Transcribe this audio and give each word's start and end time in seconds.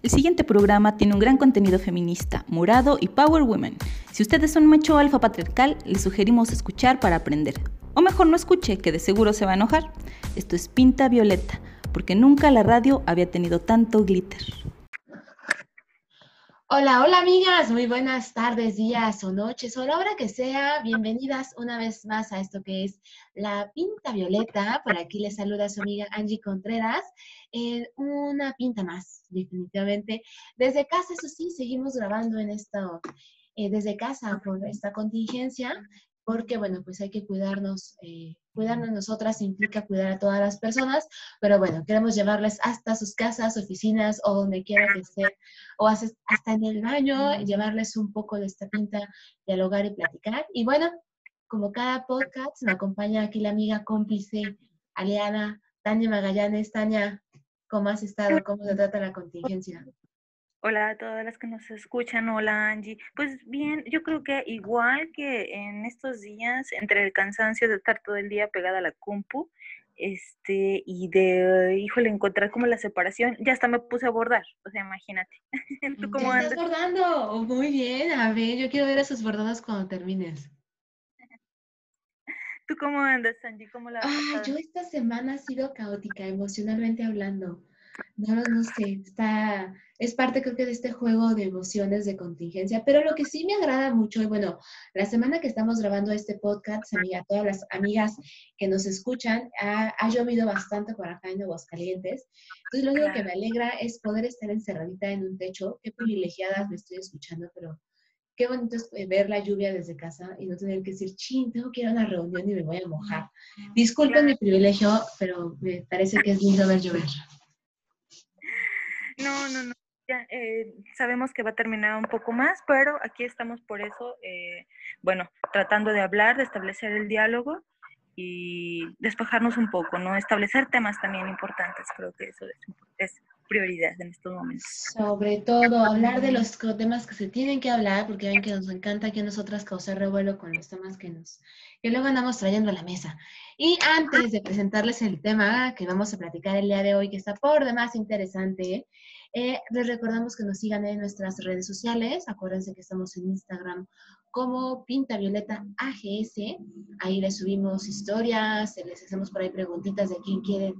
El 0.00 0.10
siguiente 0.10 0.44
programa 0.44 0.96
tiene 0.96 1.14
un 1.14 1.18
gran 1.18 1.38
contenido 1.38 1.80
feminista, 1.80 2.44
morado 2.46 2.98
y 3.00 3.08
power 3.08 3.42
women. 3.42 3.76
Si 4.12 4.22
usted 4.22 4.44
es 4.44 4.54
un 4.54 4.66
macho 4.66 4.96
alfa 4.96 5.18
patriarcal, 5.18 5.76
le 5.84 5.98
sugerimos 5.98 6.52
escuchar 6.52 7.00
para 7.00 7.16
aprender. 7.16 7.54
O 7.94 8.00
mejor 8.00 8.28
no 8.28 8.36
escuche, 8.36 8.78
que 8.78 8.92
de 8.92 9.00
seguro 9.00 9.32
se 9.32 9.44
va 9.44 9.52
a 9.52 9.54
enojar. 9.54 9.92
Esto 10.36 10.54
es 10.54 10.68
Pinta 10.68 11.08
Violeta, 11.08 11.60
porque 11.92 12.14
nunca 12.14 12.52
la 12.52 12.62
radio 12.62 13.02
había 13.06 13.28
tenido 13.28 13.58
tanto 13.58 14.04
glitter. 14.04 14.42
Hola, 16.70 17.02
hola 17.02 17.20
amigas, 17.20 17.70
muy 17.70 17.86
buenas 17.86 18.34
tardes, 18.34 18.76
días 18.76 19.24
o 19.24 19.32
noches, 19.32 19.74
o 19.78 19.86
la 19.86 19.96
hora 19.96 20.16
que 20.18 20.28
sea. 20.28 20.82
Bienvenidas 20.82 21.54
una 21.56 21.78
vez 21.78 22.04
más 22.04 22.30
a 22.30 22.40
esto 22.40 22.62
que 22.62 22.84
es 22.84 23.00
la 23.34 23.72
Pinta 23.74 24.12
Violeta. 24.12 24.82
Por 24.84 24.98
aquí 24.98 25.18
les 25.20 25.36
saluda 25.36 25.70
su 25.70 25.80
amiga 25.80 26.06
Angie 26.10 26.42
Contreras. 26.42 27.02
una 27.96 28.52
pinta 28.58 28.84
más, 28.84 29.24
definitivamente. 29.30 30.20
Desde 30.58 30.86
casa, 30.86 31.14
eso 31.14 31.28
sí, 31.28 31.50
seguimos 31.50 31.94
grabando 31.94 32.38
en 32.38 32.50
esto, 32.50 33.00
eh, 33.56 33.70
desde 33.70 33.96
casa 33.96 34.38
por 34.44 34.62
esta 34.66 34.92
contingencia 34.92 35.72
porque 36.28 36.58
bueno, 36.58 36.82
pues 36.84 37.00
hay 37.00 37.08
que 37.10 37.24
cuidarnos, 37.26 37.96
eh, 38.02 38.36
cuidarnos 38.52 38.90
nosotras 38.90 39.40
implica 39.40 39.86
cuidar 39.86 40.12
a 40.12 40.18
todas 40.18 40.38
las 40.38 40.58
personas, 40.58 41.08
pero 41.40 41.58
bueno, 41.58 41.86
queremos 41.86 42.14
llevarles 42.14 42.58
hasta 42.62 42.96
sus 42.96 43.14
casas, 43.14 43.56
oficinas 43.56 44.20
o 44.24 44.34
donde 44.34 44.62
quiera 44.62 44.92
que 44.92 45.00
esté, 45.00 45.22
o 45.78 45.88
hasta 45.88 46.52
en 46.52 46.64
el 46.64 46.82
baño, 46.82 47.40
llevarles 47.46 47.96
un 47.96 48.12
poco 48.12 48.36
de 48.36 48.44
esta 48.44 48.68
pinta, 48.68 49.08
dialogar 49.46 49.86
y 49.86 49.94
platicar. 49.94 50.44
Y 50.52 50.66
bueno, 50.66 50.90
como 51.46 51.72
cada 51.72 52.04
podcast, 52.04 52.60
me 52.60 52.72
acompaña 52.72 53.22
aquí 53.22 53.40
la 53.40 53.48
amiga 53.48 53.82
cómplice, 53.84 54.58
aliada, 54.96 55.62
Tania 55.80 56.10
Magallanes. 56.10 56.70
Tania, 56.72 57.22
¿cómo 57.70 57.88
has 57.88 58.02
estado? 58.02 58.44
¿Cómo 58.44 58.64
se 58.64 58.74
trata 58.74 59.00
la 59.00 59.14
contingencia? 59.14 59.82
Hola 60.60 60.90
a 60.90 60.96
todas 60.98 61.24
las 61.24 61.38
que 61.38 61.46
nos 61.46 61.70
escuchan, 61.70 62.28
hola 62.28 62.70
Angie. 62.70 62.98
Pues 63.14 63.38
bien, 63.46 63.84
yo 63.88 64.02
creo 64.02 64.24
que 64.24 64.42
igual 64.44 65.08
que 65.14 65.54
en 65.54 65.86
estos 65.86 66.20
días, 66.20 66.72
entre 66.72 67.04
el 67.04 67.12
cansancio 67.12 67.68
de 67.68 67.76
estar 67.76 68.02
todo 68.04 68.16
el 68.16 68.28
día 68.28 68.48
pegada 68.48 68.78
a 68.78 68.80
la 68.80 68.90
compu, 68.90 69.48
este, 69.94 70.82
y 70.84 71.08
de, 71.10 71.78
híjole, 71.78 72.08
encontrar 72.08 72.50
como 72.50 72.66
la 72.66 72.76
separación, 72.76 73.36
ya 73.38 73.52
hasta 73.52 73.68
me 73.68 73.78
puse 73.78 74.06
a 74.06 74.10
bordar, 74.10 74.42
o 74.64 74.70
sea, 74.70 74.82
imagínate. 74.82 75.40
¿Tú 76.00 76.10
cómo 76.10 76.32
¿Ya 76.32 76.40
estás 76.40 76.56
bordando? 76.56 77.44
Muy 77.44 77.70
bien, 77.70 78.10
a 78.10 78.32
ver, 78.32 78.58
yo 78.58 78.68
quiero 78.68 78.86
ver 78.86 78.98
esos 78.98 79.22
bordados 79.22 79.62
cuando 79.62 79.86
termines. 79.86 80.50
¿Tú 82.66 82.76
cómo 82.80 82.98
andas, 83.00 83.36
Angie? 83.44 83.70
¿Cómo 83.70 83.90
la 83.90 84.00
Ah, 84.02 84.42
yo 84.44 84.56
esta 84.56 84.82
semana 84.82 85.34
ha 85.34 85.38
sido 85.38 85.72
caótica, 85.72 86.26
emocionalmente 86.26 87.04
hablando. 87.04 87.64
No, 88.16 88.34
no 88.34 88.64
sé, 88.64 89.00
está, 89.04 89.72
es 89.98 90.14
parte 90.14 90.42
creo 90.42 90.54
que 90.54 90.66
de 90.66 90.72
este 90.72 90.92
juego 90.92 91.34
de 91.34 91.44
emociones 91.44 92.04
de 92.04 92.16
contingencia, 92.16 92.84
pero 92.84 93.02
lo 93.02 93.14
que 93.14 93.24
sí 93.24 93.44
me 93.44 93.54
agrada 93.54 93.92
mucho, 93.92 94.22
y 94.22 94.26
bueno, 94.26 94.58
la 94.94 95.06
semana 95.06 95.40
que 95.40 95.48
estamos 95.48 95.80
grabando 95.80 96.12
este 96.12 96.38
podcast, 96.38 96.94
amiga, 96.94 97.24
todas 97.28 97.44
las 97.44 97.66
amigas 97.70 98.16
que 98.56 98.68
nos 98.68 98.86
escuchan, 98.86 99.50
ha, 99.60 100.08
llovido 100.08 100.46
bastante 100.46 100.94
por 100.94 101.08
acá 101.08 101.30
en 101.30 101.42
Aguascalientes, 101.42 102.28
entonces 102.72 102.84
lo 102.84 102.92
único 102.92 103.12
que 103.12 103.24
me 103.24 103.32
alegra 103.32 103.70
es 103.80 103.98
poder 104.00 104.24
estar 104.24 104.50
encerradita 104.50 105.10
en 105.10 105.24
un 105.24 105.36
techo, 105.36 105.80
qué 105.82 105.92
privilegiadas 105.92 106.68
me 106.70 106.76
estoy 106.76 106.98
escuchando, 106.98 107.50
pero 107.54 107.78
qué 108.36 108.46
bonito 108.46 108.76
es 108.76 108.88
eh, 108.92 109.06
ver 109.06 109.28
la 109.28 109.40
lluvia 109.40 109.72
desde 109.72 109.96
casa 109.96 110.36
y 110.38 110.46
no 110.46 110.56
tener 110.56 110.82
que 110.82 110.92
decir, 110.92 111.14
chin, 111.16 111.50
tengo 111.50 111.72
que 111.72 111.80
ir 111.80 111.88
a 111.88 111.92
una 111.92 112.06
reunión 112.06 112.48
y 112.48 112.54
me 112.54 112.62
voy 112.62 112.80
a 112.82 112.86
mojar. 112.86 113.28
Disculpen 113.74 114.26
mi 114.26 114.36
privilegio, 114.36 114.90
pero 115.18 115.56
me 115.60 115.84
parece 115.90 116.18
que 116.18 116.30
es 116.30 116.40
lindo 116.40 116.66
ver 116.68 116.80
llover. 116.80 117.02
No, 119.18 119.48
no, 119.48 119.64
no. 119.64 119.72
Ya, 120.08 120.26
eh, 120.30 120.74
sabemos 120.96 121.34
que 121.34 121.42
va 121.42 121.50
a 121.50 121.54
terminar 121.54 121.96
un 121.96 122.04
poco 122.04 122.32
más, 122.32 122.60
pero 122.66 122.98
aquí 123.02 123.24
estamos 123.24 123.60
por 123.60 123.82
eso, 123.82 124.16
eh, 124.22 124.66
bueno, 125.02 125.28
tratando 125.52 125.92
de 125.92 126.00
hablar, 126.00 126.38
de 126.38 126.44
establecer 126.44 126.92
el 126.92 127.08
diálogo 127.08 127.62
y 128.16 128.86
despejarnos 128.98 129.58
un 129.58 129.70
poco, 129.70 129.98
¿no? 129.98 130.16
Establecer 130.16 130.66
temas 130.70 130.98
también 131.02 131.28
importantes, 131.28 131.86
creo 131.94 132.14
que 132.14 132.24
eso 132.24 132.46
es, 132.96 133.20
prioridad 133.48 133.92
en 133.98 134.08
estos 134.08 134.32
momentos. 134.32 134.66
Sobre 134.94 135.38
todo, 135.38 135.84
hablar 135.84 136.20
de 136.20 136.32
los 136.32 136.58
temas 136.76 137.06
que 137.06 137.14
se 137.14 137.28
tienen 137.28 137.60
que 137.60 137.70
hablar, 137.70 138.06
porque 138.06 138.28
ven 138.28 138.42
que 138.42 138.50
nos 138.50 138.68
encanta 138.68 139.06
a 139.06 139.22
nosotras 139.22 139.64
causar 139.64 139.98
revuelo 139.98 140.36
con 140.36 140.52
los 140.52 140.68
temas 140.68 140.98
que 140.98 141.08
nos, 141.08 141.40
que 141.82 141.90
luego 141.90 142.06
andamos 142.06 142.38
trayendo 142.38 142.70
a 142.70 142.74
la 142.74 142.82
mesa. 142.82 143.16
Y 143.56 143.78
antes 143.96 144.32
de 144.32 144.42
presentarles 144.42 145.00
el 145.00 145.22
tema 145.22 145.74
que 145.74 145.86
vamos 145.86 146.12
a 146.12 146.18
platicar 146.18 146.56
el 146.56 146.66
día 146.66 146.82
de 146.82 146.94
hoy, 146.94 147.08
que 147.08 147.16
está 147.16 147.34
por 147.34 147.64
demás 147.64 147.94
interesante, 147.94 148.86
eh, 149.34 149.58
les 149.70 149.86
recordamos 149.86 150.36
que 150.36 150.44
nos 150.44 150.58
sigan 150.58 150.84
en 150.86 151.00
nuestras 151.00 151.36
redes 151.44 151.66
sociales. 151.66 152.24
Acuérdense 152.28 152.74
que 152.74 152.80
estamos 152.80 153.16
en 153.16 153.28
Instagram 153.28 153.86
como 154.30 154.84
Pinta 154.84 155.18
Violeta 155.18 155.66
AGS. 155.76 156.56
Ahí 157.00 157.20
les 157.20 157.38
subimos 157.38 157.86
historias, 157.86 158.76
les 158.84 159.02
hacemos 159.02 159.30
por 159.30 159.42
ahí 159.42 159.50
preguntitas 159.50 160.10
de 160.10 160.16
quién 160.24 160.40
quieren, 160.40 160.74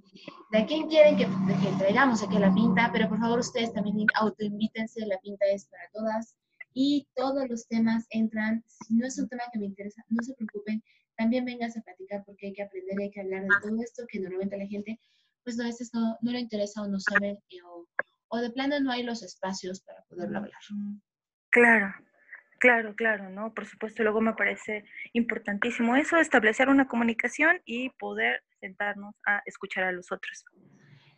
de 0.53 0.67
quién 0.67 0.89
quieren 0.89 1.17
que, 1.17 1.25
que 1.25 1.77
traigamos 1.79 2.23
aquí 2.23 2.39
la 2.39 2.55
pinta. 2.55 2.91
Pero 2.93 3.09
por 3.09 3.19
favor, 3.19 3.39
ustedes 3.41 3.73
también 3.73 4.07
autoinvítense. 4.15 5.07
La 5.07 5.19
pinta 5.19 5.45
es 5.47 5.67
para 5.67 5.89
todas 5.93 6.37
y 6.73 7.07
todos 7.15 7.49
los 7.49 7.67
temas 7.67 8.07
entran. 8.11 8.65
Si 8.67 8.95
no 8.95 9.07
es 9.07 9.19
un 9.19 9.29
tema 9.29 9.43
que 9.53 9.59
me 9.59 9.67
interesa, 9.67 10.05
no 10.09 10.23
se 10.23 10.35
preocupen. 10.35 10.83
También 11.17 11.45
vengas 11.45 11.77
a 11.77 11.83
platicar 11.83 12.25
porque 12.25 12.47
hay 12.47 12.53
que 12.53 12.63
aprender, 12.63 12.99
hay 13.01 13.11
que 13.11 13.21
hablar 13.21 13.43
de 13.43 13.49
todo 13.63 13.83
esto 13.83 14.05
que 14.09 14.21
normalmente 14.21 14.57
la 14.57 14.67
gente, 14.67 15.01
pues 15.43 15.57
no, 15.57 15.65
a 15.65 15.67
veces 15.67 15.91
no, 15.93 16.17
no 16.21 16.31
le 16.31 16.41
interesa 16.41 16.83
o 16.83 16.87
no 16.87 17.01
sabe 17.01 17.31
eh, 17.51 17.63
o, 17.67 17.87
o 18.29 18.39
de 18.39 18.51
plano 18.51 18.79
no 18.81 18.93
hay 18.93 19.03
los 19.03 19.23
espacios 19.23 19.81
para 19.83 20.03
poderlo 20.05 20.39
hablar. 20.39 20.61
Claro, 21.51 21.95
claro, 22.59 22.95
claro, 22.95 23.31
¿no? 23.31 23.55
Por 23.55 23.67
supuesto, 23.67 24.03
luego 24.03 24.21
me 24.21 24.35
parece 24.35 24.85
importantísimo 25.13 25.97
eso, 25.97 26.19
establecer 26.19 26.69
una 26.69 26.87
comunicación 26.89 27.61
y 27.65 27.91
poder 27.91 28.43
sentarnos 28.61 29.15
a 29.27 29.43
escuchar 29.47 29.85
a 29.85 29.93
los 29.93 30.13
otros. 30.13 30.45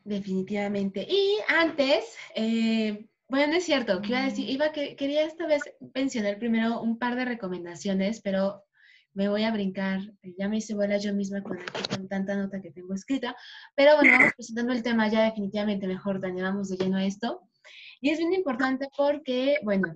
Definitivamente. 0.04 1.06
Y 1.08 1.38
antes, 1.48 2.16
eh, 2.34 3.06
bueno, 3.28 3.54
es 3.54 3.64
cierto, 3.64 4.00
que 4.00 4.08
iba 4.08 4.20
a 4.20 4.24
decir, 4.24 4.48
iba 4.48 4.72
que 4.72 4.96
quería 4.96 5.24
esta 5.24 5.46
vez 5.46 5.62
mencionar 5.94 6.38
primero 6.38 6.80
un 6.80 6.98
par 6.98 7.16
de 7.16 7.24
recomendaciones, 7.24 8.20
pero 8.22 8.64
me 9.14 9.28
voy 9.28 9.44
a 9.44 9.52
brincar, 9.52 10.00
ya 10.38 10.48
me 10.48 10.58
hice 10.58 10.74
bola 10.74 10.98
yo 10.98 11.12
misma 11.14 11.42
con, 11.42 11.58
tanta 12.08 12.36
nota 12.36 12.60
que 12.60 12.70
tengo 12.70 12.94
escrita, 12.94 13.36
pero 13.74 13.96
bueno, 13.96 14.12
vamos 14.12 14.32
presentando 14.36 14.72
el 14.72 14.82
tema 14.82 15.08
ya 15.08 15.24
definitivamente 15.24 15.86
mejor, 15.86 16.20
Tania, 16.20 16.44
vamos 16.44 16.68
de 16.68 16.76
lleno 16.76 16.96
a 16.96 17.04
esto. 17.04 17.42
Y 18.00 18.10
es 18.10 18.18
bien 18.18 18.32
importante 18.32 18.88
porque, 18.96 19.58
bueno, 19.62 19.94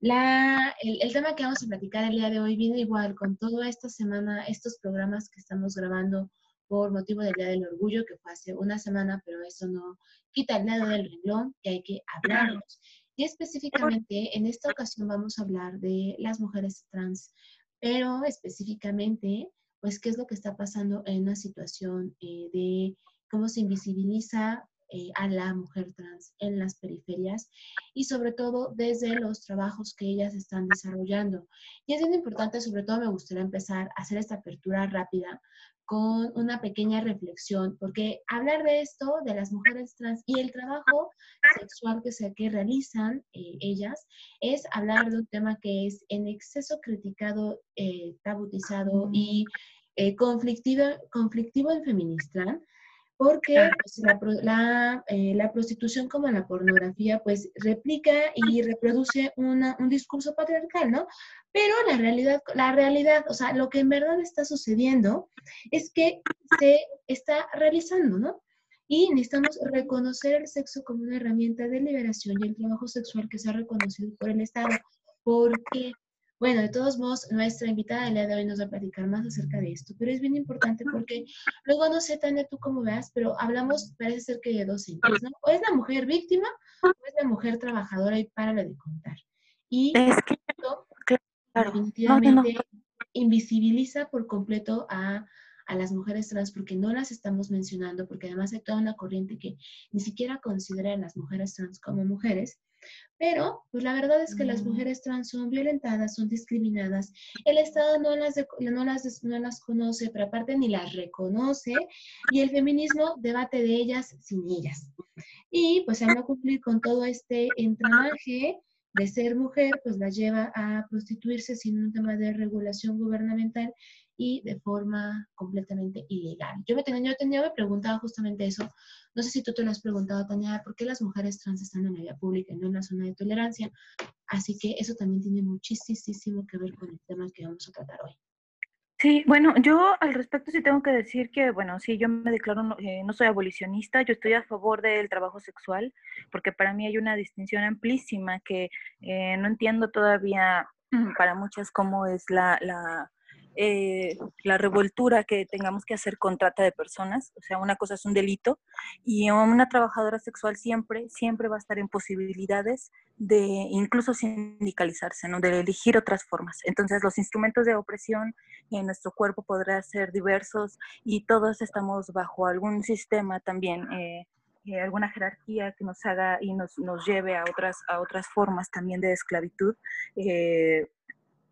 la, 0.00 0.74
el, 0.82 1.12
tema 1.12 1.34
que 1.34 1.44
vamos 1.44 1.62
a 1.62 1.66
platicar 1.66 2.04
el 2.04 2.16
día 2.16 2.30
de 2.30 2.40
hoy 2.40 2.56
viene 2.56 2.80
igual 2.80 3.14
con 3.14 3.36
toda 3.36 3.68
esta 3.68 3.88
semana, 3.88 4.44
estos 4.44 4.78
programas 4.80 5.28
que 5.28 5.40
estamos 5.40 5.74
grabando 5.74 6.30
por 6.68 6.92
motivo 6.92 7.22
del 7.22 7.32
Día 7.32 7.48
del 7.48 7.66
Orgullo, 7.66 8.04
que 8.04 8.16
fue 8.18 8.32
hace 8.32 8.54
una 8.54 8.78
semana, 8.78 9.22
pero 9.24 9.42
eso 9.42 9.66
no 9.66 9.98
quita 10.32 10.58
el 10.58 10.66
dedo 10.66 10.86
del 10.86 11.10
renglón, 11.10 11.54
que 11.62 11.70
hay 11.70 11.82
que 11.82 12.02
hablarnos. 12.14 12.80
Y 13.16 13.24
específicamente 13.24 14.36
en 14.36 14.46
esta 14.46 14.70
ocasión 14.70 15.08
vamos 15.08 15.38
a 15.38 15.42
hablar 15.42 15.80
de 15.80 16.14
las 16.18 16.38
mujeres 16.38 16.86
trans 16.92 17.32
pero 17.80 18.24
específicamente, 18.24 19.48
pues, 19.80 20.00
qué 20.00 20.08
es 20.10 20.18
lo 20.18 20.26
que 20.26 20.34
está 20.34 20.56
pasando 20.56 21.02
en 21.06 21.22
una 21.22 21.36
situación 21.36 22.16
eh, 22.20 22.50
de 22.52 22.96
cómo 23.30 23.48
se 23.48 23.60
invisibiliza 23.60 24.68
eh, 24.90 25.10
a 25.16 25.28
la 25.28 25.52
mujer 25.52 25.92
trans 25.94 26.32
en 26.38 26.58
las 26.58 26.76
periferias 26.76 27.50
y 27.92 28.04
sobre 28.04 28.32
todo 28.32 28.72
desde 28.74 29.20
los 29.20 29.42
trabajos 29.42 29.94
que 29.94 30.06
ellas 30.06 30.34
están 30.34 30.66
desarrollando. 30.66 31.46
Y 31.84 31.92
es 31.92 32.00
bien 32.00 32.14
importante, 32.14 32.60
sobre 32.62 32.84
todo 32.84 33.00
me 33.00 33.10
gustaría 33.10 33.42
empezar 33.42 33.90
a 33.96 34.02
hacer 34.02 34.16
esta 34.16 34.36
apertura 34.36 34.86
rápida 34.86 35.42
con 35.88 36.30
una 36.34 36.60
pequeña 36.60 37.00
reflexión, 37.00 37.78
porque 37.80 38.20
hablar 38.28 38.62
de 38.62 38.82
esto, 38.82 39.06
de 39.24 39.34
las 39.34 39.50
mujeres 39.50 39.96
trans 39.96 40.22
y 40.26 40.38
el 40.38 40.52
trabajo 40.52 41.10
sexual 41.58 42.02
que, 42.04 42.12
se, 42.12 42.34
que 42.34 42.50
realizan 42.50 43.24
eh, 43.32 43.56
ellas, 43.60 44.06
es 44.42 44.64
hablar 44.72 45.10
de 45.10 45.16
un 45.16 45.26
tema 45.28 45.58
que 45.62 45.86
es 45.86 46.04
en 46.10 46.28
exceso 46.28 46.78
criticado, 46.82 47.62
eh, 47.74 48.14
tabutizado 48.22 49.08
y 49.14 49.46
eh, 49.96 50.14
conflictivo, 50.14 50.84
conflictivo 51.10 51.72
en 51.72 51.82
feminista, 51.82 52.60
porque 53.18 53.68
pues, 53.82 54.44
la, 54.44 55.04
eh, 55.08 55.34
la, 55.34 55.52
prostitución 55.52 56.08
como 56.08 56.30
la 56.30 56.46
pornografía 56.46 57.18
pues 57.18 57.50
replica 57.56 58.12
y 58.36 58.62
reproduce 58.62 59.32
una, 59.36 59.76
un 59.80 59.88
discurso 59.88 60.36
patriarcal, 60.36 60.92
¿no? 60.92 61.08
Pero 61.50 61.74
la 61.88 61.96
realidad, 61.96 62.40
la 62.54 62.72
realidad, 62.72 63.24
o 63.28 63.34
sea, 63.34 63.52
lo 63.52 63.68
que 63.70 63.80
en 63.80 63.88
verdad 63.88 64.20
está 64.20 64.44
sucediendo 64.44 65.30
es 65.72 65.90
que 65.92 66.22
se 66.60 66.78
está 67.08 67.48
realizando, 67.54 68.20
¿no? 68.20 68.40
Y 68.86 69.10
necesitamos 69.10 69.58
reconocer 69.62 70.34
el 70.36 70.46
sexo 70.46 70.84
como 70.84 71.02
una 71.02 71.16
herramienta 71.16 71.66
de 71.66 71.80
liberación 71.80 72.36
y 72.40 72.48
el 72.48 72.56
trabajo 72.56 72.86
sexual 72.86 73.28
que 73.28 73.40
se 73.40 73.50
ha 73.50 73.52
reconocido 73.52 74.14
por 74.16 74.30
el 74.30 74.40
Estado. 74.40 74.68
¿Por 75.24 75.60
qué? 75.72 75.90
Bueno, 76.40 76.62
de 76.62 76.68
todos 76.68 76.98
modos, 76.98 77.26
nuestra 77.32 77.68
invitada 77.68 78.04
del 78.04 78.14
día 78.14 78.26
de 78.28 78.34
hoy 78.36 78.44
nos 78.44 78.60
va 78.60 78.64
a 78.64 78.70
platicar 78.70 79.06
más 79.08 79.26
acerca 79.26 79.58
de 79.58 79.72
esto, 79.72 79.94
pero 79.98 80.12
es 80.12 80.20
bien 80.20 80.36
importante 80.36 80.84
porque 80.84 81.24
luego 81.64 81.88
no 81.88 82.00
sé, 82.00 82.16
Tania, 82.16 82.46
tú 82.48 82.58
cómo 82.58 82.82
veas, 82.82 83.10
pero 83.12 83.38
hablamos, 83.40 83.92
parece 83.98 84.20
ser 84.20 84.40
que 84.40 84.52
de 84.52 84.64
dos 84.64 84.88
entes, 84.88 85.22
¿no? 85.22 85.30
O 85.42 85.50
es 85.50 85.60
la 85.68 85.74
mujer 85.74 86.06
víctima 86.06 86.48
o 86.82 86.88
es 87.06 87.14
la 87.20 87.28
mujer 87.28 87.58
trabajadora 87.58 88.18
y 88.20 88.24
para 88.28 88.54
de 88.54 88.76
contar. 88.76 89.16
Y 89.68 89.92
es 89.96 90.16
que, 90.24 91.18
definitivamente 91.54 92.56
invisibiliza 93.12 94.08
por 94.08 94.26
completo 94.26 94.86
a, 94.90 95.26
a 95.68 95.76
las 95.76 95.92
mujeres 95.92 96.28
trans 96.28 96.52
porque 96.52 96.74
no 96.74 96.92
las 96.92 97.12
estamos 97.12 97.50
mencionando, 97.50 98.08
porque 98.08 98.26
además 98.26 98.52
hay 98.52 98.60
toda 98.60 98.78
una 98.78 98.94
corriente 98.94 99.38
que 99.38 99.56
ni 99.92 100.00
siquiera 100.00 100.40
considera 100.42 100.94
a 100.94 100.96
las 100.96 101.16
mujeres 101.16 101.54
trans 101.54 101.78
como 101.80 102.04
mujeres 102.04 102.58
pero, 103.18 103.64
pues 103.72 103.82
la 103.82 103.94
verdad 103.94 104.22
es 104.22 104.34
que 104.36 104.44
las 104.44 104.62
mm. 104.62 104.68
mujeres 104.68 105.02
trans 105.02 105.30
son 105.30 105.50
violentadas, 105.50 106.14
son 106.14 106.28
discriminadas. 106.28 107.12
El 107.44 107.58
Estado 107.58 107.98
no 107.98 108.14
las, 108.14 108.36
no 108.60 108.84
las, 108.84 109.24
no 109.24 109.38
las 109.38 109.60
conoce, 109.60 110.10
pero 110.12 110.26
aparte 110.26 110.56
ni 110.56 110.68
las 110.68 110.92
reconoce. 110.94 111.74
Y 112.30 112.40
el 112.40 112.50
feminismo 112.50 113.16
debate 113.18 113.62
de 113.62 113.74
ellas 113.74 114.16
sin 114.20 114.48
ellas. 114.48 114.88
Y 115.50 115.82
pues 115.84 116.00
al 116.02 116.14
no 116.14 116.24
cumplir 116.24 116.60
con 116.60 116.80
todo 116.80 117.04
este 117.04 117.48
entramaje 117.56 118.60
de 118.94 119.06
ser 119.06 119.34
mujer, 119.34 119.80
pues 119.82 119.98
la 119.98 120.10
lleva 120.10 120.52
a 120.54 120.86
prostituirse 120.88 121.56
sin 121.56 121.78
un 121.78 121.92
tema 121.92 122.16
de 122.16 122.32
regulación 122.32 122.98
gubernamental 122.98 123.74
y 124.18 124.42
de 124.42 124.58
forma 124.58 125.26
completamente 125.34 126.04
ilegal. 126.08 126.56
Yo 126.66 126.74
me 126.74 126.82
tenía, 126.82 127.12
yo 127.12 127.16
tenía 127.16 127.40
me 127.40 127.50
preguntaba 127.52 128.00
justamente 128.00 128.44
eso. 128.44 128.68
No 129.14 129.22
sé 129.22 129.30
si 129.30 129.42
tú 129.44 129.54
te 129.54 129.62
lo 129.62 129.70
has 129.70 129.80
preguntado, 129.80 130.26
Tania, 130.26 130.60
¿por 130.64 130.74
qué 130.74 130.84
las 130.84 131.00
mujeres 131.00 131.38
trans 131.38 131.62
están 131.62 131.86
en 131.86 131.94
la 131.94 132.00
vía 132.00 132.16
pública 132.16 132.52
y 132.52 132.56
no 132.56 132.66
en 132.66 132.74
la 132.74 132.82
zona 132.82 133.04
de 133.06 133.14
tolerancia? 133.14 133.70
Así 134.26 134.58
que 134.58 134.74
eso 134.76 134.94
también 134.96 135.22
tiene 135.22 135.42
muchísimo 135.42 136.44
que 136.46 136.58
ver 136.58 136.74
con 136.74 136.90
el 136.90 137.00
tema 137.06 137.26
que 137.32 137.44
vamos 137.44 137.66
a 137.68 137.72
tratar 137.72 138.00
hoy. 138.04 138.18
Sí, 139.00 139.22
bueno, 139.28 139.54
yo 139.62 139.94
al 140.00 140.12
respecto 140.12 140.50
sí 140.50 140.60
tengo 140.60 140.82
que 140.82 140.90
decir 140.90 141.30
que, 141.30 141.52
bueno, 141.52 141.78
sí, 141.78 141.96
yo 141.96 142.08
me 142.08 142.32
declaro, 142.32 142.76
eh, 142.80 143.02
no 143.04 143.12
soy 143.12 143.28
abolicionista, 143.28 144.02
yo 144.02 144.12
estoy 144.12 144.32
a 144.32 144.42
favor 144.42 144.82
del 144.82 145.08
trabajo 145.08 145.38
sexual, 145.38 145.94
porque 146.32 146.50
para 146.50 146.74
mí 146.74 146.84
hay 146.84 146.98
una 146.98 147.14
distinción 147.14 147.62
amplísima 147.62 148.40
que 148.40 148.70
eh, 149.00 149.36
no 149.36 149.46
entiendo 149.46 149.90
todavía 149.90 150.66
para 151.16 151.36
muchas 151.36 151.70
cómo 151.70 152.06
es 152.06 152.24
la, 152.28 152.58
la 152.60 153.12
eh, 153.60 154.16
la 154.44 154.56
revoltura 154.56 155.24
que 155.24 155.44
tengamos 155.44 155.84
que 155.84 155.94
hacer 155.94 156.16
con 156.16 156.38
trata 156.38 156.62
de 156.62 156.70
personas, 156.70 157.32
o 157.34 157.42
sea, 157.42 157.58
una 157.58 157.74
cosa 157.74 157.94
es 157.94 158.06
un 158.06 158.14
delito 158.14 158.60
y 159.04 159.28
una 159.32 159.68
trabajadora 159.68 160.20
sexual 160.20 160.56
siempre, 160.56 161.08
siempre 161.08 161.48
va 161.48 161.56
a 161.56 161.58
estar 161.58 161.76
en 161.80 161.88
posibilidades 161.88 162.92
de 163.16 163.40
incluso 163.40 164.14
sindicalizarse, 164.14 165.26
¿no? 165.28 165.40
de 165.40 165.58
elegir 165.58 165.96
otras 165.96 166.24
formas. 166.24 166.60
Entonces, 166.66 167.02
los 167.02 167.18
instrumentos 167.18 167.66
de 167.66 167.74
opresión 167.74 168.32
en 168.70 168.86
nuestro 168.86 169.10
cuerpo 169.10 169.42
podrán 169.42 169.82
ser 169.82 170.12
diversos 170.12 170.78
y 171.02 171.26
todos 171.26 171.60
estamos 171.60 172.12
bajo 172.12 172.46
algún 172.46 172.84
sistema 172.84 173.40
también. 173.40 173.92
Eh, 173.92 174.28
eh, 174.66 174.80
alguna 174.80 175.10
jerarquía 175.10 175.72
que 175.72 175.84
nos 175.84 176.04
haga 176.04 176.38
y 176.40 176.52
nos, 176.52 176.78
nos, 176.78 177.04
lleve 177.06 177.36
a 177.36 177.42
otras, 177.42 177.78
a 177.88 178.00
otras 178.00 178.26
formas 178.28 178.70
también 178.70 179.00
de 179.00 179.12
esclavitud, 179.12 179.74
eh, 180.14 180.86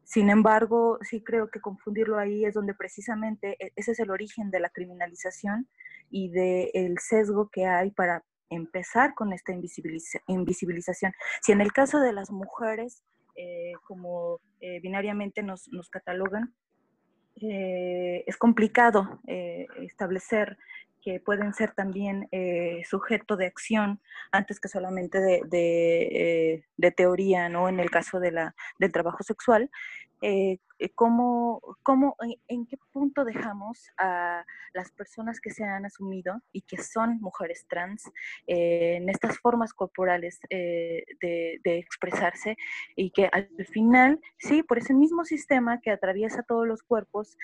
sin 0.06 0.30
embargo, 0.30 1.00
sí 1.02 1.20
creo 1.20 1.50
que 1.50 1.60
confundirlo 1.60 2.16
ahí 2.16 2.44
es 2.44 2.54
donde 2.54 2.74
precisamente 2.74 3.56
e, 3.58 3.72
ese 3.74 3.90
es 3.90 3.98
el 3.98 4.12
origen 4.12 4.52
de 4.52 4.60
la 4.60 4.70
criminalización 4.70 5.68
y 6.10 6.28
del 6.30 6.96
sesgo 7.00 7.50
que 7.50 7.66
hay 7.66 7.90
para 7.90 8.22
empezar 8.48 9.14
con 9.14 9.32
esta 9.32 9.52
invisibilización. 9.52 11.12
Si 11.42 11.50
en 11.50 11.60
el 11.60 11.72
caso 11.72 11.98
de 11.98 12.12
las 12.12 12.30
mujeres, 12.30 13.02
eh, 13.34 13.72
como 13.82 14.38
eh, 14.60 14.78
binariamente 14.78 15.42
nos, 15.42 15.68
catalogan, 15.90 16.54
eh, 17.42 18.22
es 18.28 18.36
complicado 18.36 19.20
establecer 19.26 20.56
que 21.06 21.20
pueden 21.20 21.54
ser 21.54 21.70
también 21.70 22.26
eh, 22.32 22.82
sujeto 22.84 23.36
de 23.36 23.46
acción 23.46 24.00
antes 24.32 24.58
que 24.58 24.66
solamente 24.66 25.20
de, 25.20 25.40
de, 25.46 26.64
eh, 26.82 26.90
teoría, 26.90 27.48
¿no? 27.48 27.68
En 27.68 27.78
el 27.78 27.92
caso 27.92 28.18
de 28.18 28.32
la, 28.32 28.56
del 28.80 28.90
trabajo 28.90 29.22
sexual, 29.22 29.70
eh, 30.22 30.58
eh, 30.78 30.90
¿cómo, 30.94 31.60
cómo, 31.82 32.16
en, 32.48 32.66
qué 32.66 32.76
punto 32.92 33.24
dejamos 33.24 33.90
a 33.98 34.44
las 34.74 34.90
personas 34.92 35.40
que 35.40 35.50
se 35.50 35.64
han 35.64 35.86
asumido 35.86 36.42
y 36.52 36.62
que 36.62 36.78
son 36.78 37.18
mujeres 37.20 37.66
trans 37.68 38.04
eh, 38.46 38.96
en 38.96 39.08
estas 39.08 39.38
formas 39.38 39.72
corporales 39.72 40.38
de, 40.50 41.56
expresarse 41.64 42.56
y 42.94 43.10
que 43.10 43.28
al 43.32 43.48
final, 43.66 44.20
sí, 44.38 44.62
por 44.62 44.78
ese 44.78 44.94
mismo 44.94 45.24
sistema 45.24 45.80
que 45.80 45.90
atraviesa 45.90 46.42
todos 46.42 46.66
los 46.66 46.82
cuerpos, 46.82 47.36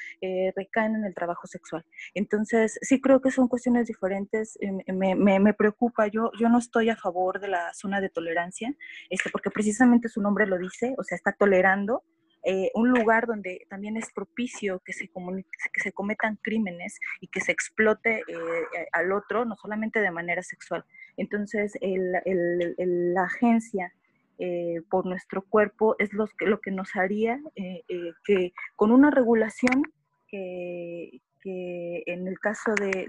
recaen 0.56 0.96
en 0.96 1.04
el 1.04 1.14
trabajo 1.14 1.46
sexual? 1.46 1.84
Entonces, 2.14 2.78
sí 2.82 3.00
creo 3.00 3.20
que 3.20 3.30
son 3.30 3.48
cuestiones 3.48 3.86
diferentes, 3.86 4.58
me, 4.86 5.14
me, 5.14 5.40
me, 5.40 5.54
preocupa, 5.54 6.06
yo, 6.06 6.30
yo 6.38 6.48
no 6.48 6.58
estoy 6.58 6.90
a 6.90 6.96
favor 6.96 7.40
de 7.40 7.48
la 7.48 7.72
zona 7.74 8.00
de 8.00 8.10
tolerancia, 8.10 8.74
este, 9.10 9.30
porque 9.30 9.50
precisamente 9.50 10.08
su 10.08 10.20
nombre 10.20 10.46
lo 10.46 10.58
dice, 10.58 10.94
o 10.98 11.02
sea, 11.02 11.16
está 11.16 11.32
tolerando 11.32 12.04
eh, 12.44 12.70
un 12.74 12.90
lugar 12.90 13.26
donde 13.26 13.66
también 13.68 13.96
es 13.96 14.12
propicio 14.12 14.80
que 14.80 14.92
se, 14.92 15.08
que 15.08 15.80
se 15.80 15.92
cometan 15.92 16.38
crímenes 16.42 16.98
y 17.20 17.28
que 17.28 17.40
se 17.40 17.52
explote 17.52 18.18
eh, 18.20 18.24
eh, 18.26 18.86
al 18.92 19.12
otro, 19.12 19.44
no 19.44 19.56
solamente 19.56 20.00
de 20.00 20.10
manera 20.10 20.42
sexual. 20.42 20.84
Entonces, 21.16 21.78
la 21.80 23.22
agencia 23.22 23.92
por 24.88 25.06
nuestro 25.06 25.42
cuerpo 25.42 25.94
es 26.00 26.12
lo 26.12 26.26
que, 26.26 26.46
lo 26.46 26.60
que 26.60 26.72
nos 26.72 26.96
haría 26.96 27.40
que 28.24 28.52
con 28.74 28.90
una 28.90 29.10
regulación 29.10 29.82
que, 30.26 31.20
en 31.44 32.26
el 32.26 32.40
caso 32.40 32.74
de, 32.74 33.06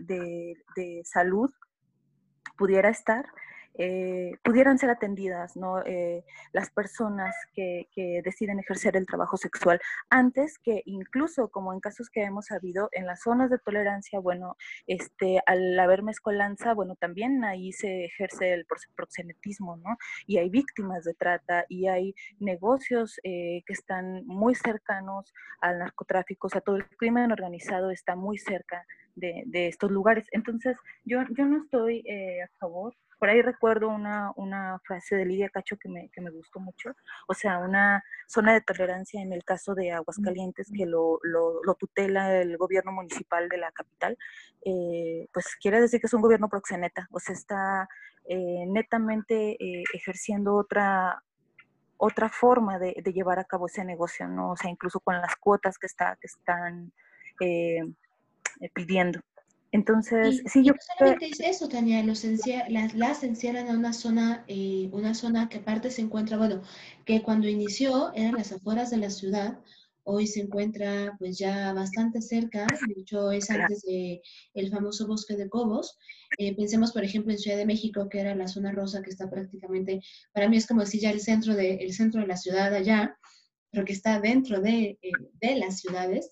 de 0.76 1.02
salud 1.06 1.50
pudiera 2.56 2.90
estar, 2.90 3.26
eh, 3.76 4.38
pudieran 4.44 4.78
ser 4.78 4.92
atendidas 4.92 5.56
¿no? 5.56 5.82
Eh, 5.84 6.24
las 6.52 6.70
personas 6.70 7.36
que, 7.54 7.88
deciden 8.24 8.60
ejercer 8.60 8.98
el 8.98 9.06
trabajo 9.06 9.38
sexual 9.38 9.80
antes 10.10 10.58
que 10.60 10.84
incluso 10.86 11.50
como 11.50 11.74
en 11.74 11.80
casos 11.80 12.10
que 12.10 12.24
hemos 12.24 12.52
habido 12.52 12.90
en 12.92 13.06
las 13.06 13.22
zonas 13.22 13.50
de 13.50 13.58
tolerancia, 13.60 14.20
bueno, 14.20 14.56
este, 14.88 15.42
al 15.46 15.80
haber 15.80 16.04
mezcolanza, 16.04 16.74
bueno, 16.74 16.96
también 16.96 17.44
ahí 17.44 17.72
se 17.72 18.06
ejerce 18.06 18.54
el 18.54 18.66
proxenetismo, 18.96 19.78
¿no? 19.78 19.98
Y 20.28 20.38
hay 20.38 20.50
víctimas 20.50 21.04
de 21.04 21.14
trata 21.14 21.66
y 21.70 21.88
hay 21.88 22.14
negocios 22.40 23.20
eh, 23.24 23.64
que 23.66 23.74
están 23.74 24.26
muy 24.26 24.56
cercanos 24.56 25.34
al 25.62 25.80
narcotráfico, 25.80 26.48
o 26.48 26.50
sea, 26.50 26.62
todo 26.62 26.78
el 26.78 26.88
crimen 26.98 27.32
organizado 27.32 27.90
está 27.90 28.16
muy 28.16 28.38
cerca 28.38 28.86
de, 29.16 29.44
estos 29.68 29.92
lugares. 29.92 30.28
Entonces, 30.32 30.78
yo, 31.06 31.20
yo 31.32 31.46
no 31.46 31.64
estoy 31.64 32.04
a 32.44 32.48
favor 32.60 32.96
por 33.24 33.30
ahí 33.30 33.42
recuerdo 33.42 33.88
una, 33.88 34.34
una 34.36 34.80
frase 34.80 35.16
de 35.16 35.24
Lidia 35.24 35.48
Cacho 35.48 35.78
que 35.78 35.88
me, 35.88 36.10
que 36.10 36.20
me, 36.20 36.30
gustó 36.30 36.60
mucho, 36.60 36.94
o 37.26 37.34
sea, 37.34 37.60
una 37.60 38.04
zona 38.28 38.52
de 38.52 38.60
tolerancia 38.60 39.22
en 39.22 39.32
el 39.32 39.46
caso 39.46 39.76
de 39.76 39.94
Aguascalientes 39.94 40.70
que 40.76 40.86
lo, 40.86 41.22
lo, 41.24 41.74
tutela 41.76 42.42
el 42.42 42.58
gobierno 42.58 42.92
municipal 42.92 43.48
de 43.48 43.60
la 43.60 43.72
capital, 43.72 44.18
eh, 44.66 45.30
pues 45.32 45.56
quiere 45.56 45.80
decir 45.80 46.02
que 46.02 46.08
es 46.08 46.14
un 46.14 46.22
gobierno 46.22 46.50
proxeneta, 46.50 47.08
o 47.12 47.20
sea, 47.22 47.34
está 47.34 47.88
eh, 48.26 48.66
netamente 48.68 49.52
eh, 49.52 49.86
ejerciendo 49.94 50.56
otra 50.56 51.24
otra 51.96 52.28
forma 52.28 52.78
de, 52.78 52.94
de, 53.02 53.14
llevar 53.14 53.40
a 53.40 53.46
cabo 53.46 53.68
ese 53.68 53.86
negocio, 53.86 54.28
¿no? 54.28 54.52
O 54.52 54.58
sea, 54.58 54.70
incluso 54.70 55.00
con 55.00 55.16
las 55.16 55.38
cuotas 55.38 55.78
que, 55.78 55.88
está, 55.88 56.18
que 56.20 56.28
están 56.28 56.92
pidiendo. 58.74 59.22
Entonces, 59.74 60.44
sí, 60.46 60.64
yo... 60.64 60.74
No 60.74 60.80
solamente 60.98 61.30
es 61.30 61.40
eso, 61.40 61.68
Tania, 61.68 62.04
las, 62.04 62.94
las 62.94 63.24
encierran 63.24 63.68
a 63.70 63.74
una 63.74 63.92
zona, 63.92 64.46
eh, 64.48 64.88
una 64.92 65.16
zona 65.16 65.50
que 65.50 65.58
aparte 65.58 65.90
se 65.90 66.04
encuentra, 66.04 66.38
bueno, 66.38 66.62
que 67.06 67.24
cuando 67.24 67.48
inició 67.48 68.14
eran 68.14 68.36
las 68.36 68.52
afueras 68.52 68.92
de 68.92 68.98
la 68.98 69.10
ciudad, 69.10 69.60
hoy 70.04 70.28
se 70.28 70.42
encuentra 70.42 71.16
pues 71.18 71.40
ya 71.40 71.74
bastante 71.74 72.22
cerca, 72.22 72.68
de 72.88 73.02
hecho 73.02 73.32
es 73.32 73.50
antes 73.50 73.82
de 73.82 74.22
el 74.54 74.70
famoso 74.70 75.08
bosque 75.08 75.36
de 75.36 75.50
Cobos. 75.50 75.98
Eh, 76.38 76.56
pensemos, 76.56 76.92
por 76.92 77.04
ejemplo, 77.04 77.32
en 77.32 77.40
Ciudad 77.40 77.58
de 77.58 77.66
México, 77.66 78.08
que 78.10 78.20
era 78.20 78.36
la 78.36 78.48
zona 78.48 78.72
rosa 78.72 79.02
que 79.02 79.10
está 79.10 79.28
prácticamente, 79.28 80.02
para 80.34 80.50
mí 80.50 80.58
es 80.58 80.68
como 80.68 80.82
decir 80.82 81.02
ya 81.02 81.10
el 81.10 81.20
centro 81.20 81.56
de, 81.56 81.78
el 81.78 81.94
centro 81.94 82.22
de 82.22 82.28
la 82.28 82.38
ciudad 82.38 82.72
allá, 82.76 83.18
pero 83.74 83.86
que 83.86 83.94
está 83.94 84.20
dentro 84.22 84.62
de, 84.62 85.00
eh, 85.02 85.12
de, 85.42 85.56
las 85.56 85.80
ciudades, 85.80 86.32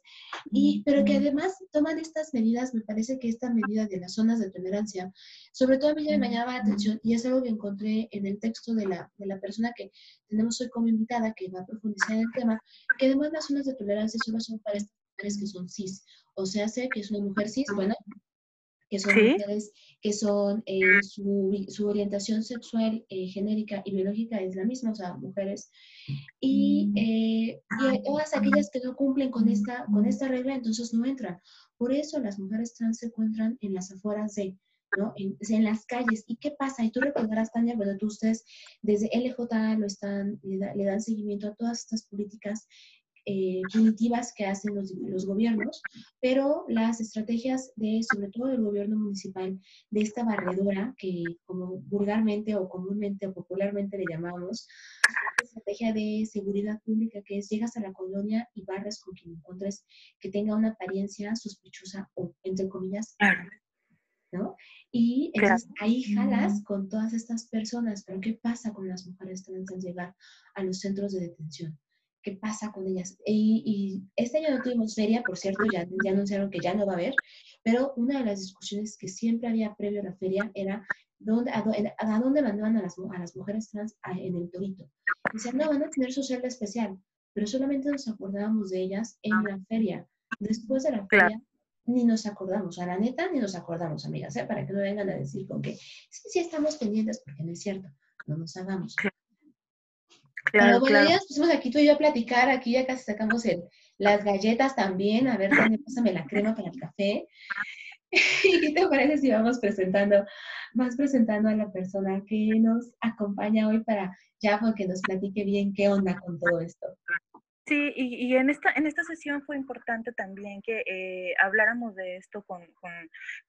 y, 0.52 0.84
pero 0.84 1.04
que 1.04 1.18
además 1.18 1.56
toman 1.72 1.98
estas 1.98 2.36
medidas, 2.36 2.76
me 2.76 2.82
parece 2.82 3.18
que 3.18 3.30
esta 3.30 3.52
medida 3.52 3.88
de 3.88 4.00
las 4.00 4.14
zonas 4.14 4.40
de 4.40 4.52
tolerancia, 4.52 5.12
sobre 5.52 5.80
todo 5.80 5.90
a 5.90 5.96
mí 5.96 6.06
me 6.06 6.30
llamaba 6.30 6.54
la 6.54 6.60
atención, 6.60 7.00
y 7.02 7.16
es 7.16 7.26
algo 7.26 7.42
que 7.42 7.50
encontré 7.50 8.08
en 8.12 8.28
el 8.28 8.40
texto 8.40 8.76
de 8.76 8.86
la, 8.86 9.12
de 9.18 9.26
la 9.26 9.40
persona 9.40 9.72
que 9.76 9.92
tenemos 10.28 10.62
hoy 10.62 10.70
como 10.70 10.88
invitada, 10.88 11.34
que 11.36 11.50
va 11.50 11.62
a 11.62 11.66
profundizar 11.66 12.12
en 12.12 12.20
el 12.20 12.32
tema, 12.36 12.62
que 13.00 13.08
además 13.08 13.32
las 13.34 13.48
zonas 13.48 13.66
de 13.66 13.74
tolerancia 13.74 14.20
solo 14.24 14.40
son 14.40 14.60
para 14.60 14.78
estas 14.78 14.96
mujeres 15.18 15.40
que 15.40 15.48
son 15.48 15.68
cis, 15.68 16.06
o 16.36 16.46
sea, 16.46 16.68
sé 16.68 16.90
que 16.94 17.00
es 17.00 17.10
una 17.10 17.26
mujer 17.26 17.50
cis, 17.50 17.66
bueno, 17.74 17.96
que 18.92 19.00
son 19.00 19.14
mujeres 19.16 19.72
que 20.02 20.14
son, 20.14 20.64
eh, 20.66 20.82
su, 21.02 21.66
su, 21.70 21.88
orientación 21.88 22.44
sexual 22.44 23.06
eh, 23.08 23.28
genérica 23.28 23.82
y 23.86 23.96
biológica 23.96 24.38
es 24.40 24.56
la 24.56 24.66
misma, 24.66 24.92
o 24.92 24.96
sea, 24.96 25.14
mujeres. 25.14 25.72
Y, 26.40 26.88
mm. 26.88 26.98
eh, 26.98 27.62
y, 27.94 28.04
todas 28.04 28.36
aquellas 28.36 28.70
que 28.72 28.82
no 28.84 28.96
cumplen 28.96 29.30
con 29.30 29.48
esta, 29.48 29.86
con 29.86 30.06
esta 30.06 30.28
regla, 30.28 30.56
entonces 30.56 30.94
no 30.94 31.06
entran. 31.06 31.40
Por 31.78 31.94
eso 31.94 32.20
las 32.20 32.40
mujeres 32.40 32.74
trans 32.74 32.98
se 32.98 33.08
encuentran 33.08 33.58
en 33.62 33.76
las 33.76 33.92
afueras 33.92 34.34
de, 34.36 34.58
¿no? 34.98 35.14
En, 35.16 35.38
en, 35.40 35.64
las 35.64 35.86
calles. 35.86 36.24
¿Y 36.28 36.38
qué 36.38 36.52
pasa? 36.52 36.84
Y 36.84 36.92
tú 36.92 37.00
recordarás, 37.00 37.52
Tania, 37.52 37.76
bueno, 37.76 37.96
tú 37.98 38.08
ustedes 38.08 38.44
desde 38.82 39.10
LJ 39.14 39.78
lo 39.78 39.86
están, 39.86 40.40
le, 40.42 40.58
le 40.76 40.84
dan 40.84 41.02
seguimiento 41.02 41.48
a 41.48 41.56
todas 41.56 41.80
estas 41.80 42.08
políticas 42.08 42.68
eh, 43.26 43.62
punitivas 43.72 44.34
que 44.36 44.46
hacen 44.46 44.76
los, 44.76 44.92
los, 44.96 45.26
gobiernos, 45.26 45.82
pero 46.20 46.66
las 46.68 47.00
estrategias 47.02 47.72
de, 47.76 48.02
sobre 48.02 48.30
todo 48.30 48.48
del 48.48 48.64
gobierno 48.64 48.98
municipal, 48.98 49.60
de 49.90 50.02
esta 50.02 50.24
barredora, 50.24 50.96
que 50.98 51.24
como 51.46 51.78
vulgarmente 51.82 52.56
o 52.56 52.68
comúnmente 52.68 53.28
o 53.28 53.34
popularmente 53.34 53.98
le 53.98 54.06
llamamos, 54.10 54.68
estrategia 55.44 55.94
de 55.94 56.28
seguridad 56.32 56.82
pública, 56.84 57.22
que 57.26 57.38
es 57.38 57.50
llegas 57.50 57.76
a 57.78 57.82
la 57.82 57.94
colonia 57.94 58.50
y 58.54 58.64
barras 58.64 59.02
con 59.02 59.14
quien 59.14 59.36
encuentres 59.36 59.86
que 60.20 60.30
tenga 60.30 60.56
una 60.56 60.70
apariencia 60.70 61.36
sospechosa 61.36 62.10
o, 62.16 62.34
entre 62.44 62.70
comillas, 62.70 63.16
¿no? 64.32 64.56
Y 64.92 65.32
entonces 65.34 65.70
ahí 65.80 66.04
jalas 66.04 66.64
con 66.64 66.90
todas 66.90 67.14
estas 67.14 67.48
personas, 67.48 68.04
pero 68.06 68.20
¿qué 68.20 68.34
pasa 68.42 68.74
con 68.74 68.88
las 68.88 69.06
mujeres 69.06 69.44
trans 69.44 69.72
al 69.72 69.80
llegar 69.80 70.16
a 70.56 70.64
los 70.64 70.80
centros 70.80 71.14
de 71.14 71.22
detención? 71.22 71.78
Qué 72.22 72.34
pasa 72.34 72.72
con 72.72 72.88
ellas. 72.88 73.18
Y, 73.26 74.04
este 74.16 74.40
año 74.40 74.58
no 74.58 74.64
tuvimos 74.64 74.96
feria, 74.96 75.24
por 75.26 75.38
cierto, 75.38 75.64
ya, 75.72 75.88
ya 76.04 76.12
anunciaron 76.12 76.50
que 76.50 76.60
ya 76.60 76.74
no 76.74 76.86
va 76.86 76.94
a 76.94 76.96
haber, 76.96 77.16
pero 77.64 77.94
una 77.96 78.20
de 78.20 78.26
las 78.26 78.40
discusiones 78.40 78.98
que 78.98 79.08
siempre 79.08 79.50
había 79.50 79.76
previo 79.76 80.02
a 80.02 80.06
la 80.06 80.16
feria 80.16 80.52
era 80.54 80.86
dónde, 81.20 81.52
a, 81.52 82.20
dónde 82.20 82.42
mandaban 82.42 82.78
a 82.78 82.82
las, 82.82 82.96
a 82.98 83.20
las 83.20 83.36
mujeres 83.36 83.70
trans 83.70 83.96
en 84.18 84.36
el 84.36 84.50
torito. 84.50 84.90
Dicen, 85.34 85.58
no, 85.58 85.68
van 85.68 85.84
a 85.84 85.90
tener 85.90 86.12
su 86.12 86.24
celda 86.24 86.48
especial, 86.48 86.98
pero 87.34 87.48
solamente 87.48 87.90
nos 87.90 88.08
acordábamos 88.08 88.70
de 88.72 88.82
ellas 88.82 89.18
en 89.22 89.44
la 89.44 89.60
feria. 89.68 90.08
Después 90.40 90.84
de 90.84 90.92
la 90.92 91.06
feria, 91.08 91.42
ni 91.86 92.06
nos 92.06 92.26
acordamos, 92.26 92.80
a 92.80 92.86
la 92.86 92.98
neta, 92.98 93.30
ni 93.32 93.40
nos 93.40 93.56
acordamos, 93.56 94.06
amigas, 94.06 94.36
¿eh? 94.36 94.46
para 94.46 94.66
que 94.66 94.74
no 94.74 94.80
vengan 94.80 95.10
a 95.10 95.16
decir 95.16 95.48
con 95.48 95.62
que 95.62 95.76
sí, 95.76 96.30
sí 96.30 96.40
estamos 96.40 96.78
pendientes, 96.78 97.22
porque 97.26 97.44
no 97.44 97.52
es 97.52 97.62
cierto, 97.62 97.90
no 98.28 98.38
nos 98.38 98.56
hagamos. 98.58 98.96
Claro, 98.96 99.16
bueno, 100.80 101.04
ya 101.08 101.16
nos 101.16 101.28
pusimos 101.28 101.50
aquí 101.50 101.72
tú 101.72 101.80
y 101.80 101.86
yo 101.86 101.94
a 101.94 101.98
platicar, 101.98 102.50
aquí 102.50 102.74
ya 102.74 102.86
casi 102.86 103.04
sacamos 103.04 103.46
el, 103.46 103.64
las 103.98 104.24
galletas 104.24 104.76
también, 104.76 105.28
a 105.28 105.38
ver, 105.38 105.52
Tania, 105.52 105.78
pásame 105.86 106.14
la 106.14 106.26
crema 106.26 106.56
para 106.56 106.70
el 106.70 106.80
café. 106.80 107.28
¿Y 108.44 108.60
qué 108.60 108.74
te 108.74 108.88
parece 108.88 109.18
si 109.20 109.32
vamos 109.32 109.60
presentando, 109.60 110.26
más 110.74 110.96
presentando 110.96 111.50
a 111.50 111.56
la 111.56 111.72
persona 111.72 112.22
que 112.28 112.60
nos 112.60 112.92
acompaña 113.00 113.68
hoy 113.68 113.84
para 113.84 114.18
ya 114.42 114.60
que 114.76 114.88
nos 114.88 115.02
platique 115.02 115.44
bien 115.44 115.74
qué 115.74 115.90
onda 115.90 116.20
con 116.20 116.40
todo 116.40 116.60
esto? 116.60 116.88
Sí, 117.72 117.94
y, 117.96 118.36
en, 118.36 118.50
esta, 118.50 118.74
en 118.76 118.86
esta 118.86 119.02
sesión 119.06 119.44
fue 119.44 119.56
importante 119.56 120.12
también 120.12 120.62
que 120.62 120.84
eh, 120.86 121.34
habláramos 121.40 121.96
de 121.96 122.18
esto 122.18 122.42
con, 122.42 122.68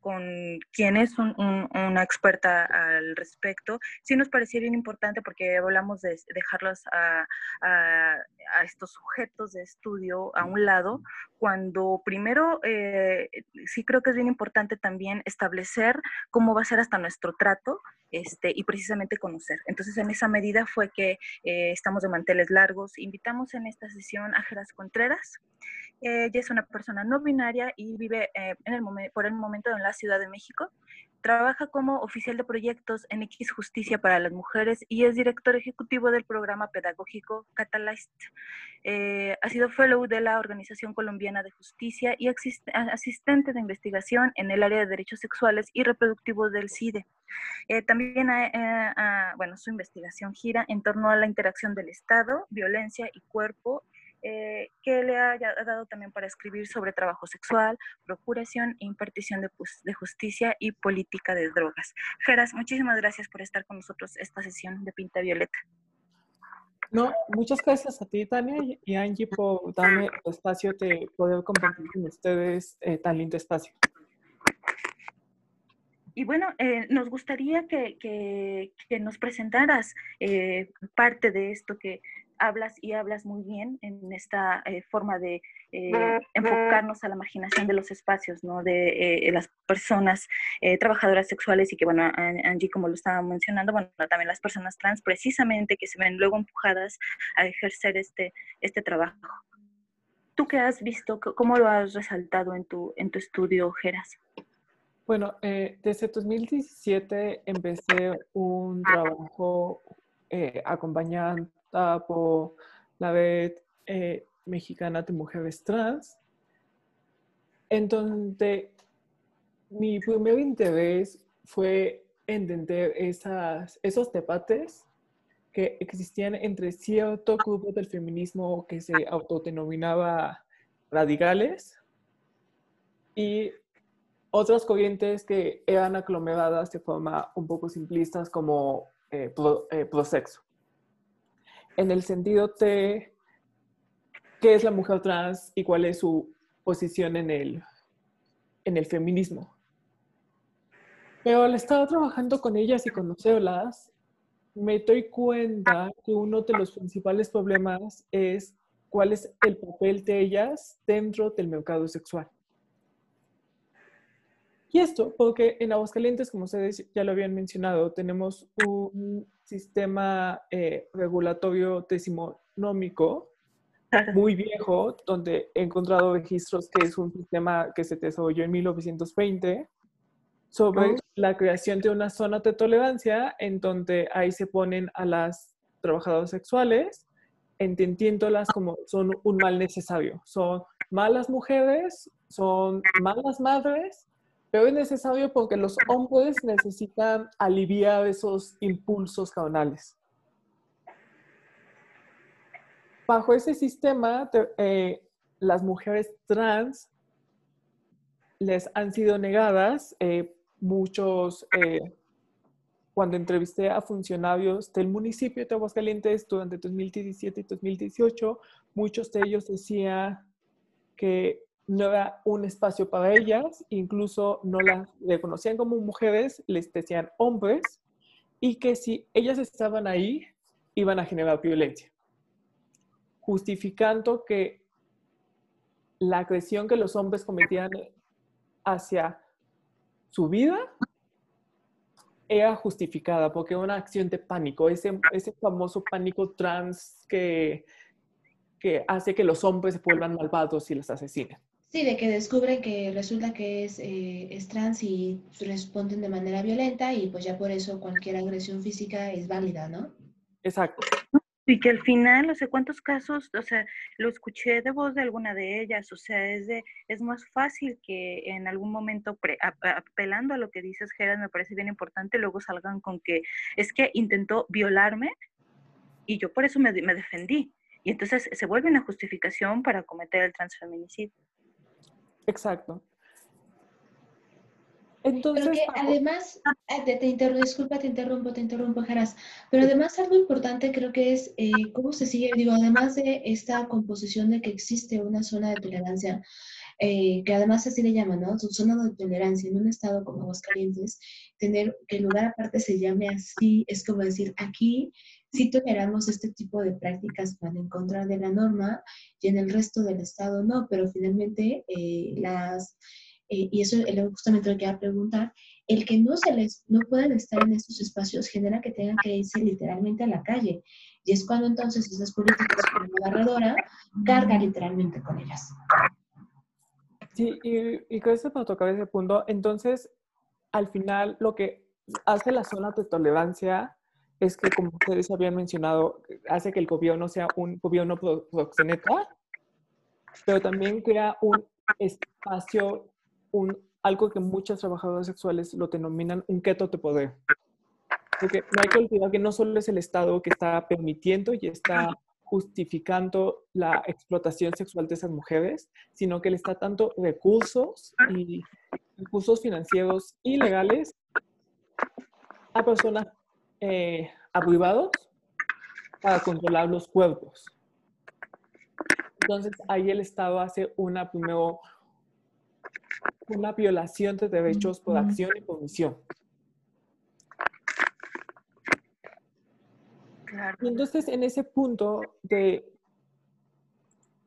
con, 0.01 0.61
quien 0.73 0.97
es 0.97 1.19
una 1.19 2.05
experta 2.05 2.65
al 2.67 3.17
respecto. 3.17 3.81
Sí 4.05 4.15
nos 4.15 4.29
parecía 4.29 4.61
bien 4.61 4.75
importante 4.75 5.23
porque 5.23 5.57
hablamos 5.57 6.03
de 6.03 6.17
dejarlos 6.33 6.85
a, 6.93 7.27
a, 7.63 8.17
estos 8.65 8.93
sujetos 8.93 9.55
de 9.55 9.63
estudio 9.63 10.31
a 10.37 10.45
un 10.45 10.65
lado, 10.65 11.03
cuando 11.37 12.01
primero 12.05 12.61
eh, 12.63 13.29
sí 13.67 13.85
creo 13.85 14.03
que 14.03 14.11
es 14.11 14.17
bien 14.17 14.29
importante 14.29 14.77
también 14.77 15.23
establecer 15.25 16.01
cómo 16.31 16.55
va 16.55 16.61
a 16.63 16.65
ser 16.65 16.79
hasta 16.79 16.99
nuestro 16.99 17.33
trato 17.33 17.81
este, 18.13 18.53
y 18.55 18.63
precisamente 18.65 19.17
conocer. 19.17 19.59
Entonces, 19.67 19.97
en 19.97 20.11
esa 20.11 20.29
medida 20.29 20.67
fue 20.67 20.91
que 20.91 21.13
eh, 21.45 21.73
estamos 21.73 22.03
de 22.03 22.11
manteles 22.11 22.51
largos. 22.51 22.99
Invitamos 22.99 23.55
en 23.55 23.67
esta 23.67 23.89
sesión 23.89 24.12
a 24.21 24.43
Geras 24.43 24.73
Contreras. 24.73 25.39
ella 26.01 26.41
es 26.41 26.51
una 26.51 26.67
persona 26.67 27.05
no 27.05 27.21
binaria 27.21 27.73
y 27.77 27.97
vive 27.97 28.31
eh, 28.35 28.57
en 28.65 28.75
el 28.75 28.83
por 29.13 29.27
el 29.27 29.33
momento 29.33 29.71
en 29.71 29.83
la 29.83 29.93
Ciudad 29.93 30.21
de 30.21 30.29
México. 30.29 30.71
Trabaja 31.23 31.69
como 31.69 32.01
oficial 32.01 32.37
de 32.37 32.45
proyectos 32.45 33.07
en 33.09 33.23
X 33.23 33.53
Justicia 33.53 33.99
para 33.99 34.19
las 34.19 34.33
Mujeres 34.33 34.85
y 34.89 35.05
es 35.05 35.15
director 35.15 35.55
ejecutivo 35.55 36.11
del 36.11 36.25
programa 36.25 36.69
pedagógico 36.69 37.47
Catalyst. 37.55 38.11
Eh, 38.85 39.37
ha 39.41 39.49
sido 39.49 39.71
fellow 39.71 40.07
de 40.09 40.21
la 40.21 40.41
Organización 40.41 40.93
Colombiana 40.93 41.45
de 41.45 41.53
Justicia 41.53 42.17
y 42.19 42.29
asistente 42.29 43.53
de 43.53 43.61
investigación 43.61 44.33
en 44.35 44.51
el 44.51 44.65
área 44.65 44.81
de 44.81 44.87
derechos 44.87 45.21
sexuales 45.21 45.69
y 45.73 45.85
reproductivos 45.85 46.51
del 46.51 46.69
CIDE. 46.69 47.07
Eh, 47.69 47.83
también, 47.83 48.29
eh, 48.29 48.93
bueno, 49.37 49.57
su 49.57 49.71
investigación 49.71 50.35
gira 50.35 50.65
en 50.67 50.83
torno 50.83 51.09
a 51.11 51.17
la 51.17 51.27
interacción 51.27 51.77
del 51.77 51.89
Estado, 51.89 52.47
violencia 52.51 53.09
y 53.13 53.21
cuerpo 53.29 53.85
eh, 54.25 54.71
que 54.85 55.03
le 55.03 55.19
haya 55.19 55.53
dado 55.67 55.85
también 55.87 56.13
para 56.13 56.29
escribir 56.29 56.69
sobre 56.69 56.93
trabajo 56.93 57.27
sexual, 57.27 57.77
procuración 58.05 58.77
e 58.79 58.85
impartición 58.87 59.41
de, 59.41 59.49
de, 59.83 59.95
justicia 59.95 60.55
y 60.61 60.71
política 60.71 61.35
de 61.35 61.51
drogas. 61.51 61.93
Geras, 62.25 62.55
muchísimas 62.55 62.97
gracias 62.99 63.29
por 63.29 63.43
estar 63.43 63.67
con 63.67 63.79
nosotros 63.79 64.17
esta 64.19 64.41
sesión 64.41 64.85
de 64.85 64.93
Pinta 64.93 65.21
Violeta. 65.23 65.59
No, 66.93 67.13
muchas 67.35 67.61
gracias 67.65 68.01
a 68.01 68.07
ti, 68.07 68.25
Tania, 68.27 68.79
y 68.85 68.95
Angie, 68.95 69.27
por 69.27 69.75
darme 69.75 70.07
el 70.07 70.31
espacio 70.31 70.73
de 70.75 71.09
poder 71.17 71.43
compartir 71.43 71.87
con 71.93 72.05
ustedes 72.05 72.77
eh, 72.81 72.99
tan 72.99 73.19
lindo 73.19 73.37
espacio. 73.37 73.73
Y 76.15 76.25
bueno, 76.25 76.47
eh, 76.59 76.87
nos 76.91 77.09
gustaría 77.09 77.67
que, 77.67 77.97
que, 77.99 78.73
que 78.89 79.01
nos 79.01 79.19
presentaras 79.19 79.95
parte 80.95 81.33
de 81.33 81.51
esto 81.51 81.79
que, 81.79 82.03
hablas 82.43 82.75
y 82.81 82.93
hablas 82.93 83.25
muy 83.25 83.45
bien 83.45 83.79
en 83.83 84.13
esta 84.13 84.63
eh, 84.67 84.83
forma 84.91 85.21
de 85.21 85.41
eh, 85.71 86.21
enfocarnos 86.35 87.05
a 87.05 87.09
la 87.09 87.15
marginación 87.15 87.69
de 87.69 87.73
los 87.73 87.93
espacios, 87.93 88.43
¿no? 88.43 88.65
De 88.65 89.29
eh, 89.29 89.33
las 89.33 89.49
personas 89.67 90.29
trabajadoras 90.81 91.29
sexuales 91.29 91.73
y 91.73 91.77
que, 91.77 91.85
bueno, 91.85 92.11
Angie, 92.17 92.69
como 92.69 92.89
lo 92.89 92.95
estaba 92.95 93.23
mencionando, 93.23 93.73
bueno, 93.73 93.89
también 94.11 94.27
las 94.27 94.41
personas 94.41 94.77
trans, 94.77 95.01
precisamente 95.03 95.77
que 95.77 95.87
se 95.87 95.99
ven 95.99 96.19
luego 96.19 96.37
empujadas 96.37 96.99
a 97.37 97.47
ejercer 97.47 97.97
este, 97.97 98.35
este 98.61 98.83
trabajo. 98.83 99.17
¿Tú 100.35 100.47
qué 100.47 100.59
has 100.59 100.83
visto? 100.83 101.21
¿Cómo 101.21 101.57
lo 101.57 101.69
has 101.69 101.95
resaltado 101.95 102.55
en 102.55 102.65
tu, 102.65 102.93
en 102.97 103.11
tu 103.11 103.19
estudio, 103.19 103.71
Geras? 103.73 104.19
Bueno, 105.07 105.37
desde 105.41 106.09
2017 106.09 107.43
empecé 107.47 108.19
un 108.33 108.83
trabajo 108.83 109.83
acompañando 110.65 111.49
por 112.07 112.55
la 112.99 113.13
red 113.13 113.53
eh, 113.87 114.25
mexicana 114.45 115.03
de 115.03 115.13
mujeres 115.13 115.65
trans, 115.65 116.19
en 117.69 117.89
donde 117.89 118.73
mi 119.71 119.99
primer 120.01 120.39
interés 120.39 121.19
fue 121.45 122.05
entender 122.27 122.93
esas, 122.97 123.81
esos 123.83 124.13
debates 124.13 124.87
que 125.51 125.77
existían 125.81 126.35
entre 126.35 126.73
cierto 126.73 127.37
grupo 127.37 127.73
del 127.73 127.87
feminismo 127.87 128.67
que 128.67 128.81
se 128.81 129.07
autodenominaba 129.09 130.45
radicales 130.91 131.79
y 133.15 133.51
otras 134.31 134.65
corrientes 134.65 135.25
que 135.25 135.63
eran 135.67 135.97
aglomeradas 135.97 136.71
de 136.71 136.81
forma 136.81 137.33
un 137.35 137.47
poco 137.47 137.69
simplistas 137.69 138.31
como 138.31 138.87
eh, 139.11 139.29
pro, 139.29 139.67
eh, 139.71 139.85
prosexo 139.85 140.43
en 141.77 141.91
el 141.91 142.03
sentido 142.03 142.53
de 142.59 143.15
qué 144.41 144.55
es 144.55 144.65
la 144.65 144.71
mujer 144.71 145.01
trans 145.01 145.53
y 145.55 145.65
cuál 145.65 145.85
es 145.85 146.01
su 146.01 146.33
posición 146.65 147.17
en 147.17 147.31
el, 147.31 147.63
en 148.65 148.77
el 148.77 148.87
feminismo. 148.87 149.55
Pero 151.25 151.43
al 151.43 151.55
estar 151.55 151.87
trabajando 151.87 152.41
con 152.41 152.57
ellas 152.57 152.85
y 152.87 152.91
conocerlas, 152.91 153.93
me 154.55 154.81
doy 154.81 155.09
cuenta 155.09 155.91
que 156.05 156.13
uno 156.13 156.43
de 156.43 156.53
los 156.55 156.73
principales 156.73 157.31
problemas 157.31 158.07
es 158.11 158.55
cuál 158.89 159.13
es 159.13 159.33
el 159.47 159.57
papel 159.57 160.05
de 160.05 160.21
ellas 160.21 160.79
dentro 160.87 161.31
del 161.31 161.49
mercado 161.49 161.87
sexual. 161.89 162.29
Y 164.73 164.79
esto 164.79 165.15
porque 165.17 165.59
en 165.61 165.71
Aguascalientes, 165.73 166.31
como 166.31 166.45
ustedes 166.45 166.89
ya 166.95 167.05
lo 167.05 167.13
habían 167.13 167.35
mencionado, 167.35 167.93
tenemos 167.93 168.49
un 168.67 169.31
sistema 169.45 170.41
eh, 170.51 170.89
regulatorio 170.95 171.87
decimonómico 171.87 173.33
muy 174.15 174.35
viejo, 174.35 174.97
donde 175.07 175.51
he 175.55 175.63
encontrado 175.63 176.15
registros 176.15 176.71
que 176.71 176.87
es 176.87 176.97
un 176.97 177.13
sistema 177.13 177.73
que 177.75 177.85
se 177.85 177.97
desarrolló 177.97 178.45
en 178.45 178.51
1920 178.51 179.69
sobre 180.49 180.97
la 181.17 181.37
creación 181.37 181.81
de 181.81 181.91
una 181.91 182.09
zona 182.09 182.41
de 182.41 182.55
tolerancia 182.55 183.37
en 183.39 183.61
donde 183.61 184.09
ahí 184.15 184.33
se 184.33 184.47
ponen 184.47 184.91
a 184.95 185.05
las 185.05 185.55
trabajadoras 185.83 186.31
sexuales, 186.31 187.07
entendiéndolas 187.59 188.49
como 188.49 188.79
son 188.87 189.11
un 189.23 189.37
mal 189.37 189.59
necesario. 189.59 190.23
Son 190.25 190.63
malas 190.91 191.29
mujeres, 191.29 192.11
son 192.29 192.83
malas 193.03 193.39
madres, 193.39 194.07
pero 194.53 194.67
es 194.67 194.75
necesario 194.75 195.33
porque 195.33 195.57
los 195.57 195.79
hombres 195.89 196.37
necesitan 196.45 197.31
aliviar 197.39 198.07
esos 198.07 198.55
impulsos 198.61 199.31
caudales. 199.31 199.97
Bajo 203.09 203.33
ese 203.33 203.55
sistema, 203.55 204.31
eh, 204.59 205.03
las 205.39 205.63
mujeres 205.63 206.13
trans 206.27 206.91
les 208.41 208.69
han 208.75 208.93
sido 208.93 209.17
negadas 209.17 209.97
eh, 209.99 210.37
muchos, 210.61 211.47
eh, 211.59 211.97
cuando 212.93 213.17
entrevisté 213.17 213.71
a 213.71 213.81
funcionarios 213.81 214.71
del 214.71 214.89
municipio 214.89 215.47
de 215.47 215.55
Aguascalientes 215.55 216.29
durante 216.29 216.59
2017 216.59 217.41
y 217.41 217.45
2018, 217.45 218.39
muchos 218.75 219.11
de 219.13 219.21
ellos 219.25 219.47
decían 219.47 220.31
que 220.95 221.43
no 221.67 221.87
era 221.87 222.21
un 222.25 222.45
espacio 222.45 222.91
para 222.91 223.15
ellas, 223.15 223.65
incluso 223.69 224.41
no 224.43 224.61
las 224.61 224.89
reconocían 225.01 225.57
como 225.57 225.77
mujeres, 225.77 226.43
les 226.47 226.73
decían 226.73 227.11
hombres, 227.19 227.63
y 228.41 228.57
que 228.57 228.75
si 228.75 229.07
ellas 229.15 229.39
estaban 229.39 229.87
ahí, 229.87 230.27
iban 230.75 230.99
a 230.99 231.05
generar 231.05 231.41
violencia, 231.41 231.93
justificando 233.21 234.25
que 234.25 234.63
la 235.99 236.19
agresión 236.19 236.67
que 236.67 236.77
los 236.77 236.97
hombres 236.97 237.25
cometían 237.25 237.71
hacia 238.65 239.21
su 240.11 240.29
vida 240.29 240.59
era 242.29 242.57
justificada 242.57 243.33
porque 243.33 243.55
era 243.55 243.63
una 243.63 243.77
acción 243.77 244.09
de 244.09 244.19
pánico, 244.19 244.69
ese, 244.69 244.99
ese 245.13 245.33
famoso 245.33 245.85
pánico 245.89 246.31
trans 246.31 247.05
que, 247.09 247.65
que 248.59 248.85
hace 248.89 249.15
que 249.15 249.23
los 249.23 249.45
hombres 249.45 249.75
se 249.75 249.81
vuelvan 249.81 250.15
malvados 250.15 250.71
y 250.71 250.75
los 250.75 250.91
asesinen. 250.91 251.39
Sí, 251.73 251.87
de 251.87 251.97
que 251.97 252.07
descubren 252.07 252.61
que 252.61 252.93
resulta 252.95 253.33
que 253.33 253.65
es, 253.65 253.79
eh, 253.79 254.29
es 254.31 254.47
trans 254.47 254.83
y 254.83 255.23
responden 255.41 256.03
de 256.03 256.11
manera 256.11 256.43
violenta 256.43 256.93
y 256.93 257.07
pues 257.07 257.25
ya 257.25 257.39
por 257.39 257.51
eso 257.51 257.81
cualquier 257.81 258.17
agresión 258.17 258.63
física 258.63 259.11
es 259.11 259.27
válida, 259.27 259.71
¿no? 259.71 259.91
Exacto. 260.43 260.87
Y 261.47 261.59
que 261.59 261.71
al 261.71 261.81
final, 261.81 262.27
no 262.27 262.35
sé 262.35 262.49
cuántos 262.49 262.83
casos, 262.83 263.31
o 263.35 263.41
sea, 263.41 263.65
lo 263.97 264.11
escuché 264.11 264.61
de 264.61 264.71
voz 264.71 264.95
de 264.95 265.01
alguna 265.01 265.33
de 265.33 265.63
ellas, 265.63 265.91
o 265.93 265.97
sea, 265.97 266.35
es 266.35 266.47
de, 266.47 266.63
es 266.89 267.01
más 267.01 267.25
fácil 267.33 267.79
que 267.83 268.23
en 268.27 268.47
algún 268.49 268.71
momento, 268.71 269.19
apelando 269.41 270.35
a 270.35 270.39
lo 270.39 270.51
que 270.51 270.61
dices, 270.61 270.93
Gerard, 270.93 271.21
me 271.21 271.31
parece 271.31 271.55
bien 271.55 271.69
importante, 271.69 272.19
luego 272.19 272.43
salgan 272.43 272.81
con 272.81 273.01
que 273.01 273.23
es 273.57 273.73
que 273.73 273.91
intentó 273.95 274.45
violarme 274.51 275.11
y 276.05 276.19
yo 276.19 276.31
por 276.35 276.45
eso 276.45 276.61
me, 276.61 276.71
me 276.71 276.95
defendí. 276.95 277.51
Y 277.83 277.93
entonces 277.93 278.29
se 278.31 278.47
vuelve 278.47 278.69
una 278.69 278.83
justificación 278.83 279.63
para 279.63 279.85
cometer 279.85 280.23
el 280.23 280.35
transfeminicidio. 280.35 281.17
Exacto. 282.27 282.83
Entonces, 285.05 285.49
pero 285.51 285.57
que 285.57 285.81
además, 285.81 286.41
ah, 286.45 286.85
te, 286.85 287.07
interrumpo, 287.07 287.45
disculpa, 287.45 287.79
te 287.79 287.89
interrumpo, 287.89 288.33
te 288.33 288.41
interrumpo, 288.41 288.83
Jaras, 288.83 289.17
pero 289.51 289.65
además 289.65 289.99
algo 289.99 290.15
importante 290.17 290.71
creo 290.71 290.93
que 290.93 291.13
es 291.13 291.35
eh, 291.37 291.51
cómo 291.73 291.93
se 291.93 292.07
sigue, 292.07 292.31
digo, 292.37 292.53
además 292.53 292.95
de 292.95 293.23
esta 293.25 293.67
composición 293.67 294.31
de 294.31 294.41
que 294.41 294.51
existe 294.51 295.03
una 295.03 295.23
zona 295.23 295.51
de 295.51 295.57
tolerancia, 295.57 296.23
eh, 296.79 297.23
que 297.25 297.35
además 297.35 297.67
así 297.67 297.83
le 297.83 297.93
llaman, 297.93 298.21
¿no? 298.21 298.39
Su 298.39 298.49
zona 298.49 298.77
de 298.83 298.95
tolerancia 298.95 299.51
en 299.51 299.57
un 299.57 299.69
estado 299.69 300.05
como 300.05 300.23
Aguascalientes, 300.23 301.01
tener 301.39 301.77
que 301.89 301.97
el 301.97 302.05
lugar 302.05 302.27
aparte 302.27 302.61
se 302.61 302.79
llame 302.79 303.09
así, 303.09 303.65
es 303.67 303.85
como 303.85 304.03
decir, 304.03 304.33
aquí 304.37 304.93
sí 305.33 305.51
toleramos 305.51 306.09
este 306.09 306.31
tipo 306.31 306.61
de 306.61 306.73
prácticas 306.73 307.37
para 307.37 307.59
encontrar 307.59 308.07
de 308.07 308.19
la 308.19 308.31
norma 308.31 308.83
y 309.21 309.29
en 309.29 309.39
el 309.39 309.51
resto 309.51 309.83
del 309.83 310.01
estado 310.01 310.45
no, 310.45 310.67
pero 310.69 310.89
finalmente 310.91 311.65
eh, 311.69 312.15
las, 312.19 312.77
eh, 313.31 313.49
y 313.51 313.63
eso 313.63 313.79
es 313.79 314.09
justamente 314.11 314.53
lo 314.53 314.59
que 314.59 314.65
iba 314.65 314.75
a 314.75 314.79
preguntar, 314.79 315.33
el 315.67 315.87
que 315.87 315.99
no 315.99 316.17
se 316.19 316.35
les, 316.35 316.65
no 316.69 316.81
puedan 316.89 317.13
estar 317.13 317.43
en 317.43 317.53
estos 317.53 317.81
espacios 317.81 318.29
genera 318.29 318.61
que 318.61 318.73
tengan 318.73 318.97
que 319.03 319.17
irse 319.17 319.41
literalmente 319.41 320.05
a 320.05 320.09
la 320.09 320.23
calle. 320.23 320.63
Y 321.05 321.13
es 321.13 321.27
cuando 321.27 321.47
entonces 321.47 321.91
esas 321.91 322.13
políticas 322.13 322.65
como 322.71 322.87
la 322.99 323.11
barredora 323.11 323.57
carga 324.05 324.39
literalmente 324.39 325.03
con 325.03 325.19
ellas. 325.19 325.49
Sí, 327.15 327.39
y, 327.43 327.97
y 327.97 328.03
eso 328.05 328.33
para 328.33 328.45
tocar 328.45 328.69
ese 328.69 328.87
punto, 328.87 329.25
entonces, 329.27 329.91
al 330.53 330.69
final, 330.69 331.17
lo 331.19 331.35
que 331.35 331.67
hace 332.05 332.33
la 332.33 332.45
zona 332.45 332.71
de 332.73 332.85
tolerancia 332.85 333.77
es 334.23 334.37
que, 334.37 334.51
como 334.51 334.69
ustedes 334.69 335.11
habían 335.11 335.35
mencionado, 335.35 336.01
hace 336.29 336.53
que 336.53 336.61
el 336.61 336.67
gobierno 336.67 337.09
sea 337.09 337.27
un 337.35 337.59
gobierno 337.61 337.97
proxeneta, 337.97 339.09
pero 340.25 340.41
también 340.41 340.81
crea 340.81 341.17
un 341.21 341.45
espacio, 341.81 342.89
un, 343.33 343.59
algo 343.83 344.11
que 344.11 344.21
muchas 344.21 344.61
trabajadoras 344.61 345.07
sexuales 345.07 345.53
lo 345.55 345.67
denominan 345.67 346.23
un 346.29 346.41
keto 346.41 346.69
de 346.69 346.79
poder. 346.79 347.15
Porque 348.21 348.43
no 348.43 348.63
hay 348.63 348.69
que 348.69 348.79
olvidar 348.79 349.11
que 349.11 349.19
no 349.19 349.33
solo 349.33 349.59
es 349.59 349.69
el 349.69 349.79
Estado 349.79 350.23
que 350.23 350.31
está 350.31 350.69
permitiendo 350.69 351.35
y 351.35 351.49
está 351.49 351.91
justificando 352.23 353.47
la 353.53 353.83
explotación 353.89 354.55
sexual 354.57 354.87
de 354.87 354.95
esas 354.95 355.11
mujeres, 355.11 355.69
sino 355.95 356.23
que 356.23 356.31
le 356.31 356.37
está 356.37 356.55
dando 356.55 356.95
recursos 356.97 357.93
y 358.15 358.41
recursos 358.97 359.43
financieros 359.43 360.15
ilegales 360.23 360.95
a 362.55 362.65
personas 362.65 363.09
eh, 363.63 364.11
para 366.01 366.19
controlar 366.19 366.69
los 366.69 366.89
cuerpos. 366.89 367.47
Entonces 369.21 369.53
ahí 369.69 369.89
el 369.89 370.01
Estado 370.01 370.41
hace 370.41 370.73
una 370.77 371.09
primero 371.11 371.61
una 373.29 373.53
violación 373.53 374.17
de 374.17 374.29
derechos 374.29 374.81
por 374.81 374.97
acción 374.97 375.31
y 375.37 375.41
por 375.41 375.59
omisión. 375.59 375.97
Y 380.61 380.67
entonces 380.67 381.07
en 381.07 381.23
ese 381.23 381.45
punto 381.45 382.01
de 382.23 382.69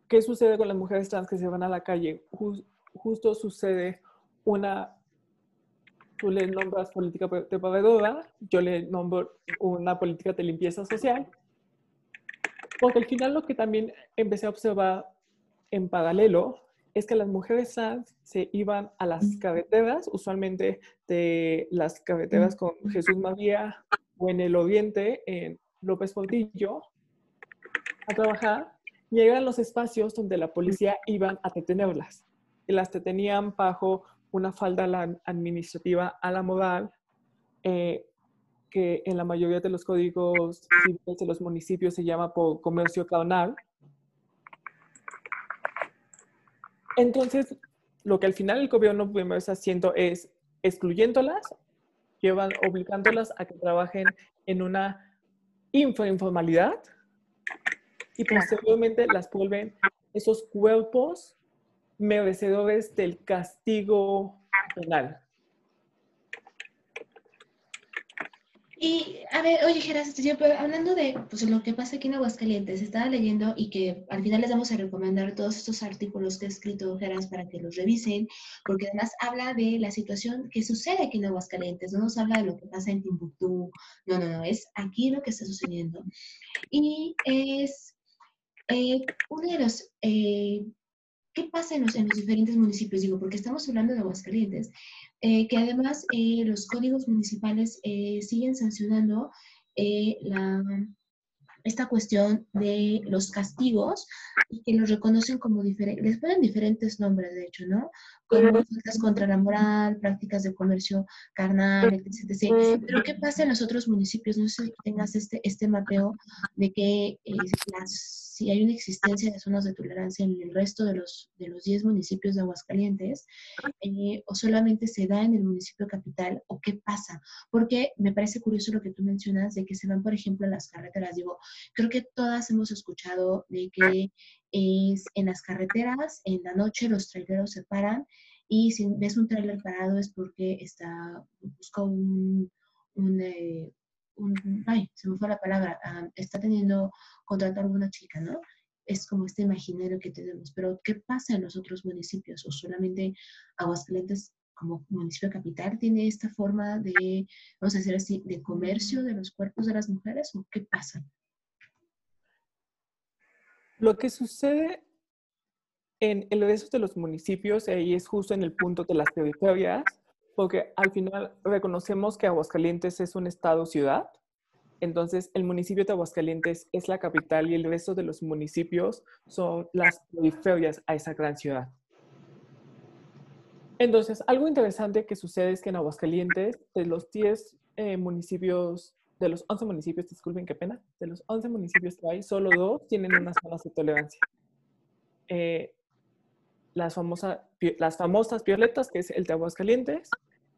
qué 0.08 0.22
sucede 0.22 0.58
con 0.58 0.70
las 0.70 0.78
mujeres 0.78 1.10
trans 1.10 1.28
que 1.28 1.38
se 1.38 1.48
van 1.48 1.62
a 1.62 1.70
la 1.70 1.82
calle, 1.82 2.26
justo 2.94 3.36
sucede 3.36 4.02
una 4.46 4.96
tú 6.18 6.30
le 6.30 6.48
nombras 6.48 6.92
política 6.92 7.28
de 7.28 7.60
proveedora, 7.60 8.22
yo 8.40 8.62
le 8.62 8.84
nombro 8.84 9.40
una 9.60 10.00
política 10.00 10.34
de 10.34 10.44
limpieza 10.44 10.86
social, 10.86 11.28
porque 12.80 13.00
al 13.00 13.06
final 13.06 13.34
lo 13.34 13.44
que 13.44 13.56
también 13.56 13.94
empecé 14.16 14.46
a 14.46 14.50
observar 14.50 15.06
en 15.72 15.90
paralelo 15.90 16.62
es 16.94 17.06
que 17.06 17.16
las 17.16 17.28
mujeres 17.28 17.74
trans 17.74 18.16
se 18.24 18.50
iban 18.54 18.90
a 18.98 19.06
las 19.06 19.36
carreteras, 19.38 20.10
usualmente 20.12 20.80
de 21.08 21.68
las 21.70 22.00
carreteras 22.00 22.56
con 22.56 22.74
Jesús 22.90 23.18
María 23.18 23.84
o 24.18 24.30
en 24.30 24.40
el 24.40 24.56
oriente, 24.56 25.22
en 25.26 25.60
López 25.82 26.14
Portillo, 26.14 26.82
a 28.08 28.16
trabajar, 28.16 28.72
y 29.12 29.20
eran 29.20 29.44
los 29.44 29.60
espacios 29.60 30.14
donde 30.14 30.38
la 30.38 30.54
policía 30.54 30.98
iban 31.06 31.38
a 31.44 31.50
detenerlas. 31.50 32.26
Y 32.66 32.74
las 32.74 32.92
detenían 32.92 33.54
bajo 33.56 34.04
una 34.36 34.52
falda 34.52 35.18
administrativa 35.24 36.20
a 36.22 36.32
la 36.32 36.44
moral 36.44 36.92
eh, 37.64 38.06
que 38.70 39.02
en 39.06 39.16
la 39.16 39.24
mayoría 39.24 39.62
de 39.62 39.70
los 39.70 39.86
códigos 39.86 40.68
civiles 40.84 41.18
de 41.18 41.26
los 41.26 41.40
municipios 41.40 41.96
se 41.96 42.04
llama 42.04 42.34
por 42.34 42.60
comercio 42.60 43.08
carnal. 43.08 43.56
Entonces, 46.98 47.56
lo 48.04 48.20
que 48.20 48.28
al 48.28 48.34
final 48.34 48.60
el 48.60 48.68
gobierno 48.68 49.10
primero 49.10 49.38
está 49.38 49.54
haciendo 49.54 49.96
es 49.96 50.30
excluyéndolas, 50.64 51.56
llevan, 52.20 52.52
obligándolas 52.68 53.32
a 53.38 53.46
que 53.46 53.54
trabajen 53.54 54.06
en 54.46 54.62
una 54.62 55.18
infrainformalidad 55.72 56.74
y 58.18 58.26
posteriormente 58.26 59.08
las 59.08 59.30
vuelven 59.32 59.78
esos 60.14 60.44
cuerpos 60.52 61.35
merecedores 61.98 62.96
del 62.96 63.24
castigo 63.24 64.42
penal. 64.76 65.20
Y, 68.78 69.20
a 69.32 69.42
ver, 69.42 69.64
oye, 69.66 69.80
Geras, 69.80 70.14
hablando 70.60 70.96
de 70.96 71.18
pues, 71.30 71.44
lo 71.50 71.64
que 71.64 71.74
pasa 71.74 71.96
aquí 71.96 72.10
en 72.10 72.16
Aguascalientes, 72.16 72.82
estaba 72.82 73.08
leyendo 73.08 73.54
y 73.56 73.70
que 73.70 74.06
al 74.10 74.22
final 74.22 74.42
les 74.42 74.52
vamos 74.52 74.72
a 74.72 74.78
recomendar 74.78 75.34
todos 75.34 75.56
estos 75.56 75.82
artículos 75.82 76.38
que 76.38 76.46
ha 76.46 76.50
escrito 76.50 76.98
Geras 77.00 77.28
para 77.28 77.48
que 77.48 77.60
los 77.60 77.78
revisen, 77.78 78.28
porque 78.66 78.88
además 78.88 79.12
habla 79.22 79.54
de 79.54 79.80
la 79.80 79.92
situación 79.92 80.50
que 80.52 80.62
sucede 80.62 81.04
aquí 81.04 81.20
en 81.20 81.26
Aguascalientes, 81.26 81.94
no 81.94 82.00
nos 82.00 82.18
habla 82.18 82.40
de 82.40 82.48
lo 82.48 82.58
que 82.58 82.68
pasa 82.68 82.92
en 82.92 83.02
Timbuktu, 83.02 83.72
no, 84.08 84.20
no, 84.20 84.30
no, 84.30 84.44
es 84.44 84.68
aquí 84.76 85.10
lo 85.10 85.22
que 85.22 85.30
está 85.30 85.46
sucediendo. 85.46 86.04
Y 86.70 87.16
es 87.24 87.96
eh, 88.68 89.06
uno 89.30 89.52
de 89.52 89.60
los 89.60 89.90
eh, 90.02 90.66
¿Qué 91.36 91.50
pasa 91.52 91.76
en 91.76 91.84
los, 91.84 91.94
diferentes 91.94 92.56
municipios? 92.56 93.02
Digo, 93.02 93.20
porque 93.20 93.36
estamos 93.36 93.68
hablando 93.68 93.94
de 93.94 94.00
Aguascalientes, 94.00 94.72
eh, 95.20 95.50
que 95.50 95.58
además 95.58 96.06
eh, 96.14 96.46
los 96.46 96.66
códigos 96.66 97.10
municipales 97.10 97.82
eh, 97.84 98.22
siguen 98.22 98.56
sancionando 98.56 99.32
esta 101.66 101.88
cuestión 101.90 102.48
de 102.54 103.02
los 103.04 103.32
castigos 103.32 104.08
y 104.50 104.64
que 104.64 104.80
los 104.80 104.90
reconocen 104.90 105.38
como 105.38 105.62
diferentes, 105.62 106.06
les 106.06 106.20
ponen 106.20 106.40
diferentes 106.40 107.02
nombres, 107.02 107.34
de 107.34 107.44
hecho, 107.44 107.66
¿no? 107.68 107.92
Como 108.28 108.52
faltas 108.52 108.98
contra 109.00 109.28
la 109.28 109.38
moral, 109.38 109.98
prácticas 110.00 110.44
de 110.44 110.54
comercio 110.54 111.06
carnal, 111.34 111.94
etc. 111.94 112.82
Pero 112.86 113.04
¿qué 113.04 113.16
pasa 113.16 113.44
en 113.44 113.50
los 113.50 113.62
otros 113.62 113.88
municipios? 113.88 114.38
No 114.38 114.48
sé 114.48 114.66
si 114.66 114.74
tengas 114.84 115.16
este, 115.16 115.42
este 115.44 115.68
mapeo 115.68 116.16
de 116.56 116.74
que 116.74 117.20
eh, 117.24 117.38
si 117.86 118.52
hay 118.52 118.64
una 118.64 118.74
existencia 118.74 119.32
de 119.32 119.40
zonas 119.40 119.64
de 119.64 119.74
tolerancia 119.74 120.26
en 120.26 120.42
el 120.42 120.54
resto 120.54 120.84
de 120.84 120.96
los, 120.96 121.32
de 121.38 121.48
los 121.48 121.64
10 121.64 121.86
municipios 121.86 122.36
de 122.36 122.42
Aguascalientes, 122.42 123.26
eh, 123.82 124.24
o 124.26 124.36
solamente 124.36 124.88
se 124.88 125.08
da 125.08 125.22
en 125.22 125.36
el 125.36 125.44
municipio 125.44 125.88
capital, 125.88 126.44
o 126.48 126.60
qué 126.60 126.82
pasa. 126.84 127.22
Porque 127.50 127.94
me 127.98 128.12
parece 128.12 128.42
curioso 128.42 128.74
lo 128.74 128.82
que 128.82 128.92
tú 128.92 129.04
mencionas 129.04 129.56
de 129.56 129.66
que 129.66 129.76
se 129.76 129.88
van, 129.88 130.04
por 130.04 130.14
ejemplo, 130.14 130.48
las 130.48 130.70
carreteras. 130.70 131.16
Digo, 131.16 131.38
Creo 131.74 131.90
que 131.90 132.02
todas 132.02 132.50
hemos 132.50 132.72
escuchado 132.72 133.46
de 133.50 133.70
que 133.72 134.12
es 134.56 135.04
en 135.16 135.26
las 135.26 135.42
carreteras, 135.42 136.22
en 136.24 136.42
la 136.44 136.54
noche 136.54 136.88
los 136.88 137.10
traileros 137.10 137.52
se 137.52 137.64
paran 137.64 138.06
y 138.48 138.72
si 138.72 138.88
ves 138.98 139.18
un 139.18 139.28
trailer 139.28 139.62
parado 139.62 139.98
es 140.00 140.12
porque 140.12 140.58
está, 140.62 141.24
busca 141.42 141.84
un, 141.84 142.50
eh, 143.20 143.72
ay, 144.68 144.90
se 144.94 145.10
me 145.10 145.18
fue 145.18 145.28
la 145.28 145.40
palabra, 145.40 145.80
ah, 145.84 146.08
está 146.16 146.40
teniendo 146.40 146.92
contrato 147.26 147.60
a 147.60 147.64
alguna 147.64 147.90
chica, 147.90 148.22
¿no? 148.22 148.40
Es 148.86 149.08
como 149.08 149.26
este 149.26 149.42
imaginario 149.42 150.00
que 150.00 150.12
tenemos. 150.12 150.52
Pero, 150.54 150.80
¿qué 150.84 150.96
pasa 150.96 151.36
en 151.36 151.42
los 151.42 151.58
otros 151.58 151.84
municipios? 151.86 152.46
¿O 152.46 152.52
solamente 152.52 153.14
Aguascalientes 153.58 154.32
como 154.54 154.86
municipio 154.90 155.32
capital 155.32 155.78
tiene 155.80 156.08
esta 156.08 156.30
forma 156.30 156.80
de, 156.80 157.28
vamos 157.60 157.76
a 157.76 157.80
decir 157.80 157.96
así, 157.96 158.24
de 158.26 158.42
comercio 158.42 159.04
de 159.04 159.16
los 159.16 159.32
cuerpos 159.32 159.66
de 159.66 159.74
las 159.74 159.90
mujeres? 159.90 160.34
¿O 160.36 160.46
qué 160.52 160.62
pasa? 160.62 161.04
Lo 163.78 163.98
que 163.98 164.10
sucede 164.10 164.84
en 166.00 166.28
el 166.30 166.42
resto 166.42 166.70
de 166.72 166.80
los 166.80 166.96
municipios, 166.96 167.68
ahí 167.68 167.94
es 167.94 168.08
justo 168.08 168.34
en 168.34 168.44
el 168.44 168.54
punto 168.54 168.84
de 168.84 168.94
las 168.94 169.12
periferias, 169.14 169.84
porque 170.36 170.74
al 170.76 170.92
final 170.92 171.34
reconocemos 171.44 172.18
que 172.18 172.28
Aguascalientes 172.28 173.00
es 173.00 173.16
un 173.16 173.28
estado-ciudad, 173.28 174.10
entonces 174.82 175.32
el 175.34 175.44
municipio 175.44 175.86
de 175.86 175.94
Aguascalientes 175.94 176.68
es 176.72 176.88
la 176.88 177.00
capital 177.00 177.50
y 177.50 177.56
el 177.56 177.64
resto 177.64 177.96
de 177.96 178.04
los 178.04 178.22
municipios 178.22 179.04
son 179.28 179.70
las 179.74 180.02
periferias 180.12 180.82
a 180.86 180.96
esa 180.96 181.14
gran 181.14 181.38
ciudad. 181.38 181.70
Entonces, 183.78 184.24
algo 184.28 184.48
interesante 184.48 185.06
que 185.06 185.16
sucede 185.16 185.52
es 185.52 185.62
que 185.62 185.70
en 185.70 185.76
Aguascalientes, 185.76 186.60
de 186.74 186.86
los 186.86 187.10
10 187.12 187.58
eh, 187.78 187.98
municipios 187.98 188.96
de 189.20 189.30
los 189.30 189.46
11 189.48 189.66
municipios, 189.66 190.08
disculpen 190.08 190.46
qué 190.46 190.56
pena, 190.56 190.82
de 191.00 191.08
los 191.08 191.24
11 191.28 191.50
municipios 191.50 191.96
que 191.98 192.10
hay, 192.10 192.24
solo 192.24 192.50
dos 192.56 192.88
tienen 192.88 193.16
unas 193.16 193.36
zonas 193.42 193.64
de 193.64 193.70
tolerancia. 193.70 194.20
Eh, 195.28 195.74
las, 196.74 196.94
famosa, 196.96 197.48
las 197.80 197.98
famosas 197.98 198.44
violetas, 198.44 198.90
que 198.92 199.00
es 199.00 199.12
el 199.12 199.24
de 199.24 199.34
Aguascalientes, 199.34 200.10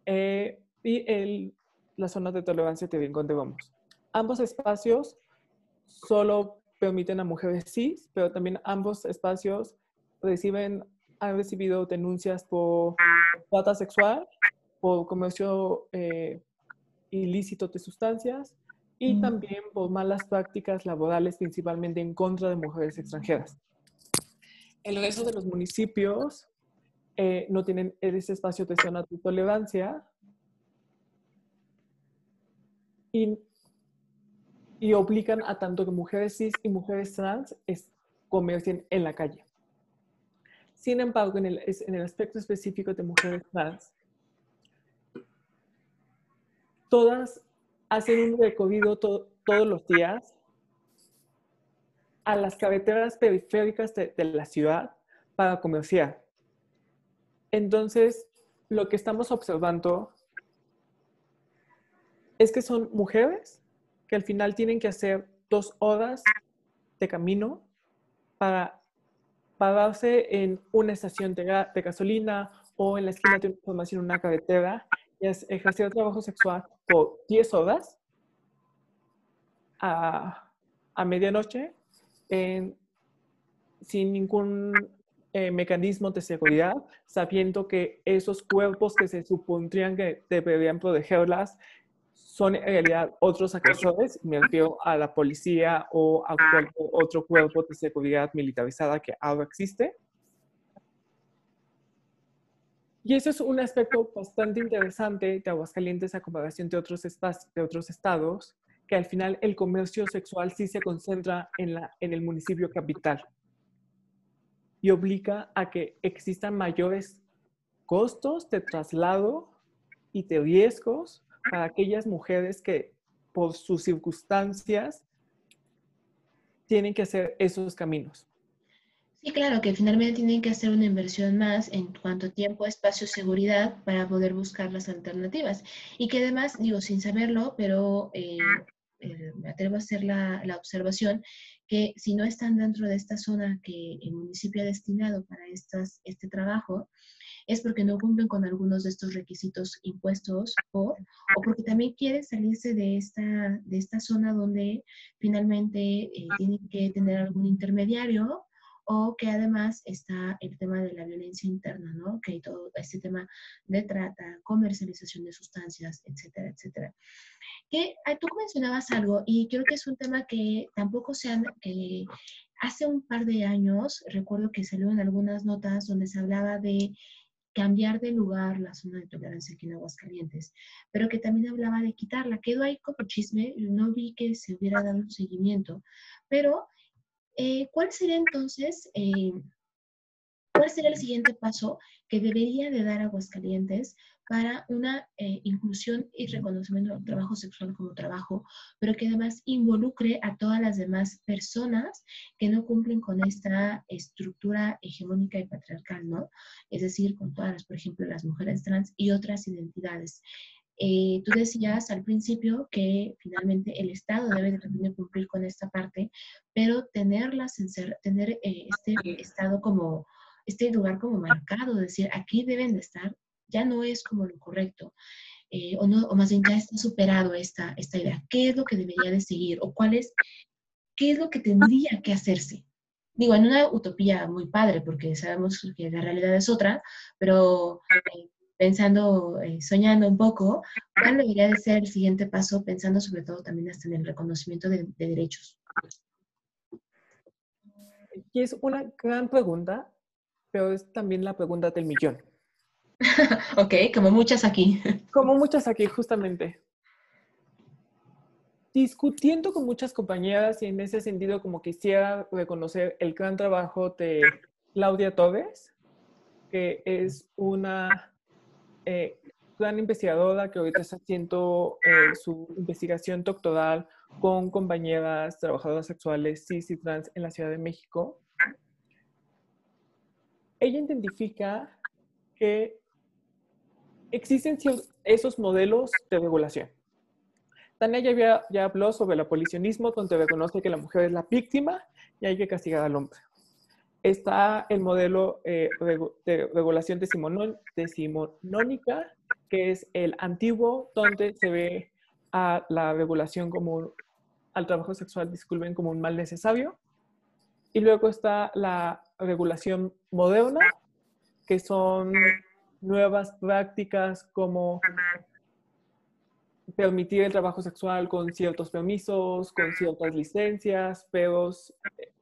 eh, 0.05 0.59
y 0.83 1.03
el, 1.11 1.53
la 1.97 2.07
zona 2.07 2.31
de 2.31 2.41
tolerancia 2.41 2.87
de 2.87 2.97
Rincón 2.97 3.27
de 3.27 3.35
Vamos. 3.35 3.73
Ambos 4.13 4.39
espacios 4.39 5.17
solo 5.85 6.59
permiten 6.79 7.19
a 7.19 7.23
mujeres 7.23 7.65
cis, 7.71 8.09
pero 8.13 8.31
también 8.31 8.59
ambos 8.63 9.05
espacios 9.05 9.75
reciben, 10.21 10.85
han 11.19 11.37
recibido 11.37 11.85
denuncias 11.85 12.43
por 12.43 12.95
trata 13.51 13.75
sexual, 13.75 14.27
por 14.79 15.05
comercio 15.07 15.87
eh, 15.91 16.41
ilícitos 17.11 17.71
de 17.71 17.79
sustancias 17.79 18.55
y 18.99 19.15
mm. 19.15 19.21
también 19.21 19.63
por 19.73 19.89
malas 19.89 20.23
prácticas 20.25 20.85
laborales, 20.85 21.37
principalmente 21.37 22.01
en 22.01 22.13
contra 22.13 22.49
de 22.49 22.55
mujeres 22.55 22.97
extranjeras. 22.97 23.57
El 24.83 24.95
resto 24.97 25.23
de 25.23 25.33
los 25.33 25.45
municipios 25.45 26.47
eh, 27.17 27.47
no 27.49 27.65
tienen 27.65 27.95
ese 27.99 28.33
espacio 28.33 28.65
de 28.65 28.75
zona 28.81 29.03
de 29.09 29.17
tolerancia 29.17 30.03
y, 33.11 33.39
y, 34.79 34.93
obligan 34.93 35.41
a 35.43 35.57
tanto 35.57 35.83
que 35.83 35.91
mujeres 35.91 36.37
cis 36.37 36.53
y 36.61 36.69
mujeres 36.69 37.15
trans 37.15 37.55
es, 37.65 37.89
comercien 38.29 38.85
en 38.89 39.03
la 39.03 39.15
calle. 39.15 39.43
Sin 40.75 40.99
embargo, 40.99 41.37
en 41.39 41.47
el, 41.47 41.61
en 41.65 41.95
el 41.95 42.03
aspecto 42.03 42.37
específico 42.37 42.93
de 42.93 43.03
mujeres 43.03 43.43
trans, 43.51 43.91
todas 46.89 47.41
hacen 47.89 48.33
un 48.33 48.41
recorrido 48.41 48.97
todos 48.97 49.67
los 49.67 49.85
días 49.87 50.35
a 52.25 52.35
las 52.35 52.57
carreteras 52.57 53.17
periféricas 53.17 53.95
de, 53.95 54.13
la 54.17 54.45
ciudad 54.45 54.95
para 55.35 55.61
comerciar. 55.61 56.21
Entonces, 57.51 58.27
lo 58.67 58.89
que 58.89 58.97
estamos 58.97 59.31
observando 59.31 60.11
es 62.37 62.51
que 62.51 62.61
son 62.61 62.89
mujeres 62.91 63.61
que 64.07 64.15
al 64.15 64.23
final 64.23 64.55
tienen 64.55 64.79
que 64.79 64.89
hacer 64.89 65.29
dos 65.49 65.73
horas 65.79 66.23
de 66.99 67.07
camino 67.07 67.61
para 68.37 68.81
pararse 69.57 70.27
en 70.43 70.59
una 70.71 70.93
estación 70.93 71.33
de, 71.33 71.45
gasolina 71.75 72.51
o 72.75 72.97
en 72.97 73.05
la 73.05 73.11
esquina 73.11 73.39
de 73.39 73.47
una 73.47 73.57
formación, 73.63 74.03
una 74.03 74.19
carretera 74.19 74.85
es 75.19 75.45
ejercer 75.49 75.91
trabajo 75.91 76.21
sexual 76.21 76.63
por 76.87 77.19
10 77.27 77.53
horas 77.53 77.97
a, 79.79 80.51
a 80.95 81.05
medianoche 81.05 81.73
sin 82.29 84.11
ningún 84.11 84.73
eh, 85.33 85.51
mecanismo 85.51 86.11
de 86.11 86.21
seguridad, 86.21 86.75
sabiendo 87.05 87.67
que 87.67 88.01
esos 88.05 88.41
cuerpos 88.41 88.95
que 88.95 89.07
se 89.07 89.23
supondrían 89.23 89.95
que 89.95 90.23
deberían 90.29 90.79
protegerlas 90.79 91.57
son 92.13 92.55
en 92.55 92.63
realidad 92.63 93.15
otros 93.19 93.53
agresores, 93.53 94.19
me 94.23 94.39
refiero 94.39 94.77
a 94.83 94.97
la 94.97 95.13
policía 95.13 95.87
o 95.91 96.23
a 96.27 96.35
otro 96.91 97.25
cuerpo 97.25 97.63
de 97.67 97.75
seguridad 97.75 98.31
militarizada 98.33 98.99
que 98.99 99.13
ahora 99.19 99.43
existe. 99.43 99.95
Y 103.07 103.13
eso 103.13 103.29
es 103.29 103.39
un 103.39 103.57
aspecto 103.61 104.11
bastante 104.13 104.59
interesante 104.59 105.39
de 105.39 105.49
Aguascalientes 105.49 106.13
a 106.13 106.19
comparación 106.19 106.67
de 106.67 106.75
otros, 106.75 107.03
de 107.55 107.61
otros 107.61 107.89
estados, 107.89 108.57
que 108.85 108.97
al 108.97 109.05
final 109.05 109.39
el 109.41 109.55
comercio 109.55 110.05
sexual 110.07 110.51
sí 110.51 110.67
se 110.67 110.81
concentra 110.81 111.49
en, 111.57 111.79
en 112.01 112.13
el 112.13 112.21
municipio 112.21 112.69
capital 112.69 113.23
y 114.81 114.89
obliga 114.89 115.49
a 115.55 115.69
que 115.69 115.97
existan 116.01 116.57
mayores 116.57 117.23
costos 117.85 118.49
de 118.49 118.59
traslado 118.59 119.53
y 120.11 120.23
de 120.23 120.41
riesgos 120.41 121.25
para 121.49 121.63
aquellas 121.63 122.05
mujeres 122.05 122.61
que 122.61 122.93
por 123.31 123.53
sus 123.53 123.85
circunstancias 123.85 125.01
tienen 126.65 126.93
que 126.93 127.03
hacer 127.03 127.37
esos 127.39 127.73
caminos. 127.73 128.27
Sí, 129.27 129.33
claro, 129.33 129.59
que 129.59 129.75
finalmente 129.75 130.13
tienen 130.13 130.41
que 130.41 130.51
hacer 130.51 130.69
una 130.69 130.85
inversión 130.85 131.37
más 131.37 131.69
en 131.73 131.91
cuanto 132.01 132.31
tiempo, 132.31 132.65
espacio, 132.65 133.05
seguridad 133.07 133.83
para 133.83 134.07
poder 134.07 134.33
buscar 134.33 134.71
las 134.71 134.87
alternativas. 134.87 135.65
Y 135.97 136.07
que 136.07 136.19
además, 136.19 136.57
digo, 136.57 136.79
sin 136.79 137.01
saberlo, 137.01 137.53
pero 137.57 138.09
eh, 138.13 138.37
eh, 139.01 139.33
me 139.35 139.49
atrevo 139.49 139.75
a 139.75 139.79
hacer 139.79 140.05
la, 140.05 140.41
la, 140.45 140.55
observación 140.55 141.23
que 141.67 141.93
si 141.97 142.15
no 142.15 142.23
están 142.23 142.55
dentro 142.55 142.87
de 142.87 142.95
esta 142.95 143.17
zona 143.17 143.59
que 143.63 143.99
el 144.01 144.13
municipio 144.13 144.61
ha 144.61 144.65
destinado 144.65 145.25
para 145.25 145.45
estas, 145.47 145.99
este 146.05 146.29
trabajo, 146.29 146.89
es 147.47 147.59
porque 147.59 147.83
no 147.83 147.97
cumplen 147.97 148.29
con 148.29 148.45
algunos 148.45 148.83
de 148.83 148.91
estos 148.91 149.13
requisitos 149.13 149.77
impuestos 149.83 150.55
o, 150.71 150.91
o 150.91 151.41
porque 151.43 151.63
también 151.63 151.95
quieren 151.95 152.23
salirse 152.23 152.73
de 152.73 152.95
esta, 152.95 153.59
de 153.65 153.77
esta 153.77 153.99
zona 153.99 154.31
donde 154.31 154.85
finalmente 155.19 155.79
eh, 155.79 156.27
tienen 156.37 156.65
que 156.69 156.91
tener 156.91 157.17
algún 157.17 157.45
intermediario 157.45 158.46
o 158.89 159.15
que 159.17 159.29
además 159.29 159.81
está 159.83 160.37
el 160.39 160.57
tema 160.57 160.81
de 160.81 160.93
la 160.93 161.05
violencia 161.05 161.49
interna, 161.49 161.93
¿no? 161.93 162.21
Que 162.21 162.33
hay 162.33 162.41
todo 162.41 162.71
este 162.75 162.99
tema 163.01 163.27
de 163.65 163.81
trata, 163.83 164.39
comercialización 164.43 165.25
de 165.25 165.33
sustancias, 165.33 166.01
etcétera, 166.05 166.49
etcétera. 166.49 166.95
Que 167.69 167.95
ah, 168.05 168.15
tú 168.15 168.27
mencionabas 168.37 168.89
algo 168.91 169.23
y 169.25 169.49
creo 169.49 169.65
que 169.65 169.75
es 169.75 169.85
un 169.87 169.97
tema 169.97 170.25
que 170.25 170.67
tampoco 170.73 171.13
se 171.13 171.29
han, 171.29 171.43
hace 172.61 172.85
un 172.87 173.01
par 173.01 173.25
de 173.25 173.43
años, 173.43 174.05
recuerdo 174.07 174.51
que 174.53 174.63
salió 174.63 174.89
en 174.89 175.01
algunas 175.01 175.43
notas 175.43 175.87
donde 175.87 176.07
se 176.07 176.19
hablaba 176.19 176.57
de 176.57 176.95
cambiar 177.53 177.99
de 177.99 178.11
lugar 178.11 178.57
la 178.61 178.73
zona 178.73 178.99
de 178.99 179.07
tolerancia 179.07 179.53
aquí 179.53 179.65
en 179.65 179.73
Aguascalientes, 179.73 180.53
pero 180.91 181.09
que 181.09 181.19
también 181.19 181.51
hablaba 181.51 181.81
de 181.81 181.93
quitarla. 181.93 182.39
Quedó 182.39 182.63
ahí 182.63 182.77
como 182.77 183.05
chisme, 183.05 183.53
no 183.57 183.91
vi 183.91 184.13
que 184.15 184.33
se 184.33 184.53
hubiera 184.53 184.81
dado 184.81 184.99
un 184.99 185.11
seguimiento, 185.11 185.83
pero 186.29 186.69
eh, 187.37 187.69
¿Cuál 187.71 187.91
sería 187.91 188.17
entonces, 188.17 188.89
eh, 188.93 189.31
¿cuál 190.53 190.69
sería 190.69 190.89
el 190.89 190.97
siguiente 190.97 191.33
paso 191.33 191.79
que 192.09 192.19
debería 192.19 192.69
de 192.71 192.83
dar 192.83 193.01
Aguascalientes 193.01 193.95
para 194.27 194.65
una 194.67 195.07
eh, 195.17 195.39
inclusión 195.43 196.09
y 196.13 196.27
reconocimiento 196.27 196.93
del 196.93 197.05
trabajo 197.05 197.35
sexual 197.35 197.73
como 197.73 197.93
trabajo, 197.93 198.43
pero 198.79 198.93
que 198.93 199.07
además 199.07 199.41
involucre 199.45 200.19
a 200.21 200.35
todas 200.35 200.59
las 200.59 200.77
demás 200.77 201.21
personas 201.25 202.03
que 202.37 202.49
no 202.49 202.65
cumplen 202.65 202.99
con 202.99 203.25
esta 203.25 203.85
estructura 203.87 204.79
hegemónica 204.81 205.39
y 205.39 205.47
patriarcal, 205.47 206.09
¿no? 206.09 206.29
Es 206.69 206.81
decir, 206.81 207.17
con 207.17 207.33
todas, 207.33 207.63
por 207.65 207.77
ejemplo, 207.77 208.05
las 208.05 208.25
mujeres 208.25 208.63
trans 208.63 208.93
y 208.97 209.11
otras 209.11 209.47
identidades. 209.47 210.21
Eh, 210.79 211.23
tú 211.25 211.31
decías 211.31 211.89
al 211.89 212.03
principio 212.03 212.67
que 212.71 213.15
finalmente 213.19 213.79
el 213.81 213.89
Estado 213.89 214.29
debe 214.29 214.59
también 214.59 214.93
cumplir 214.93 215.27
con 215.27 215.43
esta 215.43 215.69
parte, 215.69 216.11
pero 216.53 216.85
tenerlas, 216.93 217.55
tener 218.03 218.39
eh, 218.43 218.67
este 218.69 219.21
Estado 219.21 219.59
como, 219.61 220.05
este 220.45 220.71
lugar 220.71 220.99
como 220.99 221.19
marcado, 221.19 221.75
decir, 221.75 222.09
aquí 222.13 222.43
deben 222.43 222.73
de 222.73 222.79
estar 222.79 223.15
ya 223.47 223.65
no 223.65 223.83
es 223.83 224.03
como 224.03 224.25
lo 224.25 224.37
correcto. 224.39 224.93
Eh, 225.49 225.77
o, 225.79 225.87
no, 225.87 226.05
o 226.07 226.15
más 226.15 226.29
bien 226.29 226.43
ya 226.47 226.57
está 226.57 226.77
superado 226.77 227.33
esta, 227.33 227.73
esta 227.77 227.97
idea. 227.97 228.23
¿Qué 228.29 228.49
es 228.49 228.57
lo 228.57 228.65
que 228.65 228.75
debería 228.75 229.11
de 229.11 229.21
seguir? 229.21 229.59
¿O 229.61 229.73
cuál 229.73 229.93
es, 229.93 230.13
qué 230.95 231.11
es 231.11 231.19
lo 231.19 231.29
que 231.29 231.39
tendría 231.39 232.01
que 232.03 232.13
hacerse? 232.13 232.65
Digo, 233.13 233.33
en 233.33 233.47
una 233.47 233.71
utopía 233.71 234.27
muy 234.27 234.47
padre, 234.47 234.81
porque 234.81 235.15
sabemos 235.15 235.65
que 235.75 235.89
la 235.89 236.01
realidad 236.01 236.35
es 236.35 236.49
otra, 236.49 236.83
pero 237.17 237.81
eh, 238.13 238.29
pensando, 238.57 239.39
eh, 239.41 239.61
soñando 239.61 240.07
un 240.07 240.17
poco, 240.17 240.63
¿cuál 240.99 241.17
debería 241.17 241.47
de 241.47 241.57
ser 241.57 241.77
el 241.77 241.87
siguiente 241.87 242.25
paso, 242.25 242.63
pensando 242.63 242.99
sobre 242.99 243.21
todo 243.21 243.41
también 243.43 243.69
hasta 243.69 243.87
en 243.87 243.95
el 243.95 244.05
reconocimiento 244.05 244.69
de, 244.69 244.83
de 244.83 245.07
derechos? 245.07 245.59
Y 248.33 248.41
es 248.41 248.55
una 248.61 248.91
gran 249.01 249.29
pregunta, 249.29 249.91
pero 250.51 250.73
es 250.73 250.91
también 250.91 251.23
la 251.23 251.37
pregunta 251.37 251.71
del 251.71 251.85
millón. 251.85 252.17
ok, 253.57 253.73
como 253.93 254.11
muchas 254.11 254.43
aquí. 254.43 254.81
Como 255.11 255.35
muchas 255.35 255.67
aquí, 255.67 255.85
justamente. 255.85 256.61
Discutiendo 258.73 259.53
con 259.53 259.65
muchas 259.65 259.93
compañeras 259.93 260.61
y 260.61 260.67
en 260.67 260.79
ese 260.79 261.01
sentido 261.01 261.41
como 261.41 261.63
quisiera 261.63 262.27
reconocer 262.31 262.95
el 262.99 263.13
gran 263.13 263.35
trabajo 263.35 263.89
de 263.89 264.21
Claudia 264.73 265.15
Torres, 265.15 265.73
que 266.51 266.83
es 266.85 267.27
una 267.35 268.13
eh, 268.89 269.19
gran 269.59 269.77
investigadora 269.79 270.49
que 270.49 270.59
ahorita 270.59 270.79
está 270.79 270.95
haciendo 270.95 271.77
eh, 271.83 272.15
su 272.15 272.55
investigación 272.57 273.21
doctoral 273.21 273.85
con 274.21 274.49
compañeras 274.49 275.39
trabajadoras 275.39 275.87
sexuales 275.87 276.45
cis 276.47 276.71
y 276.71 276.77
trans 276.77 277.11
en 277.13 277.23
la 277.23 277.31
Ciudad 277.31 277.49
de 277.49 277.57
México. 277.57 278.21
Ella 280.61 280.79
identifica 280.79 281.77
que 282.35 282.79
existen 284.11 284.57
esos 285.03 285.37
modelos 285.37 285.91
de 286.09 286.19
regulación. 286.19 286.69
Tania 287.79 287.99
ya, 287.99 288.43
ya 288.49 288.63
habló 288.63 288.93
sobre 288.93 289.15
el 289.15 289.19
abolicionismo, 289.19 289.91
donde 289.91 290.17
reconoce 290.17 290.61
que 290.61 290.69
la 290.69 290.77
mujer 290.77 291.03
es 291.03 291.11
la 291.11 291.27
víctima 291.29 291.83
y 292.21 292.25
hay 292.25 292.37
que 292.37 292.47
castigar 292.47 292.85
al 292.85 292.95
hombre. 292.95 293.19
Está 294.07 294.65
el 294.69 294.79
modelo 294.79 295.41
eh, 295.43 295.67
de 295.81 296.49
regulación 296.53 296.97
decimonónica, 296.97 299.05
que 299.49 299.71
es 299.71 299.85
el 299.91 300.15
antiguo, 300.19 300.91
donde 300.95 301.33
se 301.33 301.49
ve 301.49 301.91
a 302.31 302.65
la 302.69 302.93
regulación 302.93 303.49
como, 303.49 303.91
al 304.53 304.65
trabajo 304.65 304.93
sexual, 304.93 305.29
disculpen, 305.29 305.73
como 305.73 305.89
un 305.89 305.99
mal 305.99 306.15
necesario. 306.15 306.77
Y 307.73 307.81
luego 307.81 308.07
está 308.07 308.49
la 308.55 309.03
regulación 309.19 309.93
moderna, 310.09 310.61
que 311.45 311.59
son 311.59 312.13
nuevas 312.79 313.33
prácticas 313.41 314.23
como 314.31 314.79
permitir 316.75 317.23
el 317.23 317.31
trabajo 317.31 317.61
sexual 317.61 318.09
con 318.09 318.33
ciertos 318.33 318.69
permisos, 318.69 319.51
con 319.53 319.71
ciertas 319.73 320.13
licencias, 320.13 321.07
pero 321.11 321.51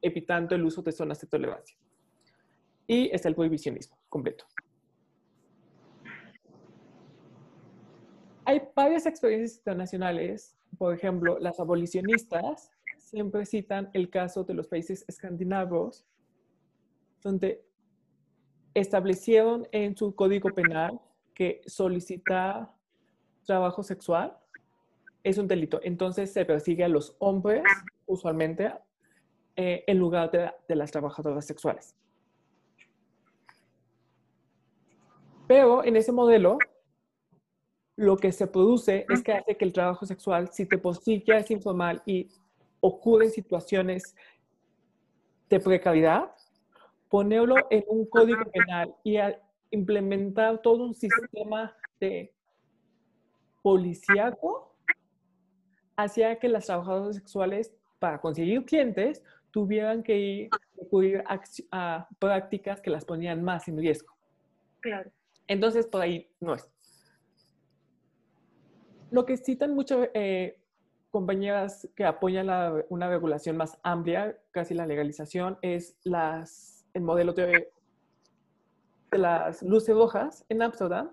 evitando 0.02 0.56
el 0.56 0.66
uso 0.66 0.82
de 0.82 0.92
zonas 0.92 1.20
de 1.20 1.28
tolerancia. 1.28 1.78
Y 2.88 3.10
está 3.14 3.30
el 3.30 3.36
prohibicionismo 3.36 3.98
completo. 4.10 4.46
Hay 8.46 8.62
varias 8.76 9.08
experiencias 9.08 9.58
internacionales, 9.58 10.56
por 10.78 10.94
ejemplo, 10.94 11.40
las 11.40 11.60
abolicionistas 11.60 12.72
siempre 13.00 13.46
citan 13.46 13.90
el 13.94 14.10
caso 14.10 14.44
de 14.44 14.54
los 14.54 14.68
países 14.68 15.04
escandinavos, 15.08 16.06
donde 17.24 17.66
establecieron 18.76 19.68
en 19.72 19.96
su 19.96 20.14
código 20.14 20.50
penal 20.50 21.00
que 21.34 21.62
solicitar 21.66 22.75
trabajo 23.46 23.84
sexual 23.84 24.38
es 25.24 25.38
un 25.38 25.48
delito. 25.48 25.80
Entonces 25.84 26.32
se 26.32 26.46
persigue 26.46 26.84
a 26.84 26.88
los 26.88 27.16
hombres, 27.20 27.64
usualmente, 28.06 28.72
eh, 29.56 29.84
en 29.88 29.98
lugar 29.98 30.30
de, 30.32 30.76
las 30.76 30.92
trabajadoras 30.92 31.46
sexuales. 31.46 31.96
Pero 35.48 35.84
en 35.84 35.96
ese 35.96 36.12
modelo, 36.12 36.58
lo 37.96 38.18
que 38.18 38.32
se 38.32 38.48
produce 38.48 39.06
es 39.10 39.24
que 39.24 39.34
hace 39.34 39.56
que 39.56 39.66
el 39.66 39.74
trabajo 39.74 40.06
sexual, 40.06 40.50
si 40.52 40.66
te 40.66 40.82
ya 41.26 41.38
es 41.38 41.50
informal 41.52 42.02
y 42.06 42.28
ocurren 42.82 43.32
situaciones 43.32 44.16
de 45.50 45.60
precariedad, 45.60 46.32
ponerlo 47.10 47.56
en 47.70 47.86
un 47.88 48.06
código 48.08 48.44
penal 48.52 48.94
y 49.04 49.18
implementar 49.72 50.62
todo 50.62 50.84
un 50.84 50.94
sistema 50.94 51.76
de 52.00 52.35
policíaco 53.66 54.76
hacía 55.96 56.38
que 56.38 56.48
las 56.48 56.68
trabajadoras 56.68 57.16
sexuales, 57.16 57.74
para 57.98 58.22
conseguir 58.22 58.64
clientes, 58.64 59.24
tuvieran 59.50 60.04
que 60.04 60.20
ir 60.20 60.50
recurrir 60.78 61.24
a, 61.72 62.08
prácticas 62.20 62.80
que 62.80 62.92
las 62.92 63.06
ponían 63.06 63.44
más 63.44 63.68
en 63.68 63.80
riesgo. 63.80 64.14
Claro. 64.82 65.10
Entonces, 65.48 65.88
por 65.88 66.04
ahí 66.04 66.30
no 66.40 66.54
es. 66.54 66.70
Lo 69.10 69.26
que 69.26 69.36
citan 69.36 69.74
muchas 69.74 70.10
eh, 70.14 70.60
compañeras 71.10 71.90
que 71.96 72.06
apoyan 72.06 72.48
una 72.90 73.10
regulación 73.10 73.58
más 73.58 73.80
amplia, 73.82 74.38
casi 74.52 74.76
la 74.76 74.86
legalización, 74.86 75.58
es 75.64 75.98
las 76.04 76.86
el 76.94 77.02
modelo 77.02 77.34
de, 77.34 77.72
las 79.12 79.64
luces 79.64 79.96
rojas 79.96 80.46
en 80.50 80.62
Amsterdam, 80.62 81.10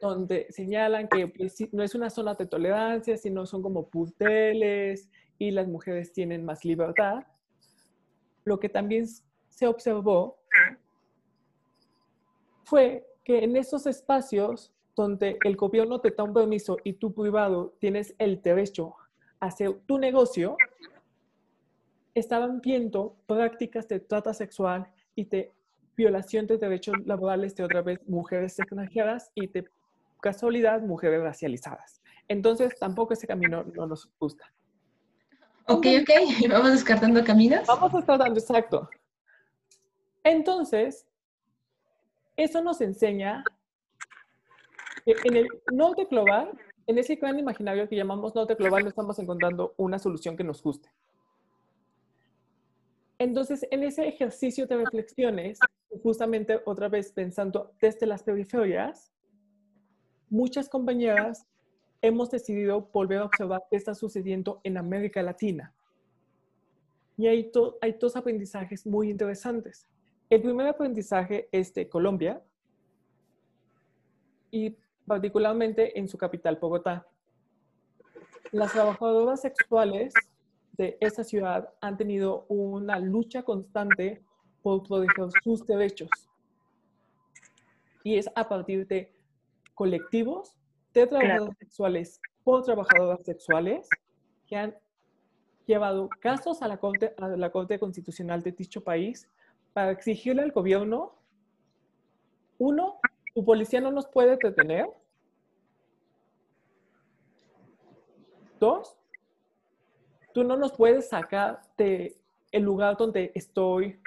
donde 0.00 0.46
señalan 0.50 1.08
que 1.08 1.28
pues, 1.28 1.56
no 1.72 1.82
es 1.82 1.94
una 1.94 2.10
zona 2.10 2.34
de 2.34 2.46
tolerancia, 2.46 3.16
sino 3.16 3.46
son 3.46 3.62
como 3.62 3.88
puteles 3.88 5.08
y 5.38 5.50
las 5.50 5.68
mujeres 5.68 6.12
tienen 6.12 6.44
más 6.44 6.64
libertad. 6.64 7.24
Lo 8.44 8.58
que 8.58 8.68
también 8.68 9.06
se 9.48 9.66
observó 9.66 10.38
fue 12.64 13.06
que 13.24 13.44
en 13.44 13.56
esos 13.56 13.86
espacios 13.86 14.72
donde 14.96 15.38
el 15.44 15.56
gobierno 15.56 16.00
te 16.00 16.10
da 16.10 16.24
un 16.24 16.34
permiso 16.34 16.76
y 16.84 16.94
tú 16.94 17.12
privado 17.14 17.74
tienes 17.78 18.14
el 18.18 18.40
derecho 18.40 18.94
a 19.38 19.46
hacer 19.46 19.80
tu 19.86 19.98
negocio, 19.98 20.56
estaban 22.14 22.60
viendo 22.60 23.16
prácticas 23.26 23.88
de 23.88 24.00
trata 24.00 24.34
sexual 24.34 24.90
y 25.14 25.24
de 25.24 25.52
violación 25.96 26.46
de 26.46 26.58
derechos 26.58 26.94
laborales 27.04 27.54
de 27.54 27.64
otra 27.64 27.82
vez 27.82 28.00
mujeres 28.08 28.58
extranjeras 28.58 29.30
y 29.34 29.46
de 29.46 29.64
casualidad 30.20 30.80
mujeres 30.82 31.22
racializadas. 31.22 32.02
Entonces 32.28 32.78
tampoco 32.78 33.14
ese 33.14 33.26
camino 33.26 33.64
no 33.64 33.86
nos 33.86 34.08
gusta. 34.18 34.52
Ok, 35.66 35.86
ok, 36.02 36.10
vamos 36.50 36.72
descartando 36.72 37.24
caminos. 37.24 37.66
Vamos 37.66 37.92
descartando, 37.92 38.38
exacto. 38.38 38.88
Entonces, 40.24 41.06
eso 42.36 42.62
nos 42.62 42.80
enseña 42.80 43.44
que 45.04 45.14
en 45.24 45.36
el 45.36 45.48
norte 45.72 46.04
global, 46.04 46.58
en 46.86 46.98
ese 46.98 47.16
gran 47.16 47.38
imaginario 47.38 47.88
que 47.88 47.96
llamamos 47.96 48.34
norte 48.34 48.54
global, 48.54 48.82
no 48.82 48.88
estamos 48.88 49.18
encontrando 49.18 49.74
una 49.76 49.98
solución 49.98 50.36
que 50.36 50.44
nos 50.44 50.62
guste. 50.62 50.90
Entonces, 53.18 53.66
en 53.70 53.82
ese 53.82 54.08
ejercicio 54.08 54.66
de 54.66 54.78
reflexiones, 54.78 55.58
justamente 56.02 56.60
otra 56.64 56.88
vez 56.88 57.12
pensando 57.12 57.74
desde 57.80 58.06
las 58.06 58.22
periferias, 58.22 59.12
muchas 60.30 60.68
compañeras 60.68 61.46
hemos 62.00 62.30
decidido 62.30 62.88
volver 62.92 63.18
a 63.18 63.24
observar 63.26 63.62
qué 63.68 63.76
está 63.76 63.94
sucediendo 63.94 64.60
en 64.64 64.78
América 64.78 65.22
Latina. 65.22 65.74
Y 67.16 67.26
hay, 67.26 67.50
hay 67.82 67.92
dos 68.00 68.16
aprendizajes 68.16 68.86
muy 68.86 69.10
interesantes. 69.10 69.86
El 70.30 70.40
primer 70.40 70.68
aprendizaje 70.68 71.48
es 71.52 71.74
de 71.74 71.88
Colombia 71.88 72.42
y 74.50 74.76
particularmente 75.06 75.98
en 75.98 76.08
su 76.08 76.16
capital, 76.16 76.56
Bogotá. 76.60 77.06
Las 78.52 78.72
trabajadoras 78.72 79.42
sexuales 79.42 80.14
de 80.72 80.96
esa 81.00 81.24
ciudad 81.24 81.74
han 81.80 81.96
tenido 81.96 82.46
una 82.48 82.98
lucha 82.98 83.42
constante 83.42 84.22
por 84.62 84.82
proteger 84.82 85.28
sus 85.42 85.66
derechos. 85.66 86.08
Y 88.02 88.16
es 88.16 88.30
a 88.34 88.48
partir 88.48 88.86
de 88.86 89.12
colectivos 89.80 90.54
de 90.92 91.06
trabajadores 91.06 91.56
sexuales 91.56 92.20
por 92.44 92.62
trabajadoras 92.62 93.24
sexuales 93.24 93.88
que 94.46 94.54
han 94.54 94.76
llevado 95.64 96.10
casos 96.20 96.60
a 96.60 96.68
la, 96.68 96.76
Corte, 96.76 97.14
a 97.16 97.28
la 97.28 97.50
Corte 97.50 97.78
Constitucional 97.78 98.42
de 98.42 98.52
dicho 98.52 98.84
país 98.84 99.26
para 99.72 99.92
exigirle 99.92 100.42
al 100.42 100.52
gobierno, 100.52 101.14
uno, 102.58 103.00
tu 103.34 103.42
policía 103.42 103.80
no 103.80 103.90
nos 103.90 104.06
puede 104.06 104.36
detener. 104.36 104.86
Dos, 108.58 108.98
tú 110.34 110.44
no 110.44 110.58
nos 110.58 110.72
puedes 110.72 111.08
sacar 111.08 111.62
de 111.78 112.18
el 112.52 112.64
lugar 112.64 112.98
donde 112.98 113.32
estoy 113.34 113.98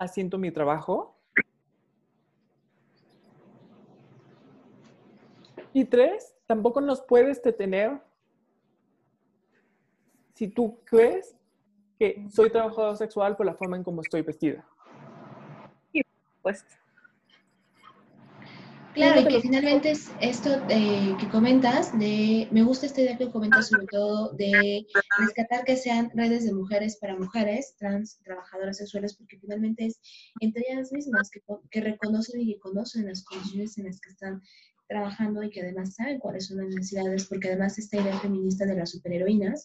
haciendo 0.00 0.36
mi 0.36 0.50
trabajo. 0.50 1.11
Y 5.72 5.84
tres, 5.84 6.34
tampoco 6.46 6.80
nos 6.80 7.00
puedes 7.00 7.42
detener 7.42 8.00
si 10.34 10.48
tú 10.48 10.80
crees 10.84 11.34
que 11.98 12.26
soy 12.30 12.50
trabajador 12.50 12.96
sexual 12.96 13.36
por 13.36 13.46
la 13.46 13.54
forma 13.54 13.76
en 13.76 13.84
cómo 13.84 14.02
estoy 14.02 14.22
vestida. 14.22 14.66
Pues. 16.42 16.64
Claro, 18.94 19.22
y 19.22 19.24
que 19.26 19.40
finalmente 19.40 19.92
es 19.92 20.10
esto 20.20 20.50
eh, 20.68 21.16
que 21.18 21.28
comentas, 21.30 21.98
de, 21.98 22.46
me 22.50 22.62
gusta 22.62 22.84
esta 22.84 23.00
idea 23.00 23.16
que 23.16 23.30
comentas 23.30 23.68
sobre 23.68 23.86
todo 23.86 24.32
de 24.32 24.86
rescatar 25.18 25.64
que 25.64 25.76
sean 25.76 26.10
redes 26.14 26.44
de 26.44 26.52
mujeres 26.52 26.96
para 26.96 27.16
mujeres, 27.16 27.74
trans, 27.78 28.18
trabajadoras 28.22 28.76
sexuales, 28.76 29.16
porque 29.16 29.38
finalmente 29.38 29.86
es 29.86 30.00
entre 30.40 30.64
ellas 30.68 30.92
mismas 30.92 31.30
que, 31.30 31.40
que 31.70 31.80
reconocen 31.80 32.42
y 32.42 32.52
que 32.52 32.60
conocen 32.60 33.06
las 33.06 33.24
condiciones 33.24 33.78
en 33.78 33.86
las 33.86 33.98
que 33.98 34.10
están 34.10 34.42
trabajando 34.92 35.42
y 35.42 35.50
que 35.50 35.62
además 35.62 35.94
saben 35.94 36.18
cuáles 36.18 36.46
son 36.46 36.58
las 36.58 36.68
necesidades, 36.68 37.26
porque 37.26 37.48
además 37.48 37.78
esta 37.78 37.96
idea 37.96 38.18
feminista 38.18 38.66
de 38.66 38.76
las 38.76 38.90
superheroínas, 38.90 39.64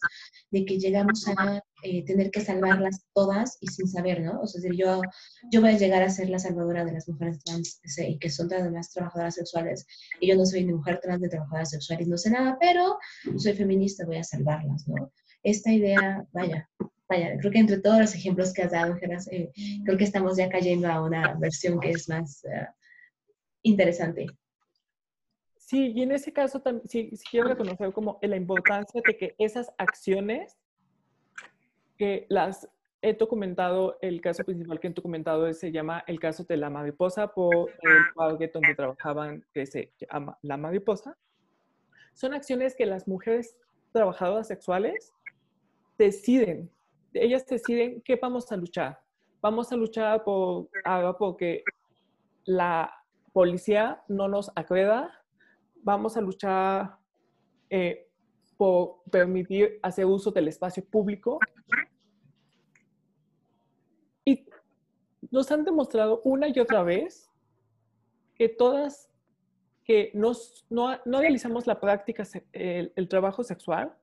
de 0.50 0.64
que 0.64 0.78
llegamos 0.78 1.28
a 1.28 1.62
eh, 1.82 2.04
tener 2.04 2.30
que 2.30 2.40
salvarlas 2.40 3.04
todas 3.12 3.58
y 3.60 3.66
sin 3.66 3.86
saber, 3.86 4.22
¿no? 4.22 4.40
O 4.40 4.46
sea, 4.46 4.60
yo, 4.74 5.02
yo 5.52 5.60
voy 5.60 5.70
a 5.70 5.78
llegar 5.78 6.02
a 6.02 6.08
ser 6.08 6.30
la 6.30 6.38
salvadora 6.38 6.84
de 6.84 6.92
las 6.92 7.08
mujeres 7.08 7.44
trans 7.44 7.80
y 7.98 8.18
que 8.18 8.30
son 8.30 8.52
además 8.52 8.90
trabajadoras 8.90 9.34
sexuales, 9.34 9.86
y 10.18 10.28
yo 10.28 10.36
no 10.36 10.46
soy 10.46 10.64
ni 10.64 10.72
mujer 10.72 10.98
trans 11.02 11.20
ni 11.20 11.28
trabajadora 11.28 11.66
sexual 11.66 12.00
y 12.00 12.06
no 12.06 12.16
sé 12.16 12.30
nada, 12.30 12.56
pero 12.58 12.98
soy 13.36 13.52
feminista, 13.52 14.06
voy 14.06 14.16
a 14.16 14.24
salvarlas, 14.24 14.88
¿no? 14.88 15.12
Esta 15.42 15.70
idea, 15.70 16.26
vaya, 16.32 16.68
vaya, 17.08 17.36
creo 17.38 17.52
que 17.52 17.58
entre 17.58 17.80
todos 17.80 18.00
los 18.00 18.14
ejemplos 18.14 18.52
que 18.52 18.62
has 18.62 18.72
dado, 18.72 18.96
Geras, 18.96 19.28
eh, 19.30 19.50
creo 19.84 19.98
que 19.98 20.04
estamos 20.04 20.38
ya 20.38 20.48
cayendo 20.48 20.88
a 20.88 21.02
una 21.02 21.34
versión 21.34 21.78
que 21.80 21.90
es 21.90 22.08
más 22.08 22.44
eh, 22.44 22.66
interesante. 23.62 24.26
Sí, 25.68 25.92
y 25.94 26.02
en 26.02 26.12
ese 26.12 26.32
caso 26.32 26.62
sí, 26.86 27.10
quiero 27.30 27.48
reconocer 27.48 27.92
como 27.92 28.18
la 28.22 28.36
importancia 28.36 29.02
de 29.06 29.18
que 29.18 29.34
esas 29.36 29.70
acciones 29.76 30.56
que 31.98 32.24
las 32.30 32.66
he 33.02 33.12
documentado, 33.12 33.98
el 34.00 34.22
caso 34.22 34.44
principal 34.44 34.80
que 34.80 34.86
he 34.86 34.90
documentado 34.92 35.52
se 35.52 35.70
llama 35.70 36.02
el 36.06 36.18
caso 36.20 36.42
de 36.44 36.56
la 36.56 36.70
mariposa 36.70 37.34
por 37.34 37.68
el 37.68 37.98
Target 38.16 38.52
donde 38.54 38.74
trabajaban, 38.74 39.44
que 39.52 39.66
se 39.66 39.92
llama 39.98 40.38
La 40.40 40.56
Mariposa. 40.56 41.18
Son 42.14 42.32
acciones 42.32 42.74
que 42.74 42.86
las 42.86 43.06
mujeres 43.06 43.54
trabajadoras 43.92 44.48
sexuales 44.48 45.12
deciden, 45.98 46.70
ellas 47.12 47.44
deciden 47.44 48.00
qué 48.00 48.16
vamos 48.16 48.50
a 48.50 48.56
luchar. 48.56 49.02
Vamos 49.42 49.70
a 49.70 49.76
luchar 49.76 50.24
por, 50.24 50.70
porque 51.18 51.62
la 52.46 52.90
policía 53.34 54.02
no 54.08 54.28
nos 54.28 54.50
agreda, 54.56 55.17
vamos 55.88 56.18
a 56.18 56.20
luchar 56.20 56.98
eh, 57.70 58.10
por 58.58 59.02
permitir 59.10 59.78
hacer 59.82 60.04
uso 60.04 60.30
del 60.30 60.48
espacio 60.48 60.84
público. 60.84 61.38
Y 64.22 64.46
nos 65.30 65.50
han 65.50 65.64
demostrado 65.64 66.20
una 66.24 66.46
y 66.46 66.60
otra 66.60 66.82
vez 66.82 67.30
que 68.34 68.50
todas, 68.50 69.10
que 69.82 70.10
nos, 70.12 70.66
no, 70.68 70.94
no, 71.06 71.20
realizamos 71.20 71.66
la 71.66 71.80
práctica, 71.80 72.22
el, 72.52 72.92
el 72.94 73.08
trabajo 73.08 73.42
sexual, 73.42 73.96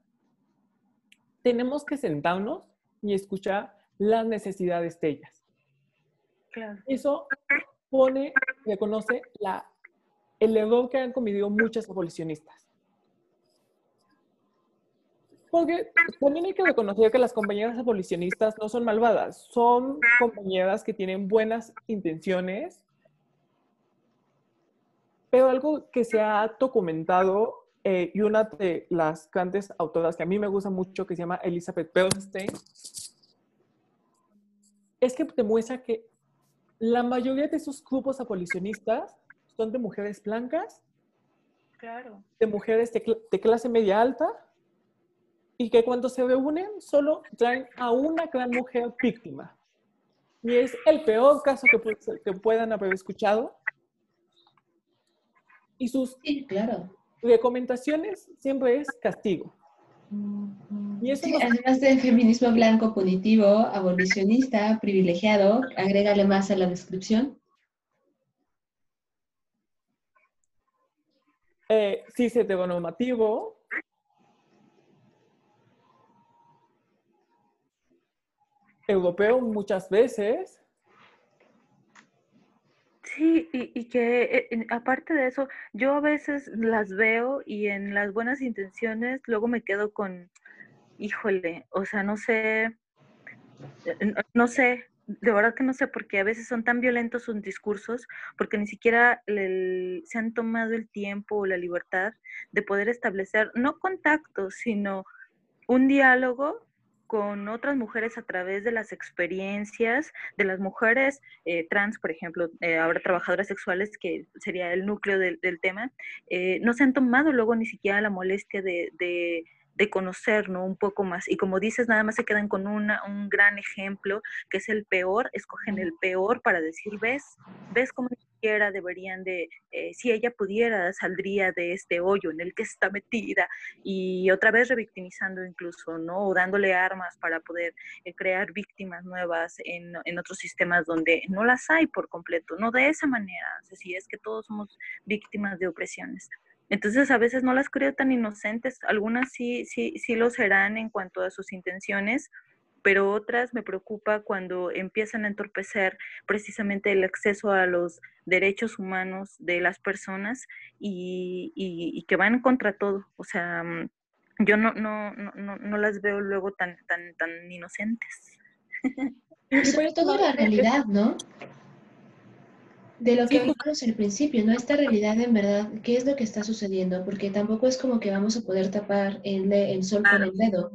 tenemos 1.44 1.86
que 1.86 1.98
sentarnos 1.98 2.64
y 3.04 3.14
escuchar 3.14 3.78
las 4.00 4.26
necesidades 4.26 5.00
de 5.02 5.10
ellas. 5.10 5.46
Claro. 6.52 6.82
Eso 6.88 7.28
pone, 7.92 8.34
reconoce 8.66 9.22
la 9.40 9.70
el 10.46 10.58
error 10.58 10.90
que 10.90 10.98
han 10.98 11.12
cometido 11.12 11.50
muchas 11.50 11.90
abolicionistas. 11.90 12.68
Porque 15.52 15.92
también 16.20 16.46
hay 16.46 16.54
que 16.54 16.64
reconocer 16.64 17.12
que 17.12 17.18
las 17.18 17.32
compañeras 17.32 17.78
abolicionistas 17.78 18.56
no 18.60 18.68
son 18.68 18.84
malvadas, 18.84 19.48
son 19.52 20.00
compañeras 20.20 20.84
que 20.84 20.94
tienen 20.94 21.28
buenas 21.28 21.74
intenciones, 21.88 22.82
pero 25.30 25.50
algo 25.50 25.90
que 25.92 26.04
se 26.04 26.20
ha 26.20 26.54
documentado 26.60 27.68
eh, 27.84 28.12
y 28.14 28.22
una 28.22 28.44
de 28.44 28.88
las 28.90 29.30
grandes 29.32 29.72
autoras 29.78 30.18
que 30.18 30.24
a 30.24 30.26
mí 30.26 30.40
me 30.40 30.48
gusta 30.48 30.70
mucho, 30.70 31.06
que 31.06 31.16
se 31.16 31.22
llama 31.22 31.36
Elizabeth 31.44 31.94
Bernstein, 31.94 32.50
es 35.00 35.14
que 35.14 35.24
demuestra 35.24 35.82
que 35.84 36.06
la 36.80 37.04
mayoría 37.04 37.48
de 37.48 37.58
esos 37.58 37.84
grupos 37.84 38.20
abolicionistas 38.20 39.16
son 39.56 39.72
de 39.72 39.80
mujeres 39.80 40.22
blancas, 40.22 40.82
claro. 41.78 42.24
de 42.40 42.48
mujeres 42.48 42.92
de, 42.92 43.40
clase 43.40 43.70
media 43.70 44.02
alta, 44.02 44.28
y 45.58 45.70
que 45.70 45.84
cuando 45.84 46.10
se 46.10 46.24
reúnen 46.24 46.82
solo 46.82 47.22
traen 47.38 47.68
a 47.78 47.92
una 47.92 48.26
gran 48.26 48.52
mujer 48.52 48.94
víctima. 49.02 49.56
Y 50.44 50.56
es 50.56 50.76
el 50.86 51.04
peor 51.04 51.42
caso 51.44 51.66
que, 51.72 51.80
que 52.24 52.34
puedan 52.34 52.72
haber 52.72 52.94
escuchado. 52.94 53.58
Y 55.78 55.88
sus 55.88 56.18
claro. 56.48 56.96
recomendaciones 57.22 58.30
siempre 58.40 58.80
es 58.80 58.88
castigo. 59.02 59.54
Y 61.02 61.12
eso 61.12 61.28
Además 61.42 61.82
del 61.82 62.00
feminismo 62.00 62.52
blanco 62.52 62.94
punitivo, 62.94 63.46
abolicionista, 63.46 64.80
privilegiado, 64.82 65.62
agrégale 65.78 66.26
más 66.26 66.52
a 66.52 66.56
la 66.56 66.68
descripción. 66.68 67.38
Eh, 71.70 72.04
cis 72.16 72.36
heteronormativo, 72.36 73.56
europeo 78.88 79.40
muchas 79.42 79.90
veces. 79.90 80.62
Sí, 83.04 83.50
y, 83.54 83.86
que 83.86 84.48
eh, 84.52 84.68
aparte 84.70 85.14
de 85.14 85.28
eso, 85.28 85.48
yo 85.74 85.94
a 85.94 86.02
veces 86.02 86.48
las 86.54 86.90
veo 86.90 87.42
y 87.46 87.68
en 87.68 87.94
las 87.94 88.12
buenas 88.12 88.42
intenciones 88.42 89.22
luego 89.26 89.48
me 89.48 89.62
quedo 89.62 89.94
con, 89.94 90.30
híjole, 90.98 91.66
o 91.70 91.86
sea, 91.86 92.04
no 92.04 92.18
sé, 92.18 92.76
no 94.34 94.48
sé, 94.48 94.86
de 95.08 95.32
verdad 95.32 95.54
que 95.54 95.64
no 95.64 95.74
sé 95.74 95.88
por 95.88 96.08
qué 96.08 96.20
a 96.20 96.24
veces 96.24 96.48
son 96.48 96.64
tan 96.64 96.82
violentos 96.82 97.24
sus 97.24 97.42
discursos, 97.42 98.08
porque 98.38 98.58
ni 98.58 98.68
siquiera 98.68 99.22
se 99.28 100.18
han 100.18 100.34
tomado 100.34 100.74
el 100.74 100.88
tiempo 100.90 101.38
o 101.38 101.46
la 101.46 101.58
libertad 101.58 102.14
de 102.52 102.62
poder 102.64 102.90
establecer 102.90 103.52
no 103.56 103.78
contacto, 103.80 104.50
sino 104.52 105.06
un 105.68 105.88
diálogo 105.88 106.66
con 107.08 107.48
otras 107.50 107.76
mujeres 107.76 108.18
a 108.18 108.24
través 108.24 108.64
de 108.64 108.72
las 108.72 108.92
experiencias 108.92 110.12
de 110.38 110.44
las 110.46 110.60
mujeres 110.60 111.22
eh, 111.46 111.68
trans, 111.70 112.00
por 112.00 112.10
ejemplo, 112.10 112.50
eh, 112.62 112.78
ahora 112.78 113.00
trabajadoras 113.00 113.48
sexuales, 113.48 113.92
que 114.00 114.26
sería 114.40 114.74
el 114.74 114.86
núcleo 114.88 115.20
del, 115.20 115.60
tema, 115.62 115.92
eh, 116.30 116.60
no 116.62 116.74
se 116.74 116.84
han 116.84 116.94
tomado 116.94 117.32
luego 117.32 117.56
ni 117.56 117.68
siquiera 117.68 118.02
la 118.02 118.10
molestia 118.10 118.62
de 118.64 118.92
de 118.98 119.44
conocer, 119.90 120.50
Un 120.50 120.78
poco 120.78 121.04
más. 121.04 121.28
Y 121.28 121.38
como 121.38 121.60
dices, 121.60 121.88
nada 121.88 122.04
más 122.04 122.16
se 122.16 122.26
quedan 122.26 122.48
con 122.48 122.68
una, 122.68 123.04
un 123.06 123.30
gran 123.30 123.58
ejemplo, 123.58 124.22
que 124.50 124.58
es 124.58 124.70
el 124.70 124.86
peor, 124.86 125.30
escogen 125.34 125.80
el 125.80 125.94
peor 126.02 126.42
para 126.42 126.62
decir, 126.62 126.98
ves, 127.00 127.38
ves 127.74 127.92
cómo 127.92 128.10
ni 128.10 128.18
siquiera 128.18 128.72
deberían 128.72 129.24
de, 129.24 129.50
eh, 129.72 129.94
si 129.94 130.12
ella 130.12 130.32
pudiera, 130.32 130.92
saldría 130.94 131.52
de 131.52 131.74
este 131.74 132.00
hoyo 132.00 132.32
en 132.32 132.42
el 132.42 132.54
que 132.54 132.64
está 132.64 132.90
metida 132.90 133.48
y 133.84 134.30
otra 134.32 134.52
vez 134.52 134.70
revictimizando 134.70 135.46
incluso, 135.46 135.98
¿no? 135.98 136.28
O 136.28 136.34
dándole 136.34 136.74
armas 136.74 137.18
para 137.18 137.40
poder 137.40 137.74
eh, 138.06 138.14
crear 138.14 138.52
víctimas 138.54 139.04
nuevas 139.04 139.56
en, 139.66 139.94
en, 140.06 140.20
otros 140.20 140.38
sistemas 140.38 140.86
donde 140.86 141.24
no 141.28 141.44
las 141.44 141.70
hay 141.70 141.88
por 141.88 142.08
completo, 142.10 142.56
no 142.58 142.72
de 142.72 142.90
esa 142.90 143.08
manera, 143.08 143.48
si 143.74 143.96
es 143.96 144.08
que 144.08 144.18
todos 144.18 144.46
somos 144.46 144.78
víctimas 145.06 145.60
de 145.60 145.68
opresiones. 145.68 146.30
Entonces 146.70 147.12
a 147.12 147.18
veces 147.18 147.44
no 147.44 147.54
las 147.54 147.70
creo 147.70 147.94
tan 147.94 148.12
inocentes, 148.12 148.80
algunas 148.88 149.32
sí, 149.32 149.66
sí, 149.66 149.94
sí 149.98 150.16
lo 150.16 150.30
serán 150.30 150.78
en 150.78 150.90
cuanto 150.90 151.22
a 151.22 151.30
sus 151.30 151.54
intenciones, 151.54 152.32
pero 152.86 153.12
otras 153.12 153.54
me 153.54 153.64
preocupa 153.64 154.22
cuando 154.22 154.70
empiezan 154.70 155.26
a 155.26 155.28
entorpecer 155.28 155.98
precisamente 156.28 156.92
el 156.92 157.04
acceso 157.04 157.52
a 157.52 157.66
los 157.66 158.00
derechos 158.26 158.78
humanos 158.78 159.36
de 159.40 159.60
las 159.60 159.80
personas 159.80 160.46
y, 160.80 161.52
y, 161.56 162.04
que 162.08 162.16
van 162.16 162.42
contra 162.42 162.78
todo. 162.78 163.08
O 163.16 163.24
sea, 163.24 163.64
mm, 163.64 163.90
yo 164.46 164.58
no, 164.58 164.74
no, 164.74 165.14
no, 165.14 165.58
no 165.58 165.78
las 165.78 166.00
veo 166.02 166.22
luego 166.22 166.52
tan, 166.52 166.78
tan, 166.88 167.16
tan 167.16 167.52
inocentes. 167.52 168.38
sobre 169.64 169.92
todo 169.96 170.16
la 170.18 170.34
realidad, 170.34 170.86
¿no? 170.86 171.18
De 173.06 173.16
lo 173.16 173.28
que 173.28 173.40
vimos 173.40 173.84
al 173.84 173.94
principio, 173.94 174.44
¿no? 174.44 174.52
Esta 174.52 174.76
realidad 174.76 175.20
en 175.22 175.32
verdad, 175.32 175.72
¿qué 175.84 175.96
es 175.96 176.06
lo 176.08 176.16
que 176.16 176.24
está 176.24 176.44
sucediendo? 176.44 177.06
Porque 177.06 177.30
tampoco 177.30 177.68
es 177.68 177.78
como 177.78 178.00
que 178.00 178.10
vamos 178.10 178.36
a 178.36 178.42
poder 178.42 178.72
tapar 178.72 179.22
el, 179.24 179.54
el 179.54 179.84
sol 179.84 180.02
con 180.10 180.24
el 180.24 180.34
dedo, 180.34 180.72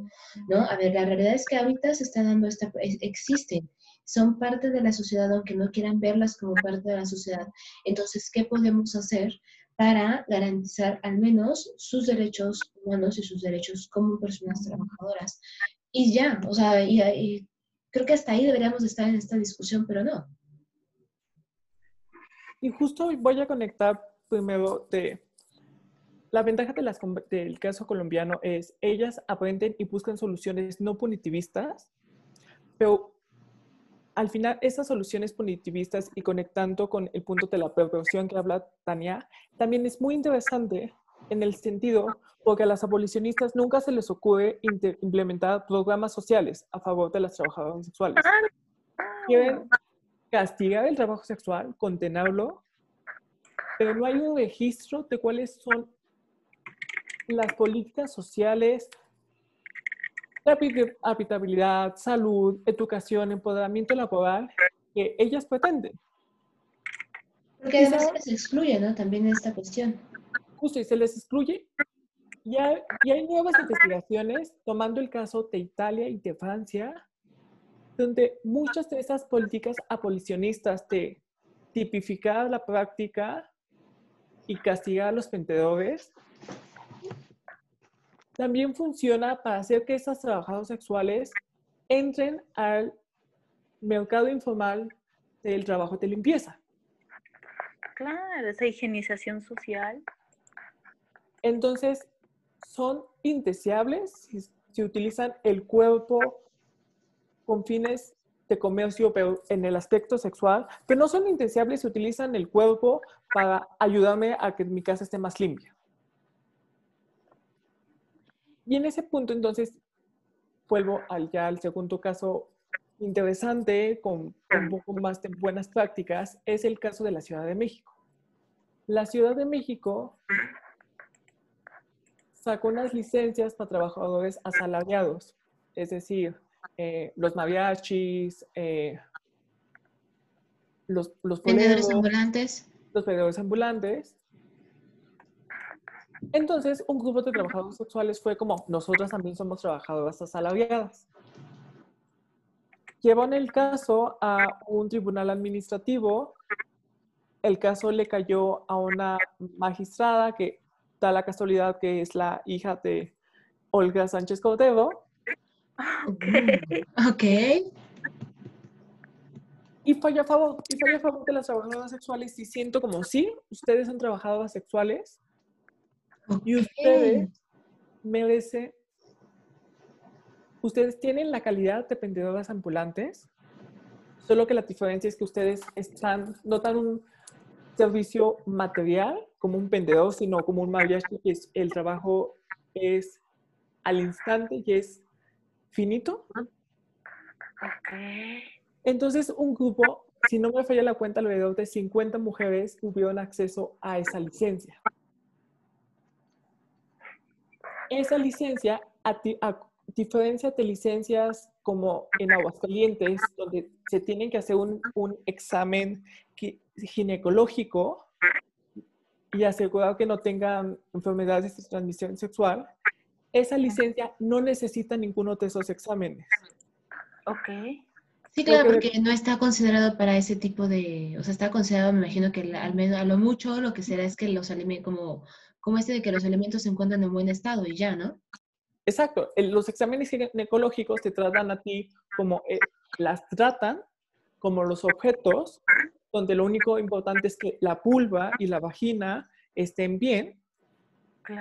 ¿no? 0.47 0.61
A 0.61 0.77
ver, 0.77 0.93
la 0.93 1.03
realidad 1.03 1.35
es 1.35 1.43
que 1.45 1.57
ahorita 1.57 1.93
se 1.93 2.05
está 2.05 2.23
dando 2.23 2.47
esta, 2.47 2.71
existen, 3.01 3.69
son 4.05 4.39
parte 4.39 4.69
de 4.69 4.81
la 4.81 4.93
sociedad, 4.93 5.29
aunque 5.29 5.55
no 5.55 5.69
quieran 5.71 5.99
verlas 5.99 6.37
como 6.37 6.53
parte 6.53 6.87
de 6.87 6.95
la 6.95 7.05
sociedad. 7.05 7.45
Entonces, 7.83 8.29
¿qué 8.31 8.45
podemos 8.45 8.95
hacer 8.95 9.33
para 9.75 10.25
garantizar 10.29 11.01
al 11.03 11.17
menos 11.17 11.73
sus 11.75 12.07
derechos 12.07 12.61
humanos 12.81 13.17
y 13.17 13.23
sus 13.23 13.41
derechos 13.41 13.89
como 13.89 14.17
personas 14.21 14.63
trabajadoras? 14.63 15.41
Y 15.91 16.13
ya, 16.13 16.39
o 16.47 16.53
sea, 16.53 16.81
y 16.81 17.45
creo 17.91 18.05
que 18.05 18.13
hasta 18.13 18.31
ahí 18.31 18.45
deberíamos 18.45 18.85
estar 18.85 19.09
en 19.09 19.15
esta 19.15 19.35
discusión, 19.35 19.85
pero 19.85 20.05
no. 20.05 20.29
Y 22.61 22.69
justo 22.69 23.09
voy 23.17 23.41
a 23.41 23.47
conectar 23.47 24.01
primero 24.29 24.87
de 24.89 25.21
la 26.31 26.43
ventaja 26.43 26.71
de 26.71 26.81
las, 26.81 26.99
del 27.29 27.59
caso 27.59 27.85
colombiano 27.85 28.39
es 28.41 28.73
ellas 28.79 29.21
aprenden 29.27 29.75
y 29.77 29.83
buscan 29.83 30.17
soluciones 30.17 30.79
no 30.79 30.97
punitivistas, 30.97 31.91
pero 32.77 33.13
al 34.15 34.29
final 34.29 34.57
esas 34.61 34.87
soluciones 34.87 35.33
punitivistas 35.33 36.09
y 36.15 36.21
conectando 36.21 36.89
con 36.89 37.09
el 37.13 37.23
punto 37.23 37.47
de 37.47 37.57
la 37.57 37.73
perversión 37.73 38.27
que 38.27 38.37
habla 38.37 38.65
Tania, 38.85 39.27
también 39.57 39.85
es 39.85 39.99
muy 39.99 40.15
interesante 40.15 40.93
en 41.29 41.43
el 41.43 41.55
sentido 41.55 42.07
porque 42.43 42.63
a 42.63 42.65
las 42.65 42.83
abolicionistas 42.83 43.55
nunca 43.55 43.81
se 43.81 43.91
les 43.91 44.09
ocurre 44.09 44.59
implementar 45.01 45.65
programas 45.65 46.13
sociales 46.13 46.65
a 46.71 46.79
favor 46.79 47.11
de 47.11 47.19
las 47.19 47.35
trabajadoras 47.35 47.85
sexuales. 47.85 48.23
Quieren 49.27 49.69
castigar 50.31 50.87
el 50.87 50.95
trabajo 50.95 51.23
sexual, 51.23 51.75
condenarlo, 51.77 52.63
pero 53.77 53.93
no 53.93 54.05
hay 54.05 54.15
un 54.15 54.37
registro 54.37 55.03
de 55.09 55.17
cuáles 55.17 55.55
son 55.55 55.89
las 57.27 57.53
políticas 57.53 58.13
sociales, 58.13 58.89
la 60.45 60.57
habitabilidad, 61.01 61.95
salud, 61.95 62.59
educación, 62.65 63.31
empoderamiento 63.31 63.93
laboral 63.93 64.49
que 64.93 65.15
ellas 65.19 65.45
pretenden. 65.45 65.93
Porque 67.61 67.79
además 67.79 68.05
se 68.07 68.13
les 68.13 68.27
excluye, 68.27 68.79
¿no? 68.79 68.95
También 68.95 69.27
esta 69.27 69.53
cuestión. 69.53 69.99
Justo, 70.55 70.79
y 70.79 70.83
se 70.83 70.95
les 70.95 71.15
excluye. 71.15 71.67
Y 72.43 72.57
hay, 72.57 72.77
y 73.03 73.11
hay 73.11 73.27
nuevas 73.27 73.53
investigaciones, 73.59 74.53
tomando 74.65 74.99
el 74.99 75.09
caso 75.09 75.47
de 75.51 75.59
Italia 75.59 76.09
y 76.09 76.17
de 76.17 76.33
Francia, 76.33 77.07
donde 77.97 78.39
muchas 78.43 78.89
de 78.89 78.99
esas 78.99 79.25
políticas 79.25 79.75
abolicionistas 79.89 80.87
de 80.87 81.21
tipificar 81.71 82.49
la 82.49 82.65
práctica 82.65 83.49
y 84.47 84.55
castigar 84.55 85.09
a 85.09 85.11
los 85.11 85.29
vendedores, 85.29 86.13
también 88.33 88.73
funciona 88.73 89.41
para 89.41 89.57
hacer 89.57 89.85
que 89.85 89.93
esas 89.93 90.19
trabajadoras 90.19 90.67
sexuales 90.67 91.31
entren 91.87 92.41
al 92.55 92.93
mercado 93.81 94.27
informal 94.29 94.89
del 95.43 95.65
trabajo 95.65 95.97
de 95.97 96.07
limpieza. 96.07 96.59
Claro, 97.95 98.49
esa 98.49 98.65
higienización 98.65 99.41
social. 99.41 100.01
Entonces, 101.41 102.07
son 102.67 103.03
indeseables 103.23 104.11
si, 104.11 104.41
si 104.71 104.83
utilizan 104.83 105.33
el 105.43 105.63
cuerpo 105.63 106.41
con 107.45 107.65
fines 107.65 108.15
de 108.49 108.59
comercio, 108.59 109.13
pero 109.13 109.41
en 109.49 109.63
el 109.63 109.75
aspecto 109.75 110.17
sexual, 110.17 110.67
que 110.87 110.95
no 110.95 111.07
son 111.07 111.27
indeseables 111.27 111.81
si 111.81 111.87
utilizan 111.87 112.35
el 112.35 112.49
cuerpo 112.49 113.01
para 113.33 113.67
ayudarme 113.79 114.35
a 114.39 114.55
que 114.55 114.65
mi 114.65 114.81
casa 114.83 115.05
esté 115.05 115.17
más 115.17 115.39
limpia. 115.39 115.73
Y 118.65 118.75
en 118.75 118.85
ese 118.85 119.03
punto, 119.03 119.33
entonces, 119.33 119.77
vuelvo 120.67 121.01
al, 121.09 121.29
ya 121.31 121.47
al 121.47 121.59
segundo 121.59 121.99
caso 121.99 122.49
interesante, 122.99 123.99
con, 124.01 124.35
un 124.51 124.69
poco 124.69 124.93
más 124.93 125.21
de 125.21 125.29
buenas 125.39 125.67
prácticas, 125.67 126.37
es 126.45 126.65
el 126.65 126.79
caso 126.79 127.03
de 127.03 127.11
la 127.11 127.21
Ciudad 127.21 127.45
de 127.45 127.55
México. 127.55 127.91
La 128.85 129.05
Ciudad 129.05 129.35
de 129.35 129.45
México 129.45 130.17
sacó 132.33 132.67
unas 132.69 132.93
licencias 132.93 133.55
para 133.55 133.69
trabajadores 133.69 134.39
asalariados, 134.43 135.35
es 135.75 135.89
decir, 135.89 136.39
eh, 136.77 137.13
los 137.15 137.35
mariachis, 137.35 138.45
eh, 138.55 138.99
los, 140.87 141.11
los 141.23 141.41
vendedores 141.43 141.89
ambulantes. 141.89 142.69
Los 142.93 143.05
vendedores 143.05 143.39
ambulantes. 143.39 144.15
Entonces, 146.33 146.83
un 146.87 146.99
grupo 146.99 147.21
de 147.21 147.31
trabajadores 147.31 147.75
sexuales 147.77 148.21
fue 148.21 148.37
como, 148.37 148.63
nosotras 148.67 149.11
también 149.11 149.35
somos 149.35 149.61
trabajadoras 149.61 150.21
asalariadas. 150.21 151.07
Llevan 153.01 153.33
el 153.33 153.51
caso 153.51 154.17
a 154.21 154.45
un 154.67 154.87
tribunal 154.87 155.29
administrativo. 155.31 156.35
El 157.41 157.57
caso 157.57 157.91
le 157.91 158.05
cayó 158.05 158.63
a 158.69 158.77
una 158.77 159.17
magistrada 159.57 160.33
que 160.33 160.61
da 160.99 161.11
la 161.11 161.23
casualidad 161.23 161.79
que 161.79 162.01
es 162.01 162.13
la 162.13 162.43
hija 162.45 162.79
de 162.83 163.15
Olga 163.71 164.07
Sánchez 164.07 164.39
Cordero. 164.39 165.03
Ok. 166.07 166.25
Ok. 167.09 167.23
Y 169.83 169.95
falla 169.95 170.21
a 170.21 170.25
favor, 170.25 170.57
y 170.69 170.77
falla 170.77 170.97
a 170.97 170.99
favor 170.99 171.25
de 171.25 171.33
las 171.33 171.47
trabajadoras 171.47 171.89
sexuales 171.89 172.37
y 172.37 172.45
siento 172.45 172.81
como 172.81 173.03
sí, 173.03 173.33
ustedes 173.49 173.87
son 173.87 173.97
trabajadoras 173.97 174.51
sexuales 174.51 175.19
y 176.45 176.55
ustedes 176.55 177.41
merecen, 178.03 178.71
ustedes 180.61 180.99
tienen 180.99 181.31
la 181.31 181.41
calidad 181.41 181.87
de 181.87 181.95
vendedoras 181.95 182.51
ambulantes, 182.51 183.29
solo 184.27 184.45
que 184.45 184.53
la 184.53 184.61
diferencia 184.61 185.07
es 185.07 185.17
que 185.17 185.23
ustedes 185.23 185.61
están, 185.75 186.35
no 186.43 186.59
dan 186.59 186.77
un 186.77 187.03
servicio 187.75 188.37
material 188.45 189.17
como 189.39 189.57
un 189.57 189.69
vendedor, 189.69 190.13
sino 190.13 190.45
como 190.45 190.61
un 190.61 190.69
mariachi, 190.69 191.17
que 191.23 191.31
es, 191.31 191.49
el 191.55 191.69
trabajo 191.69 192.37
es 192.75 193.19
al 193.83 193.99
instante 193.99 194.61
y 194.63 194.73
es 194.73 195.01
finito. 195.71 196.27
Entonces, 198.83 199.33
un 199.35 199.53
grupo, 199.53 200.05
si 200.29 200.39
no 200.39 200.51
me 200.51 200.63
falla 200.63 200.83
la 200.83 200.93
cuenta, 200.93 201.19
alrededor 201.19 201.55
de 201.55 201.65
50 201.65 202.17
mujeres 202.17 202.77
tuvieron 202.77 203.19
acceso 203.19 203.77
a 203.81 203.99
esa 203.99 204.19
licencia. 204.19 204.79
Esa 207.89 208.17
licencia, 208.17 208.81
a, 209.03 209.19
diferencia 209.93 210.51
de 210.51 210.63
licencias 210.63 211.49
como 211.63 212.07
en 212.19 212.31
Aguascalientes, 212.31 213.19
donde 213.35 213.69
se 213.89 213.99
tienen 213.99 214.29
que 214.29 214.37
hacer 214.37 214.55
un, 214.55 214.81
un 214.95 215.17
examen 215.25 216.03
ginecológico 216.77 218.07
y 219.33 219.43
asegurar 219.43 219.97
que 219.97 220.05
no 220.05 220.17
tengan 220.19 220.77
enfermedades 220.93 221.55
de 221.57 221.63
transmisión 221.63 222.17
sexual, 222.17 222.67
esa 223.33 223.57
licencia 223.57 224.13
no 224.19 224.41
necesita 224.41 224.97
ninguno 224.97 225.35
de 225.35 225.47
esos 225.47 225.69
exámenes. 225.69 226.25
Ok. 227.25 227.83
Sí, 228.31 228.45
claro, 228.45 228.71
porque 228.71 228.91
no 229.01 229.11
está 229.11 229.37
considerado 229.37 229.97
para 229.97 230.15
ese 230.15 230.37
tipo 230.37 230.67
de, 230.67 231.17
o 231.19 231.23
sea, 231.23 231.33
está 231.33 231.51
considerado, 231.51 231.91
me 231.91 231.99
imagino 231.99 232.31
que 232.31 232.55
al 232.55 232.73
menos 232.73 232.97
a 232.97 233.03
lo 233.03 233.17
mucho 233.17 233.59
lo 233.59 233.73
que 233.73 233.83
será 233.83 234.03
es 234.03 234.15
que 234.15 234.29
los 234.29 234.51
alimentos, 234.51 234.85
como, 234.85 235.25
como 235.59 235.77
este 235.77 235.93
de 235.93 236.01
que 236.01 236.13
los 236.13 236.23
alimentos 236.23 236.63
se 236.63 236.69
encuentran 236.69 237.03
en 237.03 237.11
buen 237.11 237.27
estado 237.27 237.65
y 237.67 237.75
ya, 237.75 237.95
¿no? 237.95 238.21
Exacto, 238.85 239.31
los 239.35 239.67
exámenes 239.67 240.09
ginecológicos 240.09 241.01
te 241.01 241.11
tratan 241.11 241.51
a 241.51 241.61
ti 241.61 241.89
como, 242.15 242.41
eh, 242.49 242.57
las 242.97 243.27
tratan 243.29 243.81
como 244.39 244.63
los 244.63 244.85
objetos, 244.85 245.61
donde 246.11 246.33
lo 246.33 246.45
único 246.45 246.79
importante 246.79 247.27
es 247.27 247.37
que 247.37 247.57
la 247.59 247.81
pulva 247.81 248.31
y 248.39 248.47
la 248.47 248.59
vagina 248.59 249.29
estén 249.55 249.99
bien 249.99 250.40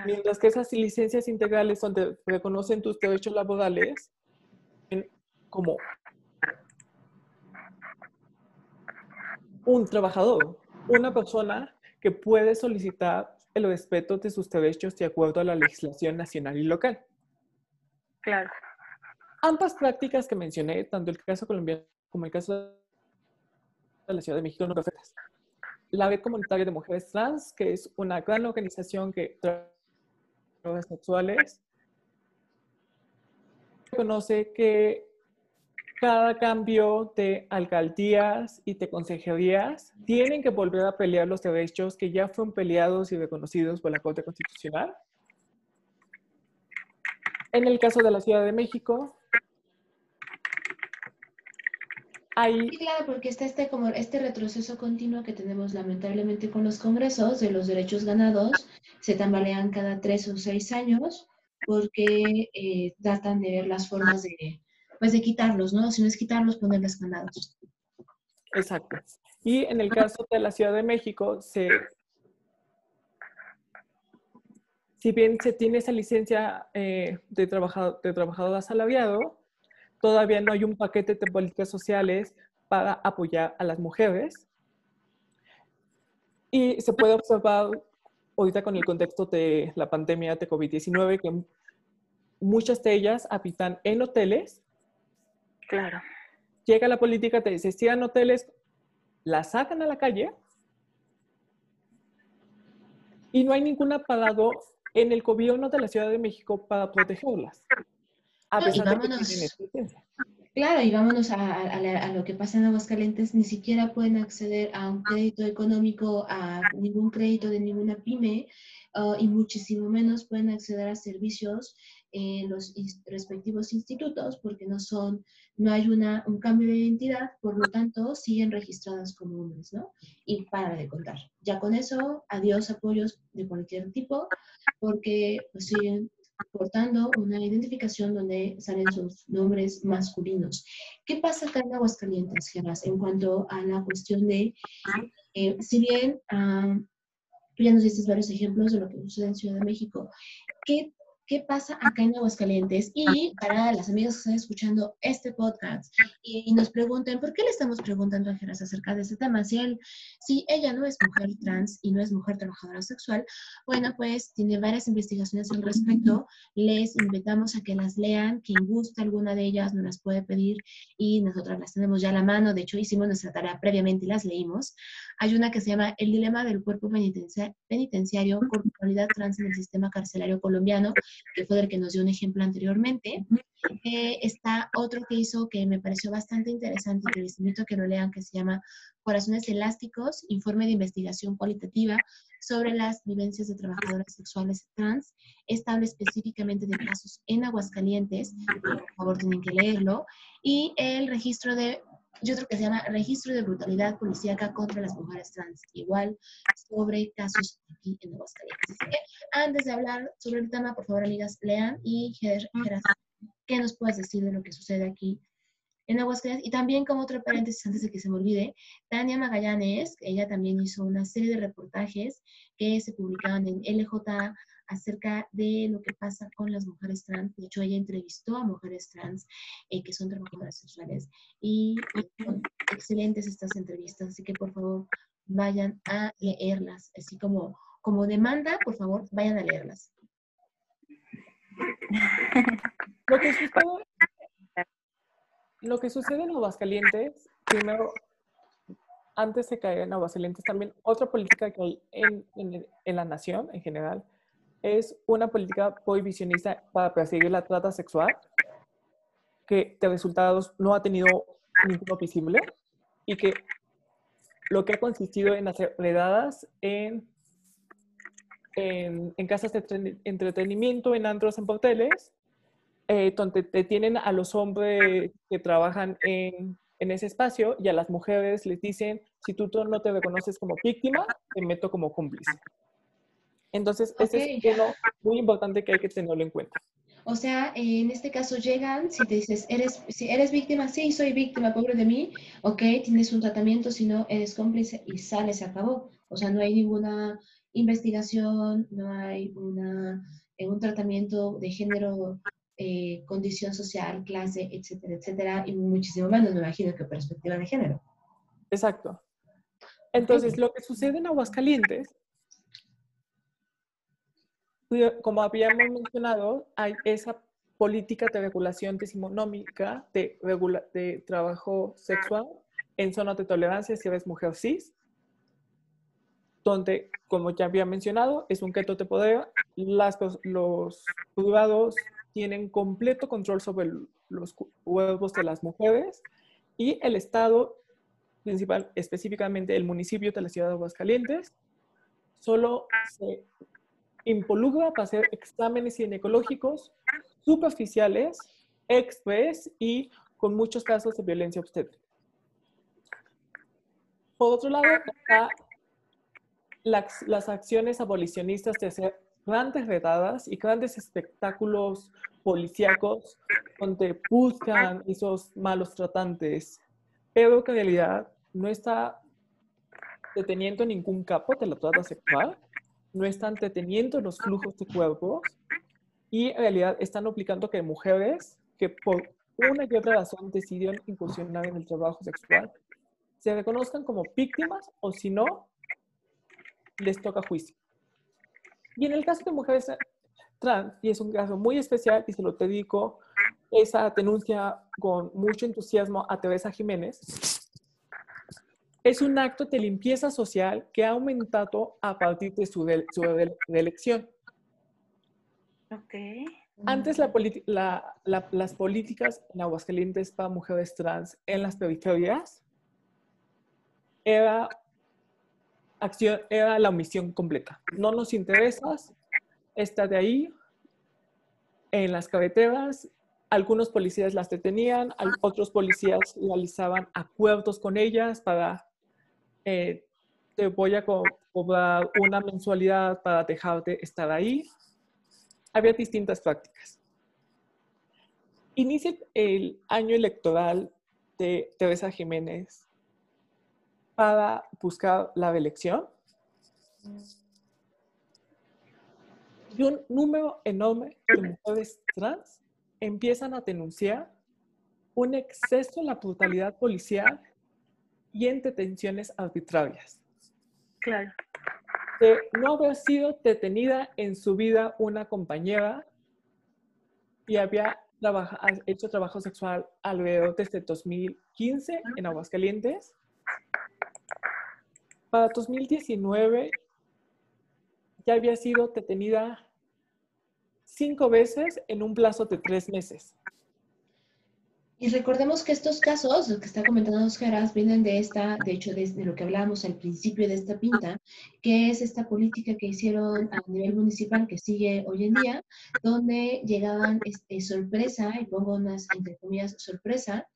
Mientras 0.05 0.39
que 0.39 0.49
esas 0.49 0.72
licencias 0.72 1.26
integrales 1.28 1.81
donde 1.81 2.18
reconocen 2.26 2.83
tus 2.83 2.99
derechos 3.01 3.35
laborales 3.35 4.12
como 5.49 5.76
un 9.64 9.87
trabajador, 9.87 10.59
una 10.89 11.12
persona 11.12 11.74
que 12.01 12.11
puede 12.11 12.55
solicitar 12.55 13.37
el 13.55 13.64
respeto 13.64 14.16
de 14.18 14.31
sus 14.31 14.49
derechos 14.49 14.97
de 14.97 15.07
acuerdo 15.07 15.41
a 15.41 15.45
la 15.45 15.55
legislación 15.55 16.16
nacional 16.16 16.57
y 16.57 16.62
local. 16.62 17.05
Claro. 18.22 18.51
ambas 19.41 19.74
prácticas 19.74 20.28
que 20.28 20.37
mencioné, 20.37 20.85
tanto 20.85 21.11
el 21.11 21.18
caso 21.24 21.47
colombiano 21.47 21.83
como 22.11 22.26
el 22.26 22.31
caso 22.31 22.53
de 24.07 24.14
la 24.14 24.20
Ciudad 24.20 24.37
de 24.37 24.43
México, 24.43 24.66
no 24.66 24.74
perfectas. 24.74 25.14
La 25.91 26.09
Red 26.09 26.20
Comunitaria 26.20 26.64
de 26.64 26.70
Mujeres 26.70 27.11
Trans, 27.11 27.53
que 27.53 27.72
es 27.72 27.93
una 27.97 28.20
gran 28.20 28.47
organización 28.47 29.12
que 29.12 29.38
trabaja 29.41 30.82
sexuales, 30.82 31.61
reconoce 33.91 34.53
que 34.53 35.11
cada 36.01 36.38
cambio 36.38 37.12
de 37.14 37.47
alcaldías 37.51 38.62
y 38.64 38.74
de 38.74 38.88
consejerías 38.88 39.93
tienen 40.07 40.43
que 40.43 40.49
volver 40.49 40.86
a 40.86 40.97
pelear 40.97 41.28
los 41.28 41.43
derechos 41.43 41.97
que 41.97 42.11
ya 42.11 42.28
fueron 42.28 42.55
peleados 42.55 43.12
y 43.12 43.18
reconocidos 43.18 43.80
por 43.80 43.91
la 43.91 43.99
Corte 43.99 44.22
Constitucional. 44.22 44.95
En 47.53 47.66
el 47.66 47.78
caso 47.78 48.01
de 48.01 48.11
la 48.11 48.20
Ciudad 48.20 48.45
de 48.45 48.53
México, 48.53 49.20
hay... 52.41 52.68
claro, 52.68 53.07
porque 53.07 53.28
está 53.28 53.45
este, 53.45 53.68
como 53.68 53.88
este 53.88 54.18
retroceso 54.18 54.78
continuo 54.78 55.22
que 55.22 55.32
tenemos 55.32 55.74
lamentablemente 55.74 56.51
con 56.51 56.64
los 56.64 56.78
congresos 56.78 57.41
de 57.41 57.51
los 57.51 57.66
derechos 57.66 58.05
ganados, 58.05 58.68
se 59.01 59.14
tambalean 59.14 59.70
cada 59.70 60.01
tres 60.01 60.28
o 60.28 60.36
seis 60.36 60.72
años 60.72 61.28
porque 61.66 62.51
eh, 62.53 62.95
tratan 63.03 63.41
de 63.41 63.51
ver 63.51 63.66
las 63.66 63.88
formas 63.88 64.22
de 64.22 64.61
pues 64.99 65.12
de 65.12 65.22
quitarlos, 65.22 65.72
¿no? 65.72 65.91
Si 65.91 66.03
no 66.03 66.09
es 66.09 66.16
quitarlos, 66.16 66.59
ponerles 66.59 66.99
candados. 66.99 67.57
Exacto. 68.55 68.99
Y 69.43 69.64
en 69.64 69.80
el 69.80 69.88
caso 69.88 70.26
de 70.30 70.38
la 70.38 70.51
Ciudad 70.51 70.74
de 70.74 70.82
México, 70.82 71.41
se, 71.41 71.70
si 74.99 75.12
bien 75.12 75.38
se 75.43 75.55
tiene 75.55 75.78
esa 75.78 75.93
licencia 75.93 76.68
eh, 76.74 77.18
de, 77.30 77.47
trabajador, 77.47 78.01
de 78.03 78.12
trabajador 78.12 78.55
asalariado, 78.57 79.39
todavía 80.01 80.41
no 80.41 80.53
hay 80.53 80.65
un 80.65 80.77
paquete 80.77 81.15
de 81.15 81.31
políticas 81.31 81.69
sociales 81.69 82.35
para 82.69 82.95
apoyar 83.05 83.55
a 83.59 83.65
las 83.65 83.79
mujeres. 83.79 84.47
Y 86.51 86.81
se 86.81 86.93
puede 86.93 87.15
observar 87.15 87.71
ahorita 88.37 88.63
con 88.63 88.77
el 88.77 88.85
contexto 88.85 89.27
de 89.27 89.73
la 89.77 89.89
pandemia 89.89 90.37
de 90.37 90.49
COVID-19 90.49 91.21
que 91.21 91.45
muchas 92.41 92.83
de 92.83 92.93
ellas 92.95 93.29
habitan 93.31 93.79
en 93.85 94.03
hoteles 94.03 94.63
Claro. 95.71 96.03
Llega 96.65 96.89
la 96.89 96.99
política, 96.99 97.41
te 97.43 97.57
en 97.57 98.03
hoteles, 98.03 98.51
la 99.23 99.45
sacan 99.45 99.83
a 99.83 99.87
la 99.87 99.99
calle 99.99 100.33
y 103.31 103.45
no 103.45 103.53
hay 103.53 103.61
ningún 103.61 103.93
apagado 103.93 104.51
en 104.95 105.13
el 105.13 105.23
gobierno 105.23 105.69
de 105.69 105.79
la 105.79 105.87
Ciudad 105.87 106.11
de 106.11 106.19
México 106.19 106.67
para 106.67 106.91
protegerlas. 106.91 107.65
A 108.51 108.61
pesar 108.61 109.01
de 109.01 109.09
que 109.09 109.87
Claro, 110.53 110.83
y 110.83 110.91
vámonos 110.91 111.31
a, 111.31 112.13
lo 112.13 112.25
que 112.25 112.35
pasa 112.35 112.59
en 112.59 112.65
Aguascalientes, 112.65 113.35
ni 113.37 113.45
siquiera 113.45 113.95
pueden 113.95 114.17
acceder 114.17 114.71
a 114.75 114.91
un 114.91 115.03
crédito 115.05 115.45
económico, 115.45 116.27
a 116.29 116.61
ningún 116.75 117.11
crédito 117.11 117.49
de 117.49 117.61
ninguna 117.61 117.95
pyme, 117.95 118.49
uh, 118.97 119.15
y 119.21 119.29
muchísimo 119.29 119.89
menos 119.89 120.27
pueden 120.27 120.51
acceder 120.51 120.89
a 120.89 120.97
servicios 120.97 121.77
en 122.11 122.51
los 122.51 122.75
respectivos 123.07 123.73
institutos 123.73 124.41
porque 124.43 124.67
no 124.67 124.81
son, 124.81 125.25
no 125.57 125.71
hay 125.73 125.89
una, 125.89 126.25
un 126.27 126.41
cambio 126.41 126.67
de 126.67 126.79
identidad, 126.79 127.31
por 127.41 127.57
lo 127.57 127.71
tanto 127.71 128.17
siguen 128.17 128.51
registradas 128.51 129.15
como 129.15 129.41
hombres, 129.41 129.73
¿no? 129.73 129.93
Y 130.27 130.47
para 130.47 130.75
de 130.75 130.89
contar. 130.89 131.19
Ya 131.43 131.61
con 131.61 131.75
eso, 131.75 132.25
adiós 132.29 132.71
apoyos 132.71 133.21
de 133.33 133.47
cualquier 133.47 133.93
tipo, 133.93 134.27
porque 134.81 135.39
pues, 135.53 135.67
siguen 135.69 136.11
portando 136.53 137.11
una 137.18 137.45
identificación 137.45 138.14
donde 138.14 138.57
salen 138.59 138.91
sus 138.93 139.28
nombres 139.28 139.84
masculinos. 139.84 140.64
¿Qué 141.05 141.16
pasa 141.16 141.49
acá 141.49 141.61
en 141.61 141.74
Aguascalientes, 141.74 142.49
Geras, 142.49 142.86
en 142.86 142.99
cuanto 142.99 143.47
a 143.51 143.62
la 143.62 143.84
cuestión 143.84 144.26
de, 144.26 144.55
eh, 145.34 145.57
si 145.61 145.80
bien 145.80 146.20
tú 147.55 147.62
ya 147.62 147.72
nos 147.72 147.82
diste 147.82 148.09
varios 148.09 148.30
ejemplos 148.30 148.72
de 148.72 148.80
lo 148.80 148.88
que 148.88 149.01
sucede 149.03 149.26
en 149.26 149.34
Ciudad 149.34 149.55
de 149.57 149.64
México, 149.64 150.11
¿qué 150.64 150.93
qué 151.31 151.45
pasa 151.47 151.78
acá 151.81 152.03
en 152.03 152.16
Aguascalientes. 152.16 152.91
Y 152.93 153.33
para 153.41 153.72
las 153.72 153.89
amigas 153.89 154.14
que 154.14 154.18
están 154.18 154.35
escuchando 154.35 154.97
este 155.01 155.33
podcast 155.33 155.95
y, 156.24 156.53
nos 156.55 156.70
pregunten, 156.70 157.20
¿por 157.20 157.33
qué 157.33 157.45
le 157.45 157.51
estamos 157.51 157.81
preguntando 157.81 158.31
a 158.31 158.35
Geras 158.35 158.61
acerca 158.61 158.97
de 158.97 159.03
este 159.03 159.16
tema? 159.16 159.45
Si, 159.45 159.57
él, 159.57 159.78
si 160.26 160.45
ella 160.49 160.72
no 160.72 160.85
es 160.85 160.99
mujer 161.07 161.31
trans 161.41 161.78
y 161.83 161.93
no 161.93 162.03
es 162.03 162.11
mujer 162.11 162.37
trabajadora 162.37 162.83
sexual, 162.83 163.24
bueno, 163.64 163.95
pues 163.97 164.33
tiene 164.35 164.59
varias 164.59 164.89
investigaciones 164.89 165.53
al 165.53 165.62
respecto. 165.62 166.26
Les 166.57 166.97
invitamos 166.97 167.55
a 167.55 167.61
que 167.61 167.76
las 167.76 167.97
lean. 167.97 168.41
Quien 168.41 168.66
gusta 168.66 169.03
alguna 169.03 169.37
de 169.37 169.45
ellas 169.45 169.72
nos 169.72 169.85
las 169.85 170.01
puede 170.03 170.24
pedir 170.24 170.57
y 170.99 171.22
nosotras 171.22 171.61
las 171.61 171.74
tenemos 171.74 172.01
ya 172.01 172.09
a 172.09 172.12
la 172.12 172.24
mano. 172.24 172.55
De 172.55 172.62
hecho, 172.62 172.76
hicimos 172.76 173.07
nuestra 173.07 173.31
tarea 173.31 173.61
previamente 173.61 174.05
y 174.05 174.09
las 174.09 174.24
leímos. 174.24 174.74
Hay 175.23 175.35
una 175.35 175.51
que 175.51 175.61
se 175.61 175.68
llama 175.68 175.95
El 175.99 176.12
dilema 176.12 176.45
del 176.45 176.64
cuerpo 176.64 176.91
penitenciario, 177.68 178.41
corporalidad 178.49 179.07
trans 179.14 179.39
en 179.39 179.47
el 179.47 179.55
sistema 179.55 179.91
carcelario 179.91 180.41
colombiano, 180.41 180.95
que 181.35 181.45
fue 181.45 181.61
el 181.61 181.68
que 181.68 181.77
nos 181.77 181.93
dio 181.93 182.01
un 182.01 182.09
ejemplo 182.09 182.43
anteriormente. 182.43 183.27
Eh, 183.85 184.18
está 184.23 184.71
otro 184.75 185.03
que 185.07 185.16
hizo 185.16 185.47
que 185.51 185.66
me 185.66 185.79
pareció 185.79 186.11
bastante 186.11 186.49
interesante 186.49 187.12
que 187.12 187.21
les 187.21 187.39
invito 187.39 187.61
a 187.61 187.64
que 187.66 187.77
lo 187.77 187.87
lean, 187.87 188.11
que 188.11 188.23
se 188.23 188.39
llama 188.39 188.62
Corazones 189.03 189.47
Elásticos, 189.51 190.25
informe 190.29 190.64
de 190.64 190.73
investigación 190.73 191.37
cualitativa 191.37 191.99
sobre 192.41 192.73
las 192.73 193.03
vivencias 193.05 193.49
de 193.49 193.57
trabajadoras 193.57 194.14
sexuales 194.14 194.68
trans. 194.75 195.12
Esta 195.47 195.73
habla 195.73 195.85
específicamente 195.85 196.66
de 196.66 196.79
casos 196.79 197.21
en 197.27 197.45
Aguascalientes, 197.45 198.35
por 198.62 198.87
favor 198.97 199.18
tienen 199.18 199.43
que 199.43 199.51
leerlo, 199.51 200.07
y 200.43 200.73
el 200.79 201.09
registro 201.09 201.55
de 201.55 201.83
y 202.23 202.33
otro 202.33 202.47
que 202.47 202.57
se 202.57 202.62
llama 202.62 202.83
Registro 202.89 203.35
de 203.35 203.43
Brutalidad 203.43 203.99
Policíaca 203.99 204.53
contra 204.53 204.83
las 204.83 204.95
Mujeres 204.95 205.33
Trans, 205.33 205.62
igual 205.73 206.18
sobre 206.68 207.12
casos 207.12 207.61
aquí 207.77 207.99
en 208.01 208.14
Aguascalientes. 208.14 208.77
Así 208.81 208.91
que 208.91 208.99
antes 209.33 209.64
de 209.64 209.73
hablar 209.73 210.12
sobre 210.18 210.41
el 210.41 210.51
tema, 210.51 210.75
por 210.75 210.85
favor, 210.85 211.05
amigas, 211.05 211.39
lean 211.41 211.81
y 211.83 212.14
Geras, 212.21 212.47
¿qué 213.47 213.59
nos 213.59 213.77
puedes 213.77 213.97
decir 213.97 214.25
de 214.25 214.33
lo 214.33 214.43
que 214.43 214.53
sucede 214.53 214.89
aquí 214.89 215.21
en 215.91 215.99
Aguascalientes? 215.99 216.47
Y 216.47 216.51
también 216.51 216.84
como 216.84 217.03
otro 217.03 217.22
paréntesis 217.22 217.66
antes 217.66 217.82
de 217.82 217.91
que 217.91 217.99
se 217.99 218.09
me 218.09 218.16
olvide, 218.16 218.55
Tania 218.88 219.18
Magallanes, 219.18 219.97
ella 220.01 220.28
también 220.28 220.61
hizo 220.61 220.84
una 220.84 221.05
serie 221.05 221.34
de 221.34 221.41
reportajes 221.41 222.22
que 222.57 222.80
se 222.80 222.93
publicaban 222.93 223.47
en 223.49 223.61
LJ 223.64 224.34
acerca 224.68 225.28
de 225.32 225.68
lo 225.68 225.82
que 225.82 225.93
pasa 225.95 226.30
con 226.36 226.53
las 226.53 226.64
mujeres 226.64 227.05
trans. 227.05 227.34
De 227.34 227.47
hecho, 227.47 227.62
ella 227.62 227.76
entrevistó 227.76 228.36
a 228.36 228.45
mujeres 228.45 228.91
trans 228.91 229.26
eh, 229.70 229.82
que 229.82 229.93
son 229.93 230.09
trabajadoras 230.09 230.59
sexuales 230.59 231.09
y 231.41 231.74
son 232.22 232.41
excelentes 232.72 233.26
estas 233.26 233.57
entrevistas, 233.57 234.09
así 234.09 234.22
que 234.22 234.34
por 234.34 234.53
favor 234.53 234.86
vayan 235.26 235.80
a 235.88 236.12
leerlas, 236.20 236.93
así 236.97 237.18
como, 237.18 237.59
como 237.80 238.07
demanda, 238.07 238.59
por 238.64 238.76
favor, 238.76 239.09
vayan 239.11 239.38
a 239.38 239.43
leerlas. 239.43 239.93
Lo 243.09 243.18
que 243.18 243.32
sucede, 243.32 243.51
lo 245.63 245.79
que 245.79 245.91
sucede 245.91 246.23
en 246.23 246.31
Aguascalientes, 246.31 247.29
primero, 247.45 247.93
antes 249.15 249.49
de 249.51 249.59
caer 249.59 249.81
en 249.81 249.93
Aguascalientes, 249.93 250.45
también 250.45 250.73
otra 250.83 251.11
política 251.11 251.51
que 251.51 251.63
hay 251.63 251.83
en, 251.93 252.25
en, 252.37 252.67
en 252.85 252.97
la 252.97 253.05
nación 253.05 253.49
en 253.53 253.61
general, 253.61 254.05
es 254.63 254.97
una 255.07 255.29
política 255.29 255.75
prohibicionista 255.75 256.63
para 256.73 256.93
perseguir 256.93 257.31
la 257.31 257.45
trata 257.45 257.73
sexual, 257.73 258.17
que 259.47 259.77
de 259.81 259.89
resultados 259.89 260.53
no 260.59 260.75
ha 260.75 260.83
tenido 260.83 261.25
ninguno 261.67 261.97
visible 261.97 262.39
y 263.07 263.17
que 263.17 263.35
lo 264.51 264.65
que 264.65 264.75
ha 264.75 264.81
consistido 264.81 265.35
en 265.35 265.49
hacer 265.49 265.75
redadas 265.79 266.47
en, 266.61 267.09
en, 268.57 269.27
casas 269.27 269.53
de 269.53 269.99
entretenimiento, 270.05 270.95
en 270.95 271.07
antros, 271.07 271.39
en 271.39 271.47
porteles, 271.47 272.13
eh, 272.93 273.14
donde 273.16 273.45
detienen 273.45 273.97
a 273.97 274.11
los 274.11 274.34
hombres 274.34 275.12
que 275.28 275.38
trabajan 275.38 275.97
en, 276.03 276.59
en, 276.80 276.91
ese 276.91 277.07
espacio 277.07 277.55
y 277.61 277.68
a 277.68 277.72
las 277.72 277.88
mujeres 277.88 278.47
les 278.47 278.61
dicen, 278.61 279.01
si 279.24 279.32
tú 279.32 279.49
no 279.49 279.80
te 279.80 279.93
reconoces 279.93 280.36
como 280.41 280.57
víctima, 280.64 281.07
te 281.32 281.41
meto 281.41 281.70
como 281.70 281.93
cómplice. 281.93 282.32
Entonces, 283.53 283.95
ese 283.97 284.34
es 284.34 284.45
algo 284.45 284.74
muy 285.03 285.20
importante 285.20 285.62
que 285.62 285.74
hay 285.74 285.78
que 285.78 285.88
tenerlo 285.88 286.20
en 286.20 286.30
cuenta. 286.30 286.61
O 287.05 287.14
sea, 287.14 287.53
en 287.55 287.93
este 287.93 288.11
caso 288.11 288.38
llegan, 288.38 288.91
si 288.91 289.07
te 289.07 289.14
dices, 289.14 289.47
eres, 289.49 289.84
si 289.86 290.11
eres 290.11 290.32
víctima, 290.32 290.66
sí, 290.66 290.91
soy 290.91 291.12
víctima, 291.12 291.55
pobre 291.55 291.74
de 291.74 291.84
mí, 291.84 292.12
ok, 292.43 292.62
tienes 292.82 293.12
un 293.12 293.20
tratamiento, 293.20 293.70
si 293.70 293.86
no, 293.86 294.05
eres 294.09 294.34
cómplice 294.34 294.82
y 294.86 294.99
sale, 294.99 295.32
se 295.32 295.45
acabó. 295.45 295.91
O 296.09 296.16
sea, 296.16 296.30
no 296.30 296.41
hay 296.41 296.55
ninguna 296.55 297.20
investigación, 297.53 298.66
no 298.72 298.91
hay 298.93 299.32
una, 299.36 300.05
eh, 300.38 300.49
un 300.49 300.59
tratamiento 300.59 301.38
de 301.38 301.53
género, 301.53 302.18
eh, 302.61 303.03
condición 303.07 303.55
social, 303.55 304.05
clase, 304.05 304.49
etcétera, 304.53 304.95
etcétera, 304.95 305.45
y 305.47 305.55
muchísimo 305.55 306.09
menos, 306.09 306.35
me 306.35 306.41
imagino 306.41 306.75
que 306.75 306.85
perspectiva 306.85 307.39
de 307.39 307.47
género. 307.47 307.83
Exacto. 308.51 309.01
Entonces, 309.93 310.37
lo 310.37 310.53
que 310.53 310.63
sucede 310.63 310.99
en 310.99 311.07
Aguascalientes 311.07 311.89
como 315.03 315.23
habíamos 315.23 315.69
mencionado, 315.71 316.47
hay 316.55 316.75
esa 316.85 317.21
política 317.59 318.07
de 318.13 318.21
regulación 318.21 318.79
decimonómica 318.79 319.87
de, 319.93 320.19
de 320.73 321.05
trabajo 321.07 321.75
sexual 321.77 322.27
en 322.77 322.95
zona 322.95 323.15
de 323.15 323.25
tolerancia 323.25 323.77
si 323.77 323.89
eres 323.89 324.07
mujer 324.07 324.35
cis, 324.35 324.73
donde, 326.45 326.91
como 327.09 327.31
ya 327.31 327.47
había 327.47 327.67
mencionado, 327.67 328.27
es 328.29 328.43
un 328.43 328.53
keto 328.53 328.77
de 328.77 328.85
poder, 328.87 329.29
las, 329.57 329.99
los 330.23 330.85
privados 331.15 331.75
tienen 332.13 332.49
completo 332.49 333.09
control 333.09 333.41
sobre 333.41 333.71
los 334.09 334.35
huevos 334.65 335.13
de 335.13 335.23
las 335.23 335.43
mujeres 335.43 336.03
y 336.57 336.79
el 336.83 336.97
Estado, 336.97 337.57
principal, 338.23 338.71
específicamente 338.75 339.57
el 339.57 339.65
municipio 339.65 340.13
de 340.13 340.21
la 340.21 340.29
ciudad 340.29 340.49
de 340.49 340.55
Aguascalientes, 340.55 341.35
solo 342.19 342.67
se 342.91 343.25
involucra 344.05 344.71
para 344.73 344.85
hacer 344.85 345.09
exámenes 345.13 345.77
ginecológicos 345.77 346.73
superficiales, 347.21 348.19
express 348.69 349.51
y 349.59 349.91
con 350.17 350.35
muchos 350.35 350.65
casos 350.65 350.97
de 350.97 351.03
violencia 351.03 351.41
obstétrica. 351.41 351.83
Por 354.19 354.35
otro 354.35 354.51
lado, 354.51 354.67
las 357.07 357.29
acciones 357.29 357.81
abolicionistas 357.81 358.57
de 358.61 358.67
hacer 358.67 359.01
grandes 359.31 359.66
redadas 359.66 360.28
y 360.28 360.37
grandes 360.37 360.76
espectáculos 360.76 361.91
policíacos 362.22 363.18
donde 363.59 364.01
buscan 364.11 364.83
esos 364.87 365.35
malos 365.37 365.74
tratantes, 365.74 366.61
pero 367.12 367.43
que 367.43 367.53
en 367.53 367.57
realidad 367.57 368.09
no 368.33 368.49
está 368.49 369.01
deteniendo 370.14 370.66
ningún 370.66 371.05
capo 371.05 371.35
de 371.41 371.47
la 371.47 371.57
trata 371.57 371.83
sexual, 371.83 372.37
no 372.93 373.07
están 373.07 373.35
deteniendo 373.35 374.01
los 374.01 374.18
flujos 374.18 374.57
de 374.57 374.66
cuerpos 374.66 375.22
y 376.11 376.31
en 376.31 376.37
realidad 376.39 376.76
están 376.81 377.07
aplicando 377.07 377.49
que 377.49 377.62
mujeres 377.62 378.37
que 378.59 378.68
por 378.68 379.09
una 379.39 379.64
y 379.70 379.76
otra 379.76 379.95
razón 379.95 380.31
decidieron 380.31 380.83
incursionar 380.87 381.47
en 381.47 381.57
el 381.57 381.66
trabajo 381.66 382.03
sexual 382.03 382.53
se 383.20 383.35
reconozcan 383.35 383.85
como 383.85 384.03
víctimas 384.16 384.70
o 384.81 384.93
si 384.93 385.11
no, 385.11 385.47
les 386.78 387.01
toca 387.01 387.20
juicio. 387.28 387.55
Y 388.81 388.87
en 388.87 388.93
el 388.93 389.05
caso 389.05 389.22
de 389.22 389.31
mujeres 389.31 389.70
trans, 390.39 390.72
y 390.81 390.89
es 390.89 391.03
un 391.03 391.12
caso 391.12 391.37
muy 391.37 391.59
especial 391.59 392.03
y 392.07 392.14
se 392.14 392.22
lo 392.22 392.33
dedico 392.33 392.99
esa 393.51 393.91
denuncia 393.91 394.59
con 394.81 395.11
mucho 395.12 395.45
entusiasmo 395.45 396.07
a 396.09 396.18
Teresa 396.18 396.51
Jiménez, 396.51 396.99
es 398.83 399.03
un 399.03 399.18
acto 399.18 399.45
de 399.45 399.59
limpieza 399.59 400.11
social 400.11 400.66
que 400.72 400.83
ha 400.83 400.93
aumentado 400.93 401.76
a 401.83 401.99
partir 401.99 402.35
de 402.35 402.47
su, 402.47 402.66
reelección. 403.47 404.09
Ok. 405.70 405.95
Antes 406.64 406.97
la, 406.97 407.95
las 408.07 408.55
políticas 408.55 409.20
en 409.35 409.43
Aguascalientes 409.43 410.11
para 410.11 410.31
mujeres 410.31 410.74
trans 410.74 411.18
en 411.26 411.43
las 411.43 411.55
periferias 411.55 412.43
era, 414.05 414.49
acción, 415.81 416.20
era 416.31 416.59
la 416.59 416.68
omisión 416.68 417.12
completa. 417.12 417.61
No 417.76 417.91
nos 417.93 418.14
interesas, 418.14 418.95
está 419.55 419.87
de 419.87 419.97
ahí, 419.97 420.35
en 421.72 421.93
las 421.93 422.09
carreteras, 422.09 422.89
algunos 423.31 423.70
policías 423.70 424.12
las 424.12 424.28
detenían, 424.28 424.93
otros 425.20 425.51
policías 425.51 426.16
realizaban 426.20 426.89
acuerdos 426.95 427.61
con 427.61 427.76
ellas 427.76 428.20
para, 428.20 428.68
eh, 429.45 429.87
te 430.35 430.49
voy 430.49 430.74
a 430.74 430.85
cobrar 430.85 431.91
una 432.01 432.20
mensualidad 432.20 433.03
para 433.03 433.24
dejarte 433.24 433.83
estar 433.85 434.11
ahí. 434.11 434.49
Había 435.53 435.72
distintas 435.72 436.20
prácticas. 436.20 436.81
Inicia 438.57 438.95
el 439.14 439.61
año 439.68 439.95
electoral 439.95 440.72
de 441.16 441.55
Teresa 441.57 441.91
Jiménez 441.91 442.70
para 444.01 444.49
buscar 444.59 445.13
la 445.15 445.31
reelección. 445.31 445.87
Y 449.55 449.63
un 449.63 449.83
número 449.91 450.41
enorme 450.43 450.97
de 451.07 451.37
mujeres 451.37 451.83
trans 451.95 452.41
empiezan 452.81 453.35
a 453.35 453.43
denunciar 453.43 454.11
un 454.95 455.13
exceso 455.13 455.81
en 455.81 455.87
la 455.89 455.97
brutalidad 455.97 456.59
policial 456.59 457.21
y 458.11 458.27
en 458.27 458.41
detenciones 458.41 459.13
arbitrarias. 459.19 460.01
Claro. 460.79 461.13
De 462.01 462.21
no 462.41 462.55
haber 462.55 462.77
sido 462.77 463.21
detenida 463.23 463.91
en 463.99 464.17
su 464.17 464.35
vida 464.35 464.77
una 464.79 465.11
compañera 465.11 465.87
y 467.27 467.37
había 467.37 467.79
hecho 468.65 468.89
trabajo 468.89 469.21
sexual 469.21 469.67
alrededor 469.83 470.35
desde 470.37 470.63
2015 470.63 471.83
en 471.97 472.07
Aguascalientes 472.07 472.97
para 475.11 475.29
2019 475.35 476.51
ya 478.07 478.15
había 478.15 478.37
sido 478.37 478.69
detenida 478.69 479.47
cinco 480.65 481.11
veces 481.11 481.61
en 481.69 481.83
un 481.83 481.95
plazo 481.95 482.25
de 482.25 482.39
tres 482.39 482.69
meses. 482.69 483.15
Y 484.83 484.89
recordemos 484.89 485.45
que 485.45 485.53
estos 485.53 485.79
casos, 485.79 486.31
lo 486.31 486.41
que 486.41 486.47
está 486.47 486.65
comentando 486.65 487.05
Oscar, 487.05 487.53
vienen 487.53 487.83
de 487.83 487.99
esta, 487.99 488.39
de 488.47 488.53
hecho, 488.53 488.73
de, 488.73 488.91
lo 489.05 489.15
que 489.15 489.25
hablábamos 489.25 489.67
al 489.67 489.75
principio 489.75 490.27
de 490.27 490.33
esta 490.33 490.59
pinta, 490.59 490.99
que 491.43 491.69
es 491.69 491.83
esta 491.83 492.09
política 492.09 492.57
que 492.57 492.69
hicieron 492.69 493.29
a 493.31 493.43
nivel 493.47 493.75
municipal 493.75 494.27
que 494.27 494.39
sigue 494.39 494.83
hoy 494.89 495.05
en 495.05 495.15
día, 495.15 495.45
donde 495.83 496.41
llegaban 496.47 496.99
este, 497.05 497.43
sorpresa, 497.43 498.15
y 498.19 498.25
pongo 498.25 498.55
unas 498.55 498.87
entre 498.97 499.19
comillas 499.19 499.55
sorpresa, 499.59 500.27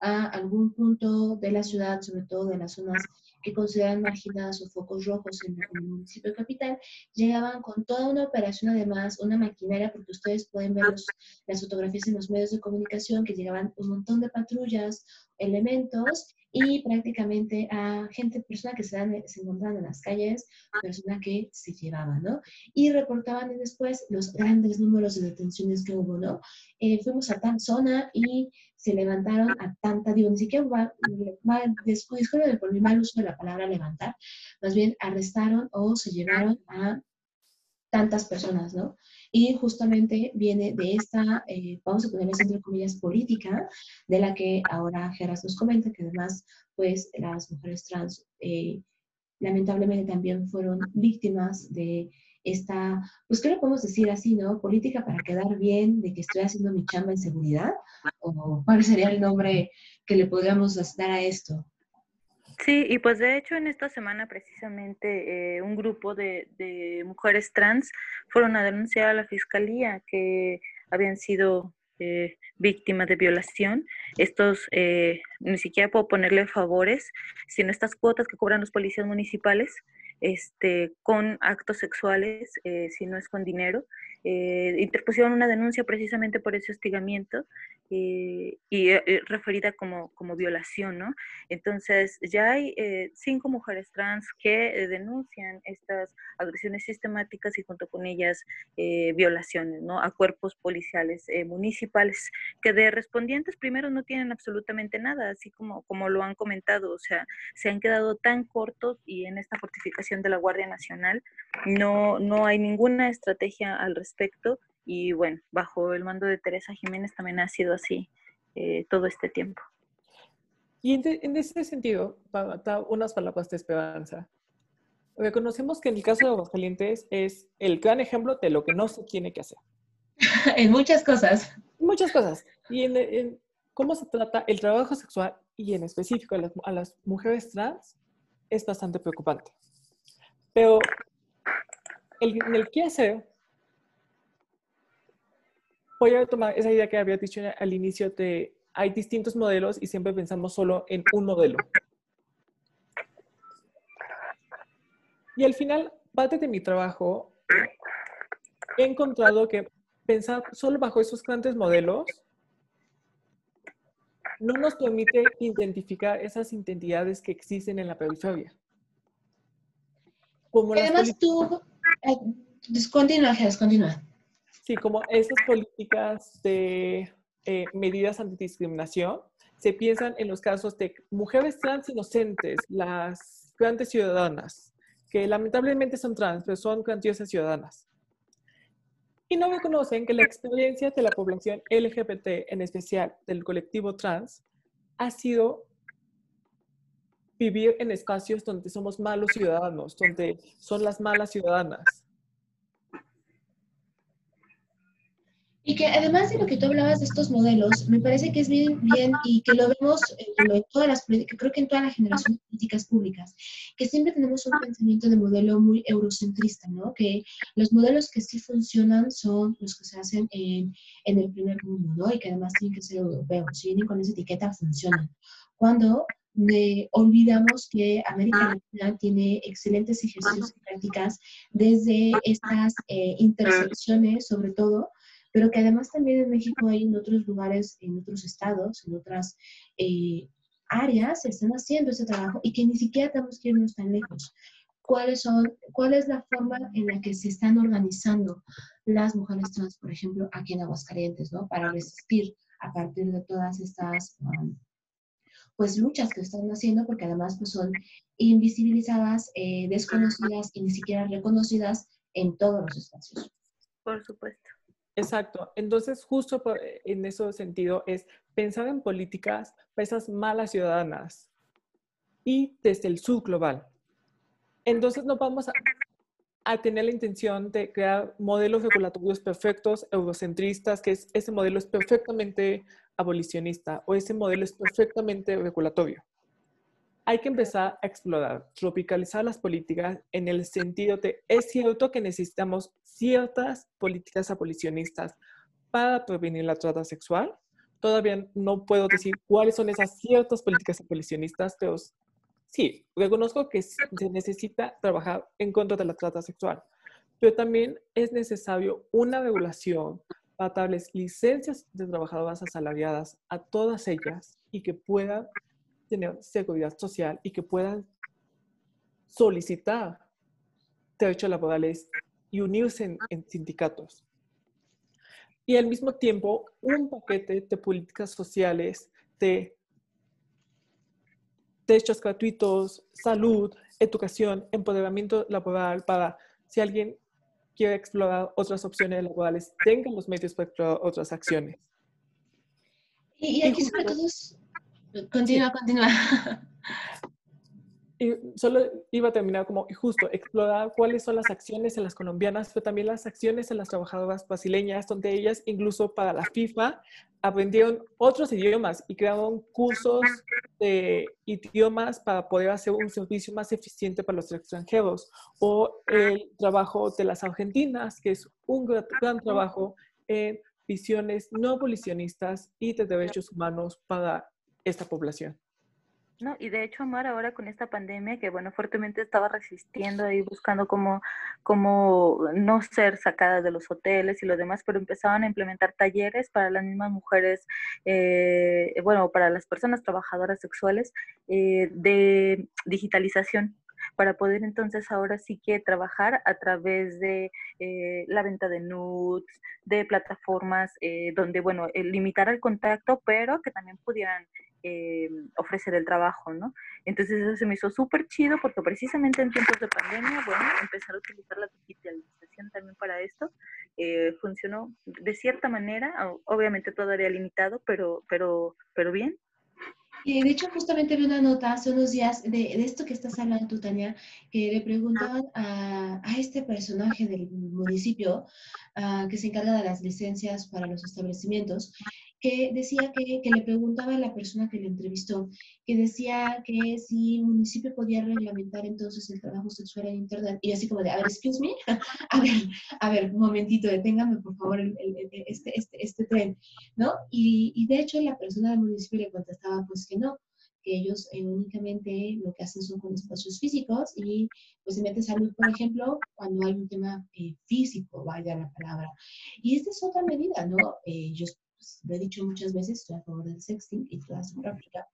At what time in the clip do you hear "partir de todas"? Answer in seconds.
252.72-253.60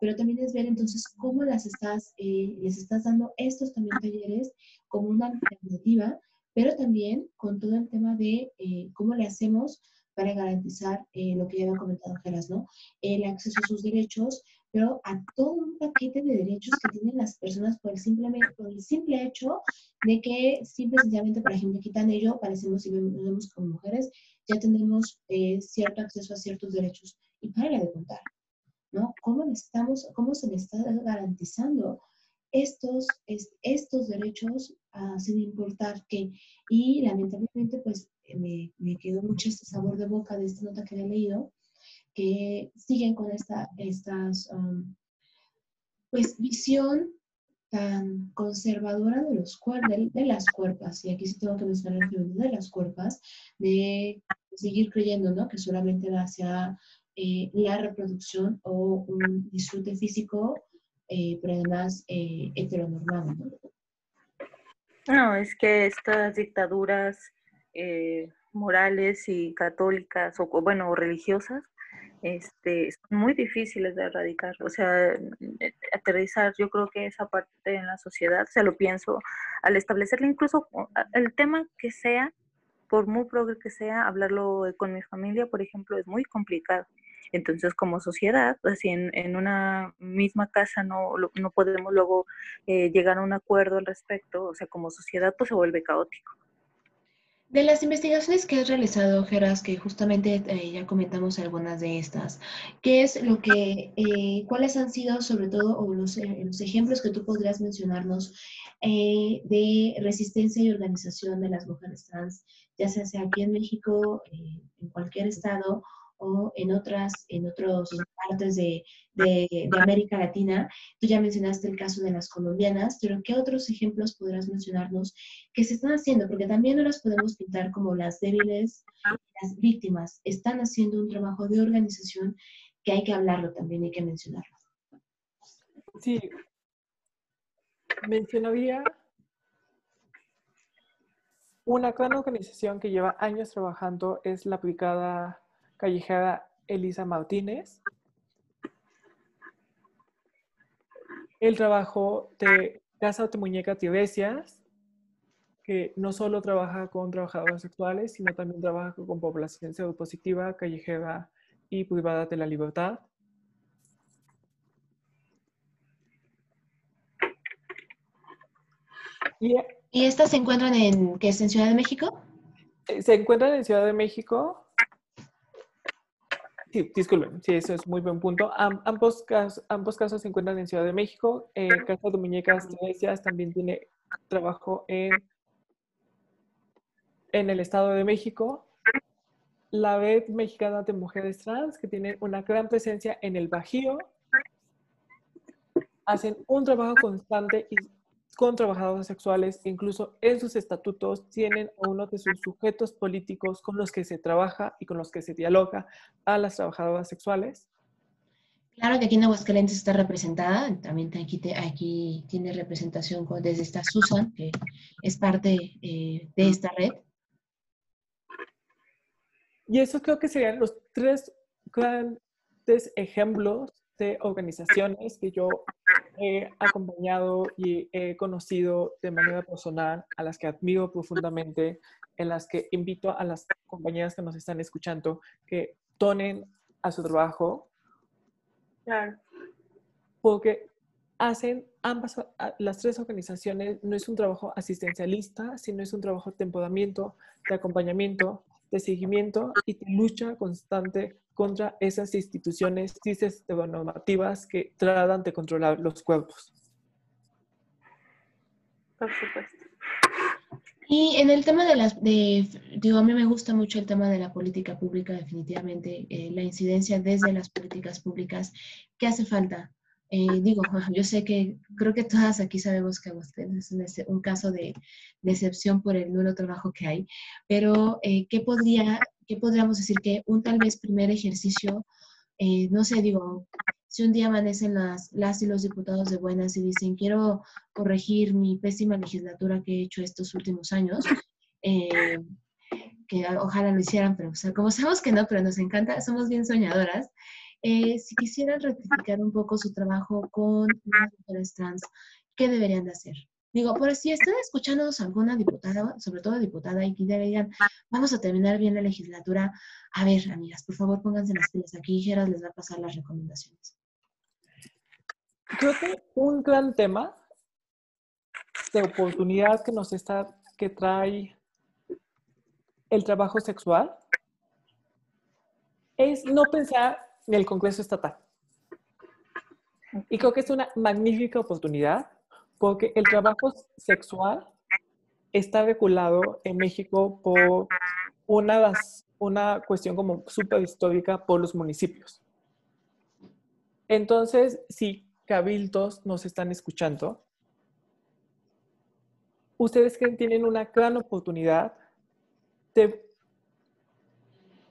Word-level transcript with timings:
pero 0.00 0.16
también 0.16 0.38
es 0.38 0.52
ver 0.54 0.66
entonces 0.66 1.04
cómo 1.18 1.44
las 1.44 1.66
estás, 1.66 2.14
eh, 2.16 2.56
les 2.60 2.78
estás 2.78 3.04
dando 3.04 3.32
estos 3.36 3.74
también 3.74 3.98
talleres 4.00 4.52
como 4.88 5.08
una 5.08 5.26
alternativa, 5.26 6.18
pero 6.54 6.74
también 6.76 7.28
con 7.36 7.58
todo 7.58 7.76
el 7.76 7.88
tema 7.88 8.16
de 8.16 8.50
eh, 8.58 8.90
cómo 8.94 9.14
le 9.14 9.26
hacemos 9.26 9.82
para 10.14 10.32
garantizar 10.32 11.06
eh, 11.12 11.36
lo 11.36 11.46
que 11.46 11.58
ya 11.58 11.66
había 11.66 11.78
comentado 11.78 12.14
Geras, 12.24 12.50
¿no? 12.50 12.66
El 13.02 13.24
acceso 13.24 13.60
a 13.62 13.68
sus 13.68 13.82
derechos, 13.82 14.42
pero 14.70 15.00
a 15.04 15.22
todo 15.34 15.52
un 15.52 15.78
paquete 15.78 16.22
de 16.22 16.36
derechos 16.36 16.74
que 16.82 16.98
tienen 16.98 17.16
las 17.16 17.38
personas 17.38 17.78
por 17.78 17.92
el, 17.92 17.98
simplemente, 17.98 18.48
por 18.56 18.68
el 18.68 18.80
simple 18.82 19.22
hecho 19.22 19.62
de 20.06 20.20
que 20.20 20.60
simple 20.64 20.98
sencillamente, 21.02 21.40
por 21.40 21.52
ejemplo, 21.52 21.80
quitan 21.80 22.10
ello, 22.10 22.38
parecemos 22.40 22.86
y 22.86 22.90
nos 22.90 23.24
vemos 23.24 23.48
como 23.48 23.68
mujeres, 23.68 24.10
ya 24.46 24.58
tenemos 24.58 25.20
eh, 25.28 25.60
cierto 25.60 26.02
acceso 26.02 26.34
a 26.34 26.36
ciertos 26.36 26.72
derechos. 26.72 27.16
Y 27.40 27.50
para 27.50 27.78
de 27.78 27.92
contar, 27.92 28.20
¿no? 28.92 29.14
¿Cómo, 29.22 29.44
estamos, 29.50 30.08
cómo 30.14 30.34
se 30.34 30.48
le 30.48 30.56
está 30.56 30.78
garantizando 30.82 32.00
estos, 32.50 33.06
estos 33.62 34.08
derechos 34.08 34.74
uh, 34.94 35.18
sin 35.18 35.40
importar 35.40 36.04
qué? 36.08 36.32
Y 36.68 37.02
lamentablemente, 37.02 37.78
pues, 37.78 38.10
me, 38.36 38.72
me, 38.78 38.96
quedó 38.96 39.22
mucho 39.22 39.48
este 39.48 39.66
sabor 39.66 39.96
de 39.96 40.06
boca 40.06 40.36
de 40.36 40.46
esta 40.46 40.64
nota 40.64 40.84
que 40.84 40.96
he 40.96 41.06
leído, 41.06 41.52
que 42.18 42.72
siguen 42.74 43.14
con 43.14 43.30
esta 43.30 43.70
estas, 43.76 44.50
um, 44.52 44.92
pues, 46.10 46.36
visión 46.36 47.12
tan 47.70 48.32
conservadora 48.34 49.22
de, 49.22 49.36
los 49.36 49.60
de, 49.88 50.10
de, 50.12 50.26
las 50.26 50.44
cuerpas, 50.46 51.04
y 51.04 51.12
aquí 51.12 51.26
sí 51.26 51.38
tengo 51.38 51.56
que 51.56 51.66
mencionar 51.66 52.08
el 52.12 52.34
de 52.34 52.50
las 52.50 52.70
cuerpas, 52.70 53.22
de 53.58 54.20
seguir 54.56 54.90
creyendo 54.90 55.32
¿no? 55.32 55.46
que 55.46 55.58
solamente 55.58 56.10
va 56.10 56.22
hacia 56.22 56.76
eh, 57.14 57.50
la 57.52 57.78
reproducción 57.78 58.58
o 58.64 59.04
un 59.06 59.48
disfrute 59.50 59.94
físico, 59.94 60.56
eh, 61.08 61.38
pero 61.40 61.54
además 61.54 62.04
eh, 62.08 62.50
heteronormado. 62.56 63.32
¿no? 63.34 65.14
no, 65.14 65.36
es 65.36 65.54
que 65.54 65.86
estas 65.86 66.34
dictaduras 66.34 67.18
eh, 67.74 68.32
morales 68.52 69.28
y 69.28 69.54
católicas, 69.54 70.40
o 70.40 70.46
bueno, 70.62 70.94
religiosas, 70.96 71.62
este, 72.22 72.90
son 72.92 73.18
muy 73.18 73.34
difíciles 73.34 73.94
de 73.94 74.04
erradicar. 74.04 74.54
O 74.60 74.68
sea, 74.68 75.12
eh, 75.12 75.72
aterrizar, 75.92 76.54
yo 76.58 76.68
creo 76.70 76.88
que 76.88 77.06
esa 77.06 77.26
parte 77.28 77.50
en 77.64 77.86
la 77.86 77.98
sociedad, 77.98 78.42
o 78.42 78.46
sea, 78.50 78.62
lo 78.62 78.76
pienso, 78.76 79.18
al 79.62 79.76
establecerle 79.76 80.26
incluso 80.28 80.68
el 81.12 81.34
tema 81.34 81.66
que 81.78 81.90
sea, 81.90 82.32
por 82.88 83.06
muy 83.06 83.24
progre 83.26 83.58
que 83.58 83.70
sea, 83.70 84.06
hablarlo 84.06 84.64
con 84.78 84.94
mi 84.94 85.02
familia, 85.02 85.46
por 85.46 85.62
ejemplo, 85.62 85.98
es 85.98 86.06
muy 86.06 86.24
complicado. 86.24 86.86
Entonces, 87.32 87.74
como 87.74 88.00
sociedad, 88.00 88.56
así 88.64 88.88
en, 88.88 89.10
en 89.14 89.36
una 89.36 89.94
misma 89.98 90.48
casa 90.50 90.82
no, 90.82 91.12
no 91.34 91.50
podemos 91.50 91.92
luego 91.92 92.26
eh, 92.66 92.90
llegar 92.90 93.18
a 93.18 93.22
un 93.22 93.32
acuerdo 93.34 93.78
al 93.78 93.86
respecto, 93.86 94.44
o 94.44 94.54
sea, 94.54 94.66
como 94.66 94.90
sociedad, 94.90 95.34
pues 95.36 95.48
se 95.48 95.54
vuelve 95.54 95.82
caótico. 95.82 96.32
De 97.48 97.62
las 97.62 97.82
investigaciones 97.82 98.44
que 98.44 98.60
has 98.60 98.68
realizado, 98.68 99.24
Geras, 99.24 99.62
que 99.62 99.78
justamente 99.78 100.42
eh, 100.46 100.70
ya 100.70 100.86
comentamos 100.86 101.38
algunas 101.38 101.80
de 101.80 101.98
estas, 101.98 102.40
¿qué 102.82 103.00
es 103.00 103.22
lo 103.22 103.40
que, 103.40 103.94
eh, 103.96 104.44
cuáles 104.46 104.76
han 104.76 104.90
sido 104.90 105.22
sobre 105.22 105.48
todo 105.48 105.78
o 105.78 105.94
los, 105.94 106.18
eh, 106.18 106.42
los, 106.44 106.60
ejemplos 106.60 107.00
que 107.00 107.08
tú 107.08 107.24
podrías 107.24 107.62
mencionarnos 107.62 108.34
de 108.82 109.96
resistencia 110.02 110.62
y 110.62 110.70
organización 110.70 111.40
de 111.40 111.48
las 111.48 111.66
mujeres 111.66 112.04
trans, 112.04 112.44
ya 112.76 112.88
sea, 112.90 113.06
sea 113.06 113.22
aquí 113.22 113.40
en 113.40 113.52
México, 113.52 114.22
en 114.30 114.90
cualquier 114.90 115.28
estado 115.28 115.82
o 116.18 116.52
en 116.56 116.72
otras, 116.72 117.12
en 117.28 117.46
otras 117.46 117.90
partes 118.28 118.56
de, 118.56 118.84
de, 119.14 119.48
de, 119.50 119.80
América 119.80 120.18
Latina. 120.18 120.68
Tú 121.00 121.06
ya 121.06 121.20
mencionaste 121.20 121.68
el 121.68 121.76
caso 121.76 122.02
de 122.02 122.10
las 122.10 122.28
colombianas, 122.28 122.98
pero 123.00 123.20
¿qué 123.24 123.34
otros 123.34 123.70
ejemplos 123.70 124.16
podrás 124.16 124.48
mencionarnos 124.48 125.14
que 125.54 125.64
se 125.64 125.74
están 125.74 125.92
haciendo? 125.92 126.28
Porque 126.28 126.46
también 126.46 126.76
no 126.76 126.82
las 126.82 127.00
podemos 127.00 127.36
pintar 127.36 127.70
como 127.70 127.94
las 127.94 128.20
débiles, 128.20 128.84
las 129.42 129.58
víctimas. 129.58 130.20
Están 130.24 130.60
haciendo 130.60 130.98
un 131.00 131.08
trabajo 131.08 131.48
de 131.48 131.60
organización 131.60 132.36
que 132.84 132.92
hay 132.92 133.04
que 133.04 133.12
hablarlo 133.12 133.52
también, 133.52 133.84
hay 133.84 133.90
que 133.90 134.02
mencionarlo. 134.02 134.56
Sí. 136.00 136.20
Mencionaría 138.08 138.84
una 141.64 141.92
gran 141.92 142.14
organización 142.14 142.80
que 142.80 142.90
lleva 142.90 143.16
años 143.18 143.50
trabajando, 143.50 144.20
es 144.24 144.46
la 144.46 144.56
aplicada 144.56 145.42
callejera 145.78 146.46
Elisa 146.66 147.06
Martínez. 147.06 147.80
El 151.40 151.56
trabajo 151.56 152.32
de 152.38 152.82
Casa 153.00 153.28
de 153.28 153.38
Muñeca 153.38 153.76
Tiresias, 153.76 154.62
que 155.62 155.94
no 155.96 156.12
solo 156.12 156.42
trabaja 156.42 156.88
con 156.88 157.10
trabajadoras 157.10 157.62
sexuales, 157.62 158.14
sino 158.14 158.34
también 158.34 158.60
trabaja 158.60 158.94
con 158.94 159.20
población 159.20 159.72
pseudopositiva, 159.72 160.56
callejera 160.56 161.30
y 161.70 161.84
privada 161.84 162.26
de 162.26 162.36
la 162.36 162.46
libertad. 162.46 162.98
¿Y, 169.40 169.54
¿Y 169.92 170.06
estas 170.06 170.30
se 170.30 170.38
encuentran 170.38 170.74
en, 170.74 171.18
qué 171.18 171.28
es 171.28 171.40
en 171.40 171.48
Ciudad 171.48 171.68
de 171.68 171.74
México? 171.74 172.20
Se 173.00 173.14
encuentran 173.14 173.54
en 173.54 173.64
Ciudad 173.64 173.86
de 173.86 173.92
México, 173.92 174.67
Sí, 176.70 176.92
disculpen, 176.94 177.42
sí, 177.42 177.54
eso 177.54 177.72
es 177.72 177.86
muy 177.86 178.00
buen 178.02 178.20
punto. 178.20 178.50
Am 178.54 178.82
ambos, 178.84 179.22
casos, 179.22 179.64
ambos 179.68 179.96
casos 179.96 180.20
se 180.20 180.28
encuentran 180.28 180.58
en 180.58 180.66
Ciudad 180.66 180.84
de 180.84 180.92
México. 180.92 181.50
Eh, 181.54 181.68
Casa 181.86 182.10
de 182.10 182.18
Muñecas 182.18 182.68
Iglesias 182.70 183.22
también 183.22 183.52
tiene 183.52 183.88
trabajo 184.28 184.84
en, 184.88 185.12
en 187.32 187.50
el 187.50 187.60
Estado 187.60 187.90
de 187.90 188.04
México. 188.04 188.66
La 189.70 189.98
Red 189.98 190.28
Mexicana 190.28 190.82
de 190.82 190.92
Mujeres 190.92 191.38
Trans, 191.38 191.78
que 191.78 191.88
tiene 191.88 192.16
una 192.20 192.42
gran 192.42 192.68
presencia 192.68 193.18
en 193.22 193.36
el 193.36 193.48
Bajío, 193.48 193.98
hacen 196.04 196.36
un 196.46 196.64
trabajo 196.64 196.94
constante 197.00 197.66
y 197.70 197.76
con 198.38 198.54
trabajadores 198.54 199.08
sexuales, 199.08 199.60
incluso 199.64 200.16
en 200.20 200.38
sus 200.38 200.54
estatutos 200.54 201.28
tienen 201.28 201.72
a 201.82 201.88
uno 201.88 202.06
de 202.06 202.18
sus 202.18 202.38
sujetos 202.40 202.92
políticos 202.92 203.60
con 203.60 203.76
los 203.76 203.90
que 203.90 204.04
se 204.04 204.16
trabaja 204.16 204.76
y 204.78 204.86
con 204.86 204.96
los 204.96 205.10
que 205.10 205.22
se 205.22 205.34
dialoga 205.34 205.88
a 206.24 206.38
las 206.38 206.54
trabajadoras 206.54 207.08
sexuales. 207.08 207.66
Claro 208.76 209.00
que 209.00 209.06
aquí 209.06 209.16
en 209.16 209.24
Aguascalientes 209.24 209.76
está 209.76 209.92
representada, 209.92 210.80
también 210.80 211.10
aquí, 211.16 211.40
aquí 211.56 212.24
tiene 212.28 212.52
representación 212.52 213.26
desde 213.42 213.62
esta 213.62 213.82
Susan, 213.82 214.32
que 214.32 214.52
es 215.02 215.16
parte 215.18 215.56
eh, 215.82 216.30
de 216.36 216.48
esta 216.48 216.70
red. 216.76 216.92
Y 219.66 219.80
eso 219.80 220.00
creo 220.00 220.20
que 220.20 220.28
serían 220.28 220.60
los 220.60 220.76
tres 220.92 221.32
grandes 221.72 222.92
ejemplos 222.94 223.87
de 223.98 224.18
organizaciones 224.20 225.18
que 225.18 225.30
yo 225.30 225.48
he 226.18 226.48
acompañado 226.58 227.46
y 227.56 227.88
he 227.92 228.16
conocido 228.16 228.94
de 229.02 229.10
manera 229.10 229.42
personal, 229.42 230.04
a 230.16 230.22
las 230.22 230.38
que 230.38 230.46
admiro 230.46 230.90
profundamente, 230.92 231.80
en 232.16 232.28
las 232.28 232.46
que 232.46 232.68
invito 232.70 233.16
a 233.16 233.24
las 233.24 233.46
compañeras 233.66 234.14
que 234.14 234.22
nos 234.22 234.34
están 234.34 234.60
escuchando 234.60 235.20
que 235.46 235.76
donen 235.98 236.44
a 236.82 236.90
su 236.90 237.02
trabajo. 237.02 237.68
Claro. 238.84 239.16
Porque 240.20 240.70
hacen 241.18 241.66
ambas, 241.82 242.16
las 242.58 242.78
tres 242.78 242.98
organizaciones, 242.98 243.82
no 243.82 243.94
es 243.94 244.08
un 244.08 244.16
trabajo 244.16 244.52
asistencialista, 244.56 245.58
sino 245.58 245.82
es 245.82 245.92
un 245.92 246.00
trabajo 246.00 246.32
de 246.32 246.44
empoderamiento, 246.44 247.16
de 247.48 247.56
acompañamiento, 247.56 248.44
de 248.70 248.80
seguimiento 248.80 249.52
y 249.64 249.74
de 249.74 249.86
lucha 249.88 250.36
constante 250.36 251.18
contra 251.38 251.76
esas 251.78 252.12
instituciones 252.16 252.98
normativas 253.48 254.44
que 254.44 254.74
tratan 254.76 255.22
de 255.22 255.32
controlar 255.32 255.78
los 255.78 256.02
cuerpos. 256.02 256.52
Por 258.98 259.08
supuesto. 259.08 259.56
Y 260.88 261.14
en 261.18 261.30
el 261.30 261.44
tema 261.44 261.64
de 261.64 261.76
las, 261.76 262.02
de, 262.02 262.48
digo, 262.76 262.98
a 262.98 263.04
mí 263.04 263.14
me 263.14 263.24
gusta 263.24 263.54
mucho 263.54 263.78
el 263.78 263.86
tema 263.86 264.10
de 264.10 264.18
la 264.18 264.32
política 264.32 264.76
pública, 264.76 265.12
definitivamente, 265.12 266.08
eh, 266.10 266.30
la 266.32 266.42
incidencia 266.42 266.98
desde 266.98 267.32
las 267.32 267.50
políticas 267.50 268.00
públicas. 268.00 268.52
¿Qué 268.98 269.06
hace 269.06 269.24
falta? 269.24 269.70
Eh, 270.10 270.40
digo, 270.40 270.62
yo 270.92 271.04
sé 271.04 271.22
que 271.22 271.56
creo 271.76 271.94
que 271.94 272.02
todas 272.02 272.40
aquí 272.40 272.58
sabemos 272.58 273.00
que 273.00 273.12
es 273.12 274.04
un 274.08 274.20
caso 274.22 274.50
de 274.50 274.74
decepción 275.22 275.82
por 275.82 275.94
el 275.94 276.12
nulo 276.12 276.34
trabajo 276.34 276.72
que 276.72 276.88
hay, 276.88 277.06
pero 277.46 278.00
eh, 278.02 278.26
¿qué, 278.28 278.40
podría, 278.40 278.98
¿qué 279.28 279.36
podríamos 279.36 279.78
decir 279.78 279.96
que 280.02 280.22
un 280.26 280.42
tal 280.42 280.58
vez 280.58 280.78
primer 280.78 281.10
ejercicio, 281.10 281.86
eh, 282.38 282.68
no 282.70 282.82
sé, 282.82 283.02
digo, 283.02 283.46
si 283.86 284.02
un 284.02 284.12
día 284.12 284.26
amanecen 284.26 284.74
las, 284.74 285.12
las 285.12 285.42
y 285.42 285.46
los 285.46 285.62
diputados 285.62 286.10
de 286.10 286.16
buenas 286.16 286.56
y 286.56 286.62
dicen, 286.62 286.96
quiero 286.96 287.42
corregir 287.72 288.34
mi 288.34 288.56
pésima 288.58 288.96
legislatura 288.96 289.62
que 289.64 289.72
he 289.72 289.82
hecho 289.82 290.02
estos 290.02 290.34
últimos 290.34 290.72
años, 290.72 291.04
que 293.08 293.26
ojalá 293.40 293.72
lo 293.72 293.80
hicieran, 293.80 294.16
pero 294.16 294.32
como 294.54 294.70
sabemos 294.70 295.00
que 295.00 295.12
no, 295.12 295.26
pero 295.26 295.42
nos 295.42 295.58
encanta, 295.58 296.00
somos 296.00 296.28
bien 296.28 296.44
soñadoras, 296.44 297.08
eh, 297.62 297.98
si 297.98 298.14
quisieran 298.14 298.60
rectificar 298.60 299.20
un 299.20 299.32
poco 299.32 299.58
su 299.58 299.72
trabajo 299.72 300.28
con 300.30 300.68
las 300.84 301.10
mujeres 301.18 301.54
trans, 301.54 301.82
¿qué 302.36 302.48
deberían 302.48 302.84
de 302.84 302.92
hacer? 302.92 303.14
Digo, 303.52 303.74
por 303.74 303.94
si 303.94 304.12
están 304.12 304.34
escuchando 304.40 304.90
alguna 305.00 305.36
diputada, 305.36 305.98
sobre 305.98 306.20
todo 306.20 306.38
diputada, 306.38 306.84
y 306.84 306.94
que 306.94 307.04
digan, 307.04 307.50
vamos 307.88 308.12
a 308.12 308.20
terminar 308.20 308.58
bien 308.58 308.74
la 308.74 308.82
legislatura, 308.82 309.52
a 309.92 310.04
ver, 310.04 310.30
amigas, 310.30 310.64
por 310.64 310.74
favor, 310.74 311.00
pónganse 311.00 311.32
las 311.34 311.50
pilas 311.50 311.74
aquí, 311.74 312.02
Geras 312.02 312.28
les 312.28 312.42
va 312.42 312.48
a 312.48 312.52
pasar 312.52 312.78
las 312.78 312.94
recomendaciones. 312.94 313.76
Creo 315.58 315.72
que 315.80 316.02
un 316.14 316.42
gran 316.42 316.74
tema 316.74 317.16
de 318.72 318.82
oportunidad 318.82 319.64
que 319.64 319.72
nos 319.72 319.92
está, 319.94 320.28
que 320.58 320.68
trae 320.68 321.34
el 322.90 323.04
trabajo 323.04 323.40
sexual 323.40 323.96
es 325.96 326.24
no 326.26 326.42
pensar 326.42 326.98
en 327.26 327.34
el 327.34 327.46
Congreso 327.46 327.80
Estatal. 327.80 328.18
Y 330.10 330.18
creo 330.18 330.32
que 330.32 330.40
es 330.40 330.50
una 330.50 330.68
magnífica 330.76 331.40
oportunidad 331.40 332.10
porque 332.58 332.92
el 332.94 333.04
trabajo 333.04 333.52
sexual 333.76 334.46
está 335.32 335.64
regulado 335.64 336.40
en 336.44 336.56
México 336.56 337.20
por 337.22 337.68
una, 338.26 338.72
una 339.18 339.62
cuestión 339.66 339.96
como 339.96 340.24
súper 340.26 340.62
histórica 340.62 341.24
por 341.24 341.40
los 341.40 341.54
municipios. 341.54 342.22
Entonces, 343.88 344.60
si 344.68 345.08
cabildos 345.24 346.04
nos 346.04 346.26
están 346.26 346.50
escuchando, 346.50 347.22
ustedes 349.56 349.98
tienen 350.16 350.44
una 350.44 350.64
gran 350.64 350.96
oportunidad 350.96 351.74
de 352.74 353.04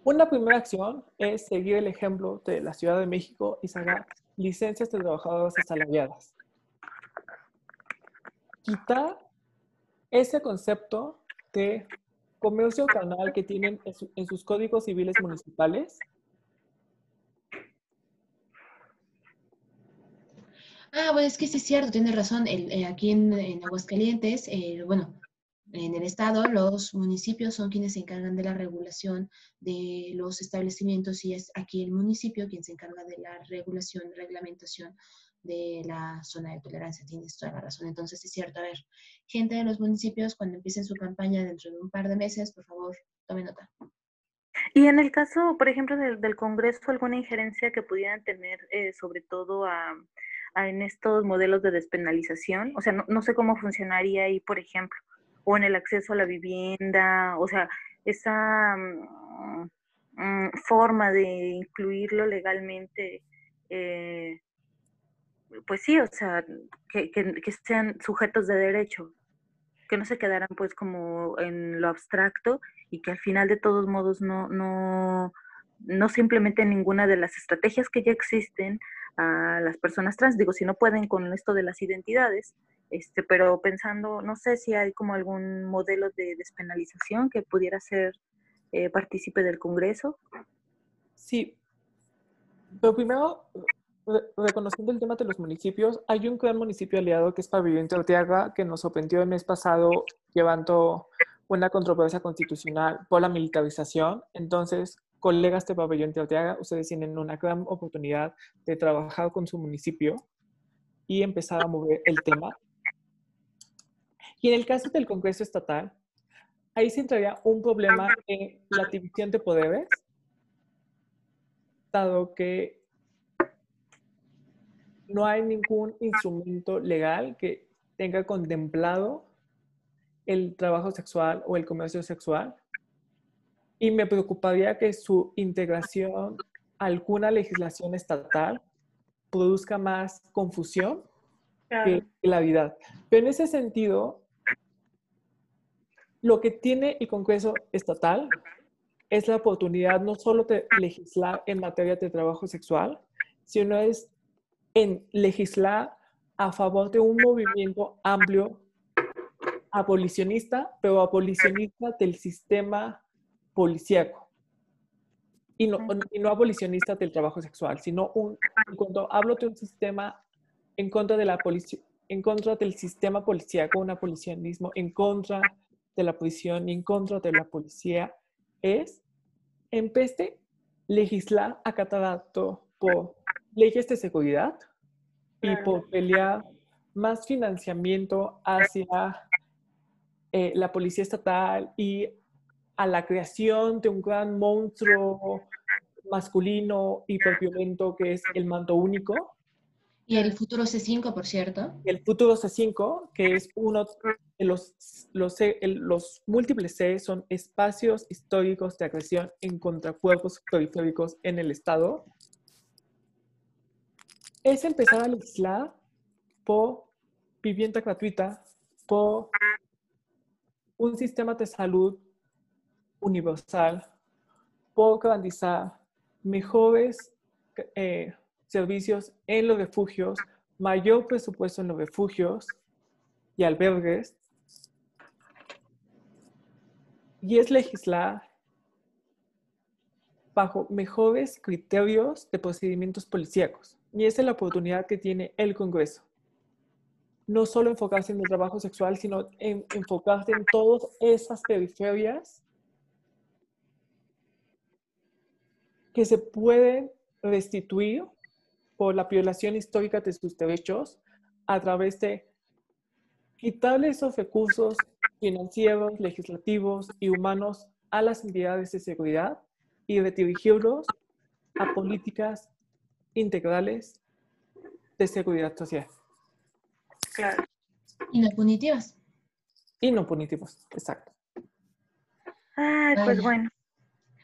una 0.04 0.30
primera 0.30 0.58
acción 0.58 1.04
es 1.18 1.48
seguir 1.48 1.76
el 1.76 1.88
ejemplo 1.88 2.42
de 2.46 2.62
la 2.62 2.74
Ciudad 2.74 2.98
de 2.98 3.06
México 3.06 3.60
y 3.62 3.68
sacar 3.68 4.08
licencias 4.38 4.90
de 4.90 5.00
trabajadores 5.00 5.54
asalariadas. 5.58 6.37
Quitar 8.68 9.18
ese 10.12 10.42
concepto 10.42 11.22
de 11.54 11.88
comercio 12.38 12.86
canal 12.86 13.32
que 13.32 13.42
tienen 13.42 13.80
en, 13.86 14.28
sus 14.28 14.44
códigos 14.44 14.84
civiles 14.84 15.16
municipales 15.22 15.98
Ah, 20.92 21.12
bueno, 21.14 21.28
es 21.28 21.38
que 21.38 21.48
sí 21.48 21.58
es 21.58 21.64
cierto, 21.64 21.92
tiene 21.92 22.12
razón. 22.12 22.46
Eh, 22.48 22.86
aquí 22.86 23.12
en, 23.12 23.34
Aguascalientes, 23.64 24.50
eh, 24.50 24.84
bueno, 24.86 25.18
en 25.72 25.96
el 25.96 26.04
estado, 26.04 26.44
los 26.46 26.94
municipios 26.94 27.56
son 27.56 27.70
quienes 27.70 27.94
se 27.94 28.00
encargan 28.00 28.36
de 28.36 28.44
la 28.44 28.54
regulación 28.54 29.30
de 29.62 30.12
los 30.16 30.42
establecimientos 30.42 31.24
y 31.24 31.34
es 31.36 31.52
aquí 31.56 31.84
el 31.84 31.92
municipio 31.92 32.50
quien 32.50 32.64
se 32.64 32.74
encarga 32.74 33.04
de 33.06 33.18
la 33.18 33.42
regulación, 33.48 34.04
reglamentación 34.16 34.98
de 35.48 35.82
la 35.86 36.20
zona 36.24 36.54
de 36.54 36.62
tolerancia. 36.62 37.06
Tienes 37.08 37.38
toda 37.38 37.54
la 37.54 37.62
razón. 37.62 37.88
Entonces, 37.88 38.24
es 38.24 38.32
cierto, 38.32 38.60
a 38.60 38.64
ver, 38.64 38.78
gente 39.26 39.56
de 39.56 39.64
los 39.64 39.80
municipios, 39.80 40.36
cuando 40.36 40.58
empiecen 40.58 40.86
su 40.86 40.94
campaña 40.96 41.44
dentro 41.44 41.72
de 41.72 41.80
un 41.80 41.90
par 41.90 42.08
de 42.08 42.16
meses, 42.16 42.54
por 42.54 42.66
favor, 42.66 42.96
tomen 43.26 43.46
nota. 43.46 43.70
Y 44.74 44.88
en 44.88 45.00
el 45.00 45.12
caso, 45.12 45.56
por 45.58 45.70
ejemplo, 45.70 45.98
del, 45.98 46.36
Congreso, 46.36 46.92
alguna 46.92 47.16
injerencia 47.16 47.72
que 47.72 47.82
pudieran 47.82 48.24
tener, 48.24 48.60
eh, 48.72 48.94
sobre 48.94 49.22
todo 49.22 49.66
a, 49.66 49.96
en 50.56 50.82
estos 50.82 51.24
modelos 51.24 51.62
de 51.64 51.72
despenalización, 51.72 52.74
o 52.76 52.82
sea, 52.82 52.94
no, 52.94 53.06
no 53.08 53.22
sé 53.22 53.34
cómo 53.34 53.56
funcionaría 53.56 54.26
ahí, 54.26 54.40
por 54.40 54.60
ejemplo 54.60 54.98
o 55.50 55.56
en 55.56 55.64
el 55.64 55.76
acceso 55.76 56.12
a 56.12 56.18
la 56.18 56.26
vivienda, 56.26 57.38
o 57.40 57.48
sea, 57.48 57.70
esa 58.04 58.76
mm, 58.76 59.70
mm, 60.18 60.52
forma 60.66 61.14
de 61.14 61.24
incluirlo 61.24 62.26
legalmente, 62.26 63.24
eh, 63.70 64.42
pues 65.66 65.82
sí, 65.82 66.00
o 66.00 66.08
sea, 66.08 66.46
que, 66.90 67.12
sean 67.64 68.00
sujetos 68.02 68.48
de 68.48 68.56
derecho, 68.56 69.12
que 69.90 69.98
no 69.98 70.06
se 70.06 70.18
quedaran 70.18 70.50
pues 70.56 70.74
como 70.74 71.40
en 71.40 71.80
lo 71.82 71.88
abstracto 71.90 72.62
y 72.90 73.02
que 73.02 73.12
al 73.12 73.20
final 73.20 73.48
de 73.48 73.58
todos 73.58 73.88
modos 73.88 74.22
no, 74.22 74.50
no, 74.50 75.34
no 75.80 76.10
simplemente 76.10 76.66
ninguna 76.66 77.08
de 77.08 77.18
las 77.18 77.38
estrategias 77.38 77.90
que 77.90 78.04
ya 78.04 78.12
existen 78.12 78.80
a 79.16 79.60
las 79.62 79.78
personas 79.78 80.18
trans, 80.18 80.38
digo, 80.38 80.54
si 80.54 80.66
no 80.66 80.76
pueden 80.76 81.08
con 81.08 81.32
esto 81.34 81.54
de 81.54 81.64
las 81.64 81.82
identidades, 81.82 82.56
este, 82.90 83.24
pero 83.24 83.60
pensando, 83.62 84.22
no 84.22 84.36
sé 84.36 84.58
si 84.58 84.74
hay 84.74 84.94
como 84.94 85.14
algún 85.14 85.66
modelo 85.66 86.10
de 86.12 86.36
despenalización 86.38 87.30
que 87.30 87.42
pudiera 87.42 87.80
ser 87.80 88.14
eh, 88.72 88.90
partícipe 88.90 89.44
del 89.44 89.60
Congreso. 89.60 90.20
Sí, 91.16 91.58
pero 92.80 92.96
primero, 92.96 93.50
reconociendo 94.38 94.92
el 94.92 95.00
tema 95.00 95.16
de 95.16 95.26
los 95.26 95.38
municipios, 95.38 96.00
hay 96.08 96.28
un 96.28 96.38
gran 96.38 96.58
municipio 96.58 97.00
aliado 97.00 97.34
que 97.34 97.42
es 97.42 97.48
Pabellón 97.48 97.88
Arteaga, 97.92 98.54
que 98.54 98.64
nos 98.64 98.82
sorprendió 98.82 99.22
el 99.22 99.28
mes 99.28 99.44
pasado 99.44 100.06
llevando 100.34 101.08
una 101.48 101.70
controversia 101.70 102.20
constitucional 102.20 103.00
por 103.10 103.22
la 103.22 103.30
militarización. 103.30 104.24
Entonces, 104.34 104.98
colegas 105.20 105.66
de 105.66 105.76
Pabellón 105.76 106.14
Arteaga, 106.16 106.58
ustedes 106.60 106.88
tienen 106.88 107.18
una 107.18 107.36
gran 107.36 107.66
oportunidad 107.68 108.34
de 108.66 108.76
trabajar 108.76 109.32
con 109.32 109.46
su 109.46 109.58
municipio 109.58 110.16
y 111.06 111.22
empezar 111.22 111.64
a 111.64 111.68
mover 111.68 112.02
el 112.06 112.22
tema. 112.24 112.58
Y 114.40 114.50
en 114.50 114.54
el 114.54 114.66
caso 114.66 114.90
del 114.90 115.06
Congreso 115.06 115.44
Estatal, 115.44 115.92
ahí 116.76 116.90
se 116.90 117.02
entraría 117.02 117.40
un 117.44 117.62
problema 117.62 118.08
en 118.28 118.60
la 118.70 118.86
división 118.86 119.32
de 119.32 119.40
poderes, 119.40 119.90
dado 121.92 122.36
que 122.36 122.87
no 125.08 125.26
hay 125.26 125.42
ningún 125.42 125.96
instrumento 126.00 126.80
legal 126.80 127.38
que 127.38 127.68
tenga 127.96 128.26
contemplado 128.26 129.26
el 130.26 130.56
trabajo 130.56 130.92
sexual 130.92 131.44
o 131.46 131.58
el 131.58 131.66
comercio 131.66 132.04
sexual. 132.04 132.56
Y 133.80 133.92
me 133.92 134.06
preocuparía 134.06 134.78
que 134.78 134.92
su 134.94 135.34
integración 135.36 136.38
a 136.80 136.86
alguna 136.86 137.32
legislación 137.32 137.96
estatal 137.96 138.62
produzca 139.30 139.78
más 139.78 140.22
confusión 140.32 141.04
que 141.70 142.06
la 142.22 142.40
vida. 142.40 142.78
Pero 143.10 143.24
en 143.24 143.30
ese 143.30 143.48
sentido, 143.48 144.22
lo 146.22 146.42
que 146.42 146.52
tiene 146.52 146.98
el 147.00 147.08
Congreso 147.08 147.54
Estatal 147.72 148.30
es 149.10 149.28
la 149.28 149.38
oportunidad 149.38 150.02
no 150.02 150.16
solo 150.16 150.44
de 150.44 150.68
legislar 150.80 151.44
en 151.46 151.60
materia 151.60 151.96
de 151.96 152.10
trabajo 152.10 152.48
sexual, 152.48 153.00
sino 153.46 153.78
es 153.78 154.10
en 154.78 155.04
legislar 155.12 155.98
a 156.38 156.52
favor 156.52 156.92
de 156.92 157.00
un 157.00 157.18
movimiento 157.18 157.98
amplio 158.04 158.62
abolicionista, 159.72 160.78
pero 160.82 161.02
abolicionista 161.02 161.96
del 162.00 162.14
sistema 162.14 163.02
policíaco. 163.56 164.30
Y 165.58 165.66
no, 165.66 165.80
y 166.12 166.20
no 166.20 166.30
abolicionista 166.30 166.94
del 166.94 167.12
trabajo 167.12 167.42
sexual, 167.42 167.80
sino 167.80 168.12
un, 168.14 168.38
cuando 168.76 169.12
hablo 169.12 169.34
de 169.34 169.48
un 169.48 169.58
sistema 169.58 170.24
en 170.76 170.92
contra 170.92 171.18
de 171.18 171.26
la 171.26 171.40
en 172.10 172.22
contra 172.22 172.56
del 172.56 172.76
sistema 172.76 173.26
policíaco, 173.26 173.80
un 173.80 173.90
abolicionismo 173.90 174.70
en 174.76 174.92
contra 174.92 175.42
de 175.96 176.04
la 176.04 176.16
y 176.22 176.72
en 176.72 176.84
contra 176.84 177.20
de 177.20 177.32
la 177.32 177.46
policía 177.46 178.16
es, 178.62 179.02
en 179.72 179.92
vez 179.92 180.16
de 180.18 180.38
legislar 180.86 181.60
acatado 181.66 182.62
por 182.78 183.17
leyes 183.58 183.88
de 183.88 183.98
seguridad, 183.98 184.54
y 185.42 185.56
por 185.66 185.90
pelear 185.90 186.46
más 186.94 187.26
financiamiento 187.26 188.40
hacia 188.46 189.24
eh, 190.32 190.52
la 190.56 190.72
policía 190.72 191.02
estatal 191.02 191.72
y 191.76 192.08
a 192.76 192.86
la 192.86 193.06
creación 193.06 193.82
de 193.82 193.90
un 193.90 194.02
gran 194.02 194.38
monstruo 194.38 195.42
masculino 196.10 197.04
hiperviolento 197.08 197.96
que 197.96 198.14
es 198.14 198.24
el 198.36 198.46
mando 198.46 198.76
único. 198.76 199.36
Y 200.06 200.18
el 200.18 200.34
futuro 200.34 200.64
C5, 200.64 201.14
por 201.14 201.26
cierto. 201.26 201.74
El 201.84 202.04
futuro 202.04 202.36
C5, 202.36 203.12
que 203.14 203.36
es 203.36 203.50
uno 203.56 203.86
de 204.38 204.46
los, 204.46 204.74
los, 205.12 205.36
los 205.62 206.22
múltiples 206.28 206.78
C, 206.78 207.00
son 207.00 207.26
espacios 207.28 208.06
históricos 208.10 208.78
de 208.78 208.86
agresión 208.86 209.32
en 209.42 209.60
contracuerpos 209.60 210.42
periféricos 210.50 211.18
en 211.24 211.40
el 211.40 211.52
Estado. 211.52 212.06
Es 214.50 214.64
empezar 214.64 215.04
a 215.04 215.10
legislar 215.10 215.76
por 216.46 216.86
vivienda 217.44 217.82
gratuita, 217.82 218.42
por 218.88 219.30
un 220.78 220.96
sistema 220.96 221.34
de 221.34 221.46
salud 221.46 222.00
universal, 223.02 223.86
por 224.74 225.00
garantizar 225.00 225.78
mejores 226.24 227.14
eh, 227.76 228.14
servicios 228.48 229.12
en 229.28 229.50
los 229.50 229.58
refugios, 229.58 230.18
mayor 230.58 231.08
presupuesto 231.08 231.60
en 231.60 231.68
los 231.68 231.78
refugios 231.78 232.48
y 233.36 233.44
albergues, 233.44 234.16
y 237.22 237.38
es 237.38 237.52
legislar 237.52 238.22
bajo 240.34 240.68
mejores 240.70 241.38
criterios 241.38 242.32
de 242.32 242.40
procedimientos 242.40 243.06
policíacos. 243.06 243.77
Y 243.94 244.06
esa 244.06 244.22
es 244.22 244.26
la 244.26 244.34
oportunidad 244.34 244.86
que 244.86 244.98
tiene 244.98 245.34
el 245.38 245.56
Congreso. 245.56 246.04
No 247.26 247.46
solo 247.46 247.70
enfocarse 247.70 248.14
en 248.14 248.20
el 248.20 248.28
trabajo 248.28 248.60
sexual, 248.60 248.98
sino 248.98 249.30
en 249.40 249.66
enfocarse 249.74 250.32
en 250.32 250.46
todas 250.52 250.88
esas 251.00 251.42
periferias 251.42 252.44
que 255.94 256.06
se 256.06 256.18
pueden 256.18 256.92
restituir 257.22 258.06
por 258.78 258.94
la 258.94 259.06
violación 259.06 259.56
histórica 259.56 260.00
de 260.00 260.14
sus 260.14 260.38
derechos 260.38 261.00
a 261.48 261.60
través 261.60 262.00
de 262.00 262.30
quitarle 263.38 263.90
esos 263.90 264.16
recursos 264.16 264.78
financieros, 265.20 266.00
legislativos 266.00 266.90
y 267.00 267.10
humanos 267.10 267.68
a 267.90 268.02
las 268.02 268.24
entidades 268.24 268.72
de 268.72 268.80
seguridad 268.80 269.40
y 269.88 270.00
redirigirlos 270.00 270.86
a 271.60 271.74
políticas 271.74 272.50
integrales 273.20 274.00
de 274.98 275.08
seguridad 275.08 275.56
social. 275.56 275.88
Claro. 277.16 277.44
Y 278.12 278.22
no 278.22 278.30
punitivas. 278.36 278.96
Y 279.80 279.92
no 279.92 280.08
punitivas, 280.08 280.68
exacto. 280.72 281.12
Ay, 282.56 282.96
pues 283.04 283.22
bueno. 283.22 283.50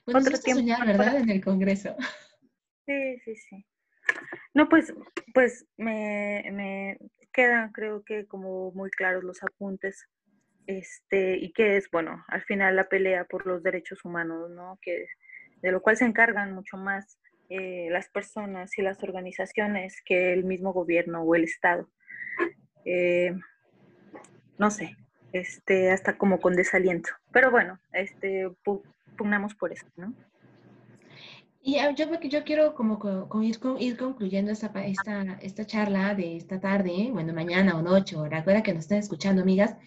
Bueno, 0.06 0.20
Otro 0.20 0.40
tiempo. 0.40 0.62
Soñar, 0.62 0.86
¿verdad? 0.86 1.18
En 1.18 1.30
el 1.30 1.44
Congreso. 1.44 1.96
Sí, 2.86 3.18
sí, 3.24 3.36
sí. 3.36 3.66
No, 4.54 4.68
pues, 4.68 4.94
pues 5.34 5.66
me, 5.78 6.44
me 6.52 6.98
quedan, 7.32 7.72
creo 7.72 8.04
que 8.04 8.28
como 8.28 8.72
muy 8.72 8.90
claros 8.92 9.24
los 9.24 9.42
apuntes. 9.44 10.06
Este, 10.68 11.38
y 11.38 11.52
que 11.52 11.78
es, 11.78 11.90
bueno, 11.92 12.24
al 12.28 12.42
final 12.44 12.76
la 12.76 12.90
pelea 12.90 13.26
por 13.26 13.46
los 13.46 13.64
derechos 13.64 14.04
humanos, 14.06 14.50
¿no? 14.52 14.78
Que 14.82 15.08
de 15.62 15.72
lo 15.72 15.82
cual 15.82 15.98
se 15.98 16.06
encargan 16.06 16.54
mucho 16.54 16.78
más 16.78 17.18
eh, 17.50 17.88
las 17.92 18.10
personas 18.10 18.78
y 18.78 18.82
las 18.82 19.04
organizaciones 19.04 20.02
que 20.04 20.34
el 20.34 20.44
mismo 20.44 20.74
gobierno 20.74 21.22
o 21.22 21.36
el 21.36 21.44
Estado. 21.44 21.90
Eh, 22.86 23.34
no 24.58 24.72
sé, 24.72 24.96
este, 25.34 25.92
hasta 25.92 26.18
como 26.18 26.40
con 26.40 26.56
desaliento. 26.56 27.10
Pero 27.32 27.52
bueno, 27.52 27.80
este, 27.92 28.50
pugnamos 29.18 29.56
por 29.56 29.74
eso, 29.74 29.86
¿no? 29.96 30.14
Y 31.66 31.78
ah, 31.78 31.92
yo, 31.96 32.06
yo 32.20 32.44
quiero 32.44 32.76
como, 32.76 33.00
ir, 33.42 33.58
ir, 33.80 33.98
concluyendo 33.98 34.52
esta, 34.52 34.68
esta, 34.84 35.38
esta, 35.42 35.66
charla 35.66 36.14
de 36.14 36.36
esta 36.36 36.60
tarde, 36.60 37.10
bueno, 37.10 37.34
mañana 37.34 37.78
o 37.78 37.82
noche, 37.82 38.18
o 38.18 38.28
la 38.28 38.44
que 38.62 38.74
nos 38.74 38.84
estén 38.84 38.98
escuchando, 38.98 39.44
amigas, 39.44 39.78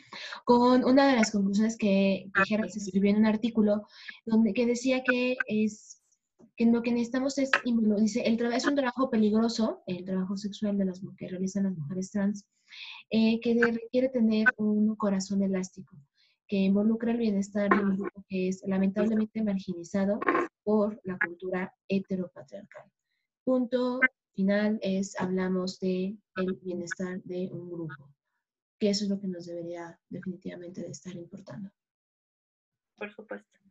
con 0.47 0.85
una 0.85 1.07
de 1.07 1.17
las 1.17 1.33
conclusiones 1.33 1.77
que, 1.77 2.31
que 2.49 2.69
se 2.71 2.79
escribió 2.79 3.11
en 3.11 3.19
un 3.19 3.27
artículo 3.27 3.87
donde, 4.25 4.55
que 4.55 4.65
decía 4.65 5.03
que 5.05 5.37
es 5.47 5.96
que 6.57 6.67
lo 6.67 6.83
que 6.83 6.93
necesitamos 6.93 7.39
es, 7.39 7.51
dice, 7.99 8.23
el 8.23 8.41
es 8.53 8.67
un 8.67 8.75
trabajo 8.75 9.11
peligroso, 9.11 9.83
el 9.87 10.05
trabajo 10.05 10.37
sexual 10.37 10.79
de 10.79 10.87
las 10.87 11.01
que 11.19 11.29
realizan 11.29 11.65
las 11.65 11.77
mujeres 11.77 12.11
trans, 12.11 12.47
eh, 13.11 13.41
que 13.41 13.55
requiere 13.55 14.09
tener 14.09 14.47
un 14.57 14.97
corazón 14.97 15.43
elástico 15.43 15.97
que 16.49 16.57
involucra 16.57 17.13
el 17.13 17.19
bienestar 17.19 17.69
de 17.71 17.85
un 17.85 17.97
grupo 17.97 18.25
que 18.29 18.49
es 18.49 18.63
lamentablemente 18.67 19.43
marginalizado 19.43 20.21
por 20.63 21.01
la 21.05 21.19
cultura 21.19 21.75
heteropatriarcal. 21.89 22.91
Punto 23.45 24.01
final 24.35 24.79
es, 24.83 25.19
hablamos 25.19 25.81
de 25.81 26.17
el 26.37 26.53
bienestar 26.63 27.23
de 27.25 27.49
un 27.53 27.71
grupo, 27.71 28.15
que 28.79 28.91
eso 28.91 29.05
es 29.05 29.11
lo 29.11 29.19
que 29.19 29.29
nos 29.29 29.47
debería 29.47 29.99
definitivamente 30.09 30.83
de 30.83 30.91
estar 30.91 31.15
importando. 31.15 31.71
Por 32.97 33.13
supuesto. 33.13 33.66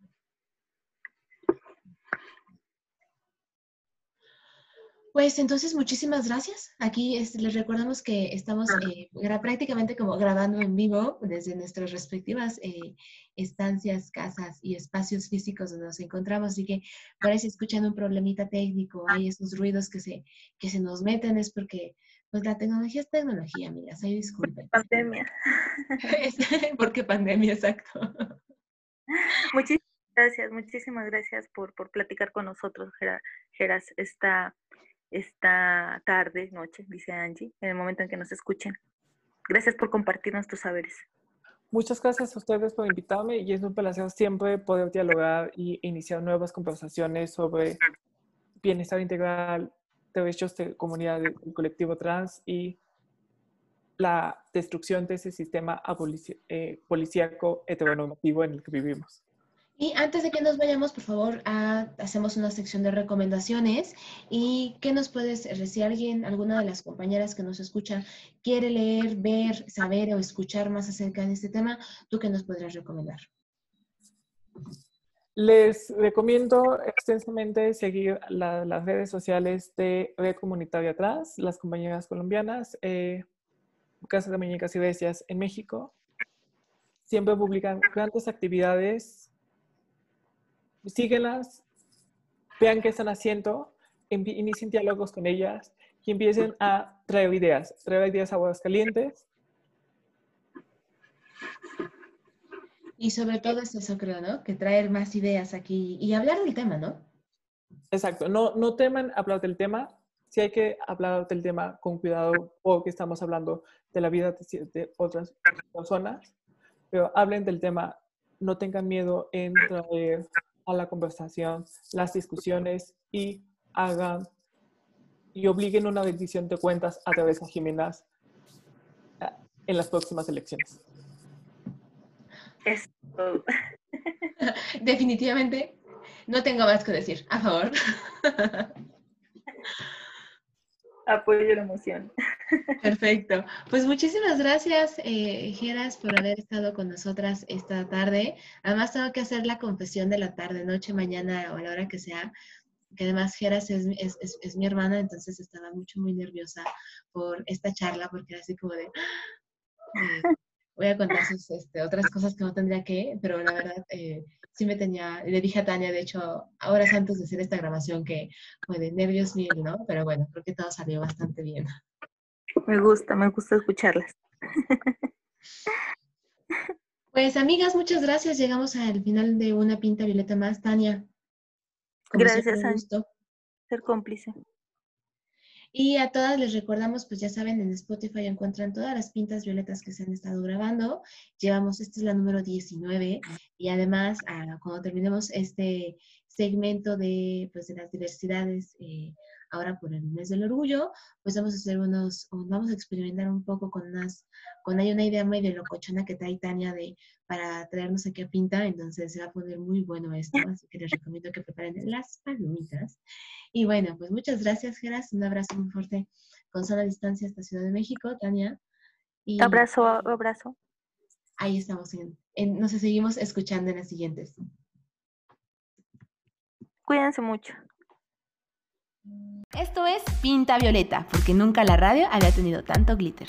Pues 5.15 5.39
entonces, 5.39 5.73
muchísimas 5.73 6.27
gracias. 6.27 6.75
Aquí 6.77 7.17
les 7.39 7.53
recordamos 7.53 8.03
que 8.03 8.33
estamos 8.33 8.67
eh, 8.85 9.09
prácticamente 9.41 9.95
como 9.95 10.17
grabando 10.17 10.59
en 10.59 10.75
vivo 10.75 11.19
desde 11.21 11.55
nuestras 11.55 11.93
respectivas 11.93 12.59
eh, 12.61 12.97
estancias, 13.37 14.11
casas 14.11 14.59
y 14.61 14.75
espacios 14.75 15.29
físicos 15.29 15.71
donde 15.71 15.85
nos 15.85 16.01
encontramos. 16.01 16.49
Así 16.49 16.65
que 16.65 16.81
por 17.21 17.39
si 17.39 17.47
escuchan 17.47 17.85
un 17.85 17.95
problemita 17.95 18.49
técnico, 18.49 19.05
hay 19.07 19.29
esos 19.29 19.57
ruidos 19.57 19.89
que 19.89 20.01
se, 20.01 20.25
que 20.59 20.69
se 20.69 20.81
nos 20.81 21.01
meten, 21.01 21.37
es 21.37 21.49
porque 21.49 21.95
pues 22.29 22.43
la 22.43 22.57
tecnología 22.57 22.99
es 22.99 23.09
tecnología, 23.09 23.69
amigas. 23.69 24.03
Ahí 24.03 24.15
disculpen. 24.15 24.67
Pandemia. 24.67 25.31
porque 26.77 27.05
pandemia, 27.05 27.53
exacto. 27.53 27.87
Muchísimas 29.53 29.87
gracias, 30.13 30.51
muchísimas 30.51 31.05
gracias 31.05 31.47
por, 31.55 31.73
por 31.73 31.89
platicar 31.89 32.33
con 32.33 32.43
nosotros, 32.43 32.91
Geras, 33.53 33.85
esta 33.95 34.53
esta 35.11 36.01
tarde, 36.05 36.49
noche, 36.51 36.85
dice 36.87 37.11
Angie, 37.11 37.51
en 37.61 37.69
el 37.69 37.75
momento 37.75 38.03
en 38.03 38.09
que 38.09 38.17
nos 38.17 38.31
escuchen. 38.31 38.73
Gracias 39.47 39.75
por 39.75 39.89
compartirnos 39.89 40.47
tus 40.47 40.61
saberes. 40.61 40.95
Muchas 41.71 42.01
gracias 42.01 42.35
a 42.35 42.39
ustedes 42.39 42.73
por 42.73 42.87
invitarme 42.87 43.37
y 43.37 43.51
es 43.51 43.61
un 43.61 43.73
placer 43.73 44.09
siempre 44.09 44.57
poder 44.57 44.91
dialogar 44.91 45.51
y 45.55 45.79
iniciar 45.81 46.21
nuevas 46.21 46.51
conversaciones 46.51 47.33
sobre 47.33 47.77
bienestar 48.61 48.99
integral, 48.99 49.73
derechos 50.13 50.55
de 50.55 50.75
comunidad 50.75 51.21
del 51.21 51.53
colectivo 51.53 51.97
trans 51.97 52.41
y 52.45 52.79
la 53.97 54.43
destrucción 54.53 55.05
de 55.07 55.15
ese 55.15 55.31
sistema 55.31 55.81
eh, 56.49 56.81
policíaco 56.87 57.63
heteronormativo 57.67 58.43
en 58.43 58.53
el 58.53 58.63
que 58.63 58.71
vivimos. 58.71 59.23
Y 59.77 59.91
antes 59.97 60.23
de 60.23 60.31
que 60.31 60.41
nos 60.41 60.57
vayamos, 60.57 60.93
por 60.93 61.03
favor, 61.03 61.41
hacemos 61.45 62.37
una 62.37 62.49
sección 62.49 62.81
de 62.81 62.91
recomendaciones. 62.91 63.93
¿Y 64.29 64.77
qué 64.79 64.93
nos 64.93 65.09
puedes, 65.09 65.41
si 65.41 65.81
alguien, 65.81 66.23
alguna 66.23 66.59
de 66.59 66.65
las 66.65 66.81
compañeras 66.81 67.35
que 67.35 67.43
nos 67.43 67.59
escucha, 67.59 68.05
quiere 68.41 68.69
leer, 68.69 69.17
ver, 69.17 69.69
saber 69.69 70.13
o 70.13 70.19
escuchar 70.19 70.69
más 70.69 70.87
acerca 70.87 71.25
de 71.25 71.33
este 71.33 71.49
tema, 71.49 71.77
tú 72.07 72.19
qué 72.19 72.29
nos 72.29 72.43
podrías 72.43 72.73
recomendar? 72.73 73.19
Les 75.35 75.93
recomiendo 75.97 76.81
extensamente 76.85 77.73
seguir 77.73 78.17
las 78.29 78.85
redes 78.85 79.09
sociales 79.09 79.73
de 79.75 80.13
Red 80.15 80.37
Comunitaria 80.37 80.95
Trans, 80.95 81.37
las 81.37 81.57
compañeras 81.57 82.07
colombianas, 82.07 82.77
eh, 82.81 83.25
Casa 84.07 84.31
de 84.31 84.37
Muñecas 84.37 84.73
y 84.77 84.79
Bestias 84.79 85.25
en 85.27 85.39
México. 85.39 85.93
Siempre 87.03 87.35
publican 87.35 87.81
grandes 87.93 88.29
actividades 88.29 89.34
síguelas, 90.85 91.63
vean 92.59 92.81
qué 92.81 92.89
están 92.89 93.07
haciendo, 93.07 93.73
inicien 94.09 94.69
diálogos 94.69 95.11
con 95.11 95.25
ellas 95.25 95.73
y 96.03 96.11
empiecen 96.11 96.55
a 96.59 97.01
traer 97.05 97.33
ideas, 97.33 97.73
traer 97.83 98.07
ideas 98.07 98.31
a 98.31 98.35
aguas 98.35 98.61
calientes. 98.61 99.25
Y 102.97 103.11
sobre 103.11 103.39
todo 103.39 103.59
es 103.59 103.75
eso, 103.75 103.97
creo, 103.97 104.21
¿no? 104.21 104.43
Que 104.43 104.53
traer 104.53 104.89
más 104.89 105.15
ideas 105.15 105.53
aquí 105.53 105.97
y 105.99 106.13
hablar 106.13 106.43
del 106.43 106.53
tema, 106.53 106.77
¿no? 106.77 107.01
Exacto, 107.91 108.29
no, 108.29 108.55
no 108.55 108.75
teman 108.75 109.11
hablar 109.15 109.41
del 109.41 109.57
tema, 109.57 109.89
sí 110.29 110.41
hay 110.41 110.51
que 110.51 110.77
hablar 110.87 111.27
del 111.27 111.41
tema 111.41 111.77
con 111.81 111.97
cuidado 111.97 112.53
porque 112.61 112.89
estamos 112.89 113.21
hablando 113.21 113.63
de 113.93 114.01
la 114.01 114.09
vida 114.09 114.31
de, 114.31 114.65
de 114.73 114.93
otras 114.97 115.33
personas, 115.73 116.33
pero 116.89 117.11
hablen 117.15 117.45
del 117.45 117.59
tema, 117.59 117.97
no 118.39 118.57
tengan 118.57 118.87
miedo 118.87 119.29
en 119.31 119.53
traer 119.53 120.27
a 120.65 120.73
la 120.73 120.87
conversación, 120.87 121.65
las 121.93 122.13
discusiones 122.13 122.95
y 123.11 123.43
hagan 123.73 124.27
y 125.33 125.47
obliguen 125.47 125.85
una 125.85 126.01
bendición 126.01 126.47
de 126.47 126.57
cuentas 126.57 126.99
a 127.05 127.11
Teresa 127.11 127.45
Jiménez 127.47 128.05
ah, 129.19 129.37
en 129.67 129.77
las 129.77 129.89
próximas 129.89 130.27
elecciones. 130.29 130.81
Definitivamente 134.81 135.77
no 136.27 136.41
tengo 136.41 136.65
más 136.65 136.83
que 136.83 136.91
decir. 136.91 137.25
A 137.29 137.39
favor. 137.39 137.71
Apoyo 141.07 141.55
la 141.55 141.61
emoción. 141.61 142.11
Perfecto. 142.81 143.45
Pues 143.69 143.85
muchísimas 143.85 144.39
gracias, 144.39 144.95
eh, 145.03 145.53
Geras, 145.53 145.97
por 145.97 146.17
haber 146.17 146.39
estado 146.39 146.73
con 146.73 146.89
nosotras 146.89 147.45
esta 147.47 147.87
tarde. 147.87 148.35
Además, 148.63 148.93
tengo 148.93 149.11
que 149.11 149.21
hacer 149.21 149.45
la 149.45 149.59
confesión 149.59 150.09
de 150.09 150.17
la 150.17 150.35
tarde, 150.35 150.65
noche, 150.65 150.93
mañana 150.93 151.53
o 151.53 151.57
a 151.57 151.61
la 151.61 151.71
hora 151.71 151.87
que 151.87 151.99
sea, 151.99 152.31
que 152.95 153.03
además 153.03 153.35
Geras 153.35 153.69
es, 153.69 153.85
es, 154.41 154.55
mi 154.55 154.65
hermana, 154.65 154.99
entonces 154.99 155.39
estaba 155.39 155.71
mucho, 155.73 155.99
muy 155.99 156.13
nerviosa 156.13 156.63
por 157.11 157.43
esta 157.45 157.71
charla, 157.73 158.07
porque 158.09 158.33
era 158.33 158.41
así 158.41 158.55
como 158.55 158.73
de, 158.73 158.87
ah, 159.95 160.33
voy 160.75 160.87
a 160.87 160.97
contar 160.97 161.19
este, 161.31 161.81
otras 161.81 162.09
cosas 162.09 162.35
que 162.35 162.43
no 162.43 162.53
tendría 162.53 162.83
que, 162.83 163.17
pero 163.21 163.37
la 163.43 163.53
verdad 163.53 163.85
eh, 163.89 164.25
sí 164.55 164.65
me 164.65 164.75
tenía, 164.75 165.23
le 165.23 165.41
dije 165.41 165.59
a 165.59 165.65
Tania, 165.65 165.91
de 165.91 165.99
hecho, 165.99 166.45
horas 166.67 166.93
antes 166.93 167.17
de 167.17 167.25
hacer 167.25 167.41
esta 167.41 167.57
grabación 167.57 168.03
que 168.03 168.29
fue 168.65 168.79
de 168.79 168.91
nervios 168.91 169.35
mil, 169.35 169.49
¿no? 169.57 169.85
Pero 169.87 170.03
bueno, 170.03 170.27
creo 170.31 170.43
que 170.43 170.55
todo 170.55 170.71
salió 170.71 171.01
bastante 171.01 171.43
bien. 171.43 171.67
Me 172.67 172.79
gusta, 172.79 173.15
me 173.15 173.29
gusta 173.29 173.57
escucharlas. 173.57 174.15
Pues 177.11 177.37
amigas, 177.37 177.75
muchas 177.75 178.01
gracias. 178.01 178.37
Llegamos 178.37 178.75
al 178.75 179.01
final 179.01 179.37
de 179.37 179.53
una 179.53 179.79
pinta 179.79 180.05
violeta 180.05 180.35
más. 180.35 180.61
Tania. 180.61 181.05
Gracias, 182.11 182.63
a 182.63 182.73
ser 183.69 183.81
cómplice. 183.81 184.33
Y 185.77 185.97
a 185.97 186.09
todas 186.09 186.39
les 186.39 186.53
recordamos, 186.53 187.05
pues 187.05 187.19
ya 187.19 187.27
saben, 187.27 187.59
en 187.59 187.69
Spotify 187.73 188.27
encuentran 188.27 188.71
todas 188.71 188.95
las 188.95 189.11
pintas 189.11 189.43
violetas 189.43 189.81
que 189.81 189.91
se 189.91 190.03
han 190.03 190.13
estado 190.13 190.41
grabando. 190.41 191.01
Llevamos, 191.37 191.81
esta 191.81 191.99
es 191.99 192.05
la 192.05 192.13
número 192.13 192.41
19 192.41 193.19
y 193.57 193.67
además 193.67 194.19
ah, 194.27 194.57
cuando 194.63 194.81
terminemos 194.81 195.29
este 195.31 195.97
segmento 196.27 196.95
de, 196.95 197.49
pues, 197.51 197.67
de 197.67 197.75
las 197.75 197.91
diversidades 197.91 198.77
eh, 198.79 199.13
ahora 199.55 199.79
por 199.79 199.93
el 199.93 200.03
mes 200.03 200.29
del 200.29 200.43
orgullo, 200.43 200.91
pues 201.23 201.35
vamos 201.35 201.53
a 201.53 201.57
hacer 201.57 201.79
unos, 201.79 202.27
vamos 202.31 202.69
a 202.69 202.73
experimentar 202.73 203.29
un 203.29 203.43
poco 203.43 203.71
con 203.71 203.87
unas, 203.87 204.25
con 204.63 204.79
hay 204.79 204.91
una 204.91 205.05
idea 205.05 205.25
muy 205.25 205.41
de 205.41 205.53
locochona 205.53 206.05
que 206.05 206.15
trae 206.15 206.37
Tania 206.37 206.73
de, 206.73 206.95
para 207.27 207.67
traernos 207.69 208.05
aquí 208.05 208.21
a 208.21 208.29
Pinta, 208.29 208.65
entonces 208.65 209.13
se 209.13 209.19
va 209.19 209.27
a 209.27 209.31
poner 209.31 209.57
muy 209.59 209.83
bueno 209.83 210.13
esto, 210.13 210.37
así 210.47 210.67
que 210.67 210.79
les 210.79 210.91
recomiendo 210.91 211.31
que 211.31 211.41
preparen 211.41 211.89
las 211.89 212.21
palomitas. 212.23 212.99
Y 213.51 213.65
bueno, 213.65 213.97
pues 213.97 214.11
muchas 214.11 214.43
gracias, 214.43 214.77
Geras, 214.77 215.13
un 215.13 215.23
abrazo 215.23 215.55
muy 215.55 215.69
fuerte 215.71 216.07
con 216.51 216.63
sana 216.63 216.83
distancia 216.83 217.27
hasta 217.27 217.43
Ciudad 217.43 217.63
de 217.63 217.71
México, 217.71 218.17
Tania. 218.19 218.59
Y, 219.25 219.41
abrazo, 219.41 219.85
abrazo. 219.85 220.55
Ahí 221.37 221.57
estamos, 221.57 221.93
en, 221.93 222.17
en, 222.35 222.59
nos 222.59 222.71
seguimos 222.71 223.17
escuchando 223.17 223.71
en 223.71 223.77
las 223.77 223.89
siguientes. 223.89 224.35
Cuídense 226.85 227.21
mucho. 227.21 227.53
Esto 229.59 229.85
es 229.85 230.03
Pinta 230.21 230.57
Violeta, 230.57 231.07
porque 231.11 231.33
nunca 231.33 231.63
la 231.63 231.77
radio 231.77 232.07
había 232.11 232.31
tenido 232.31 232.63
tanto 232.63 232.97
glitter. 232.97 233.27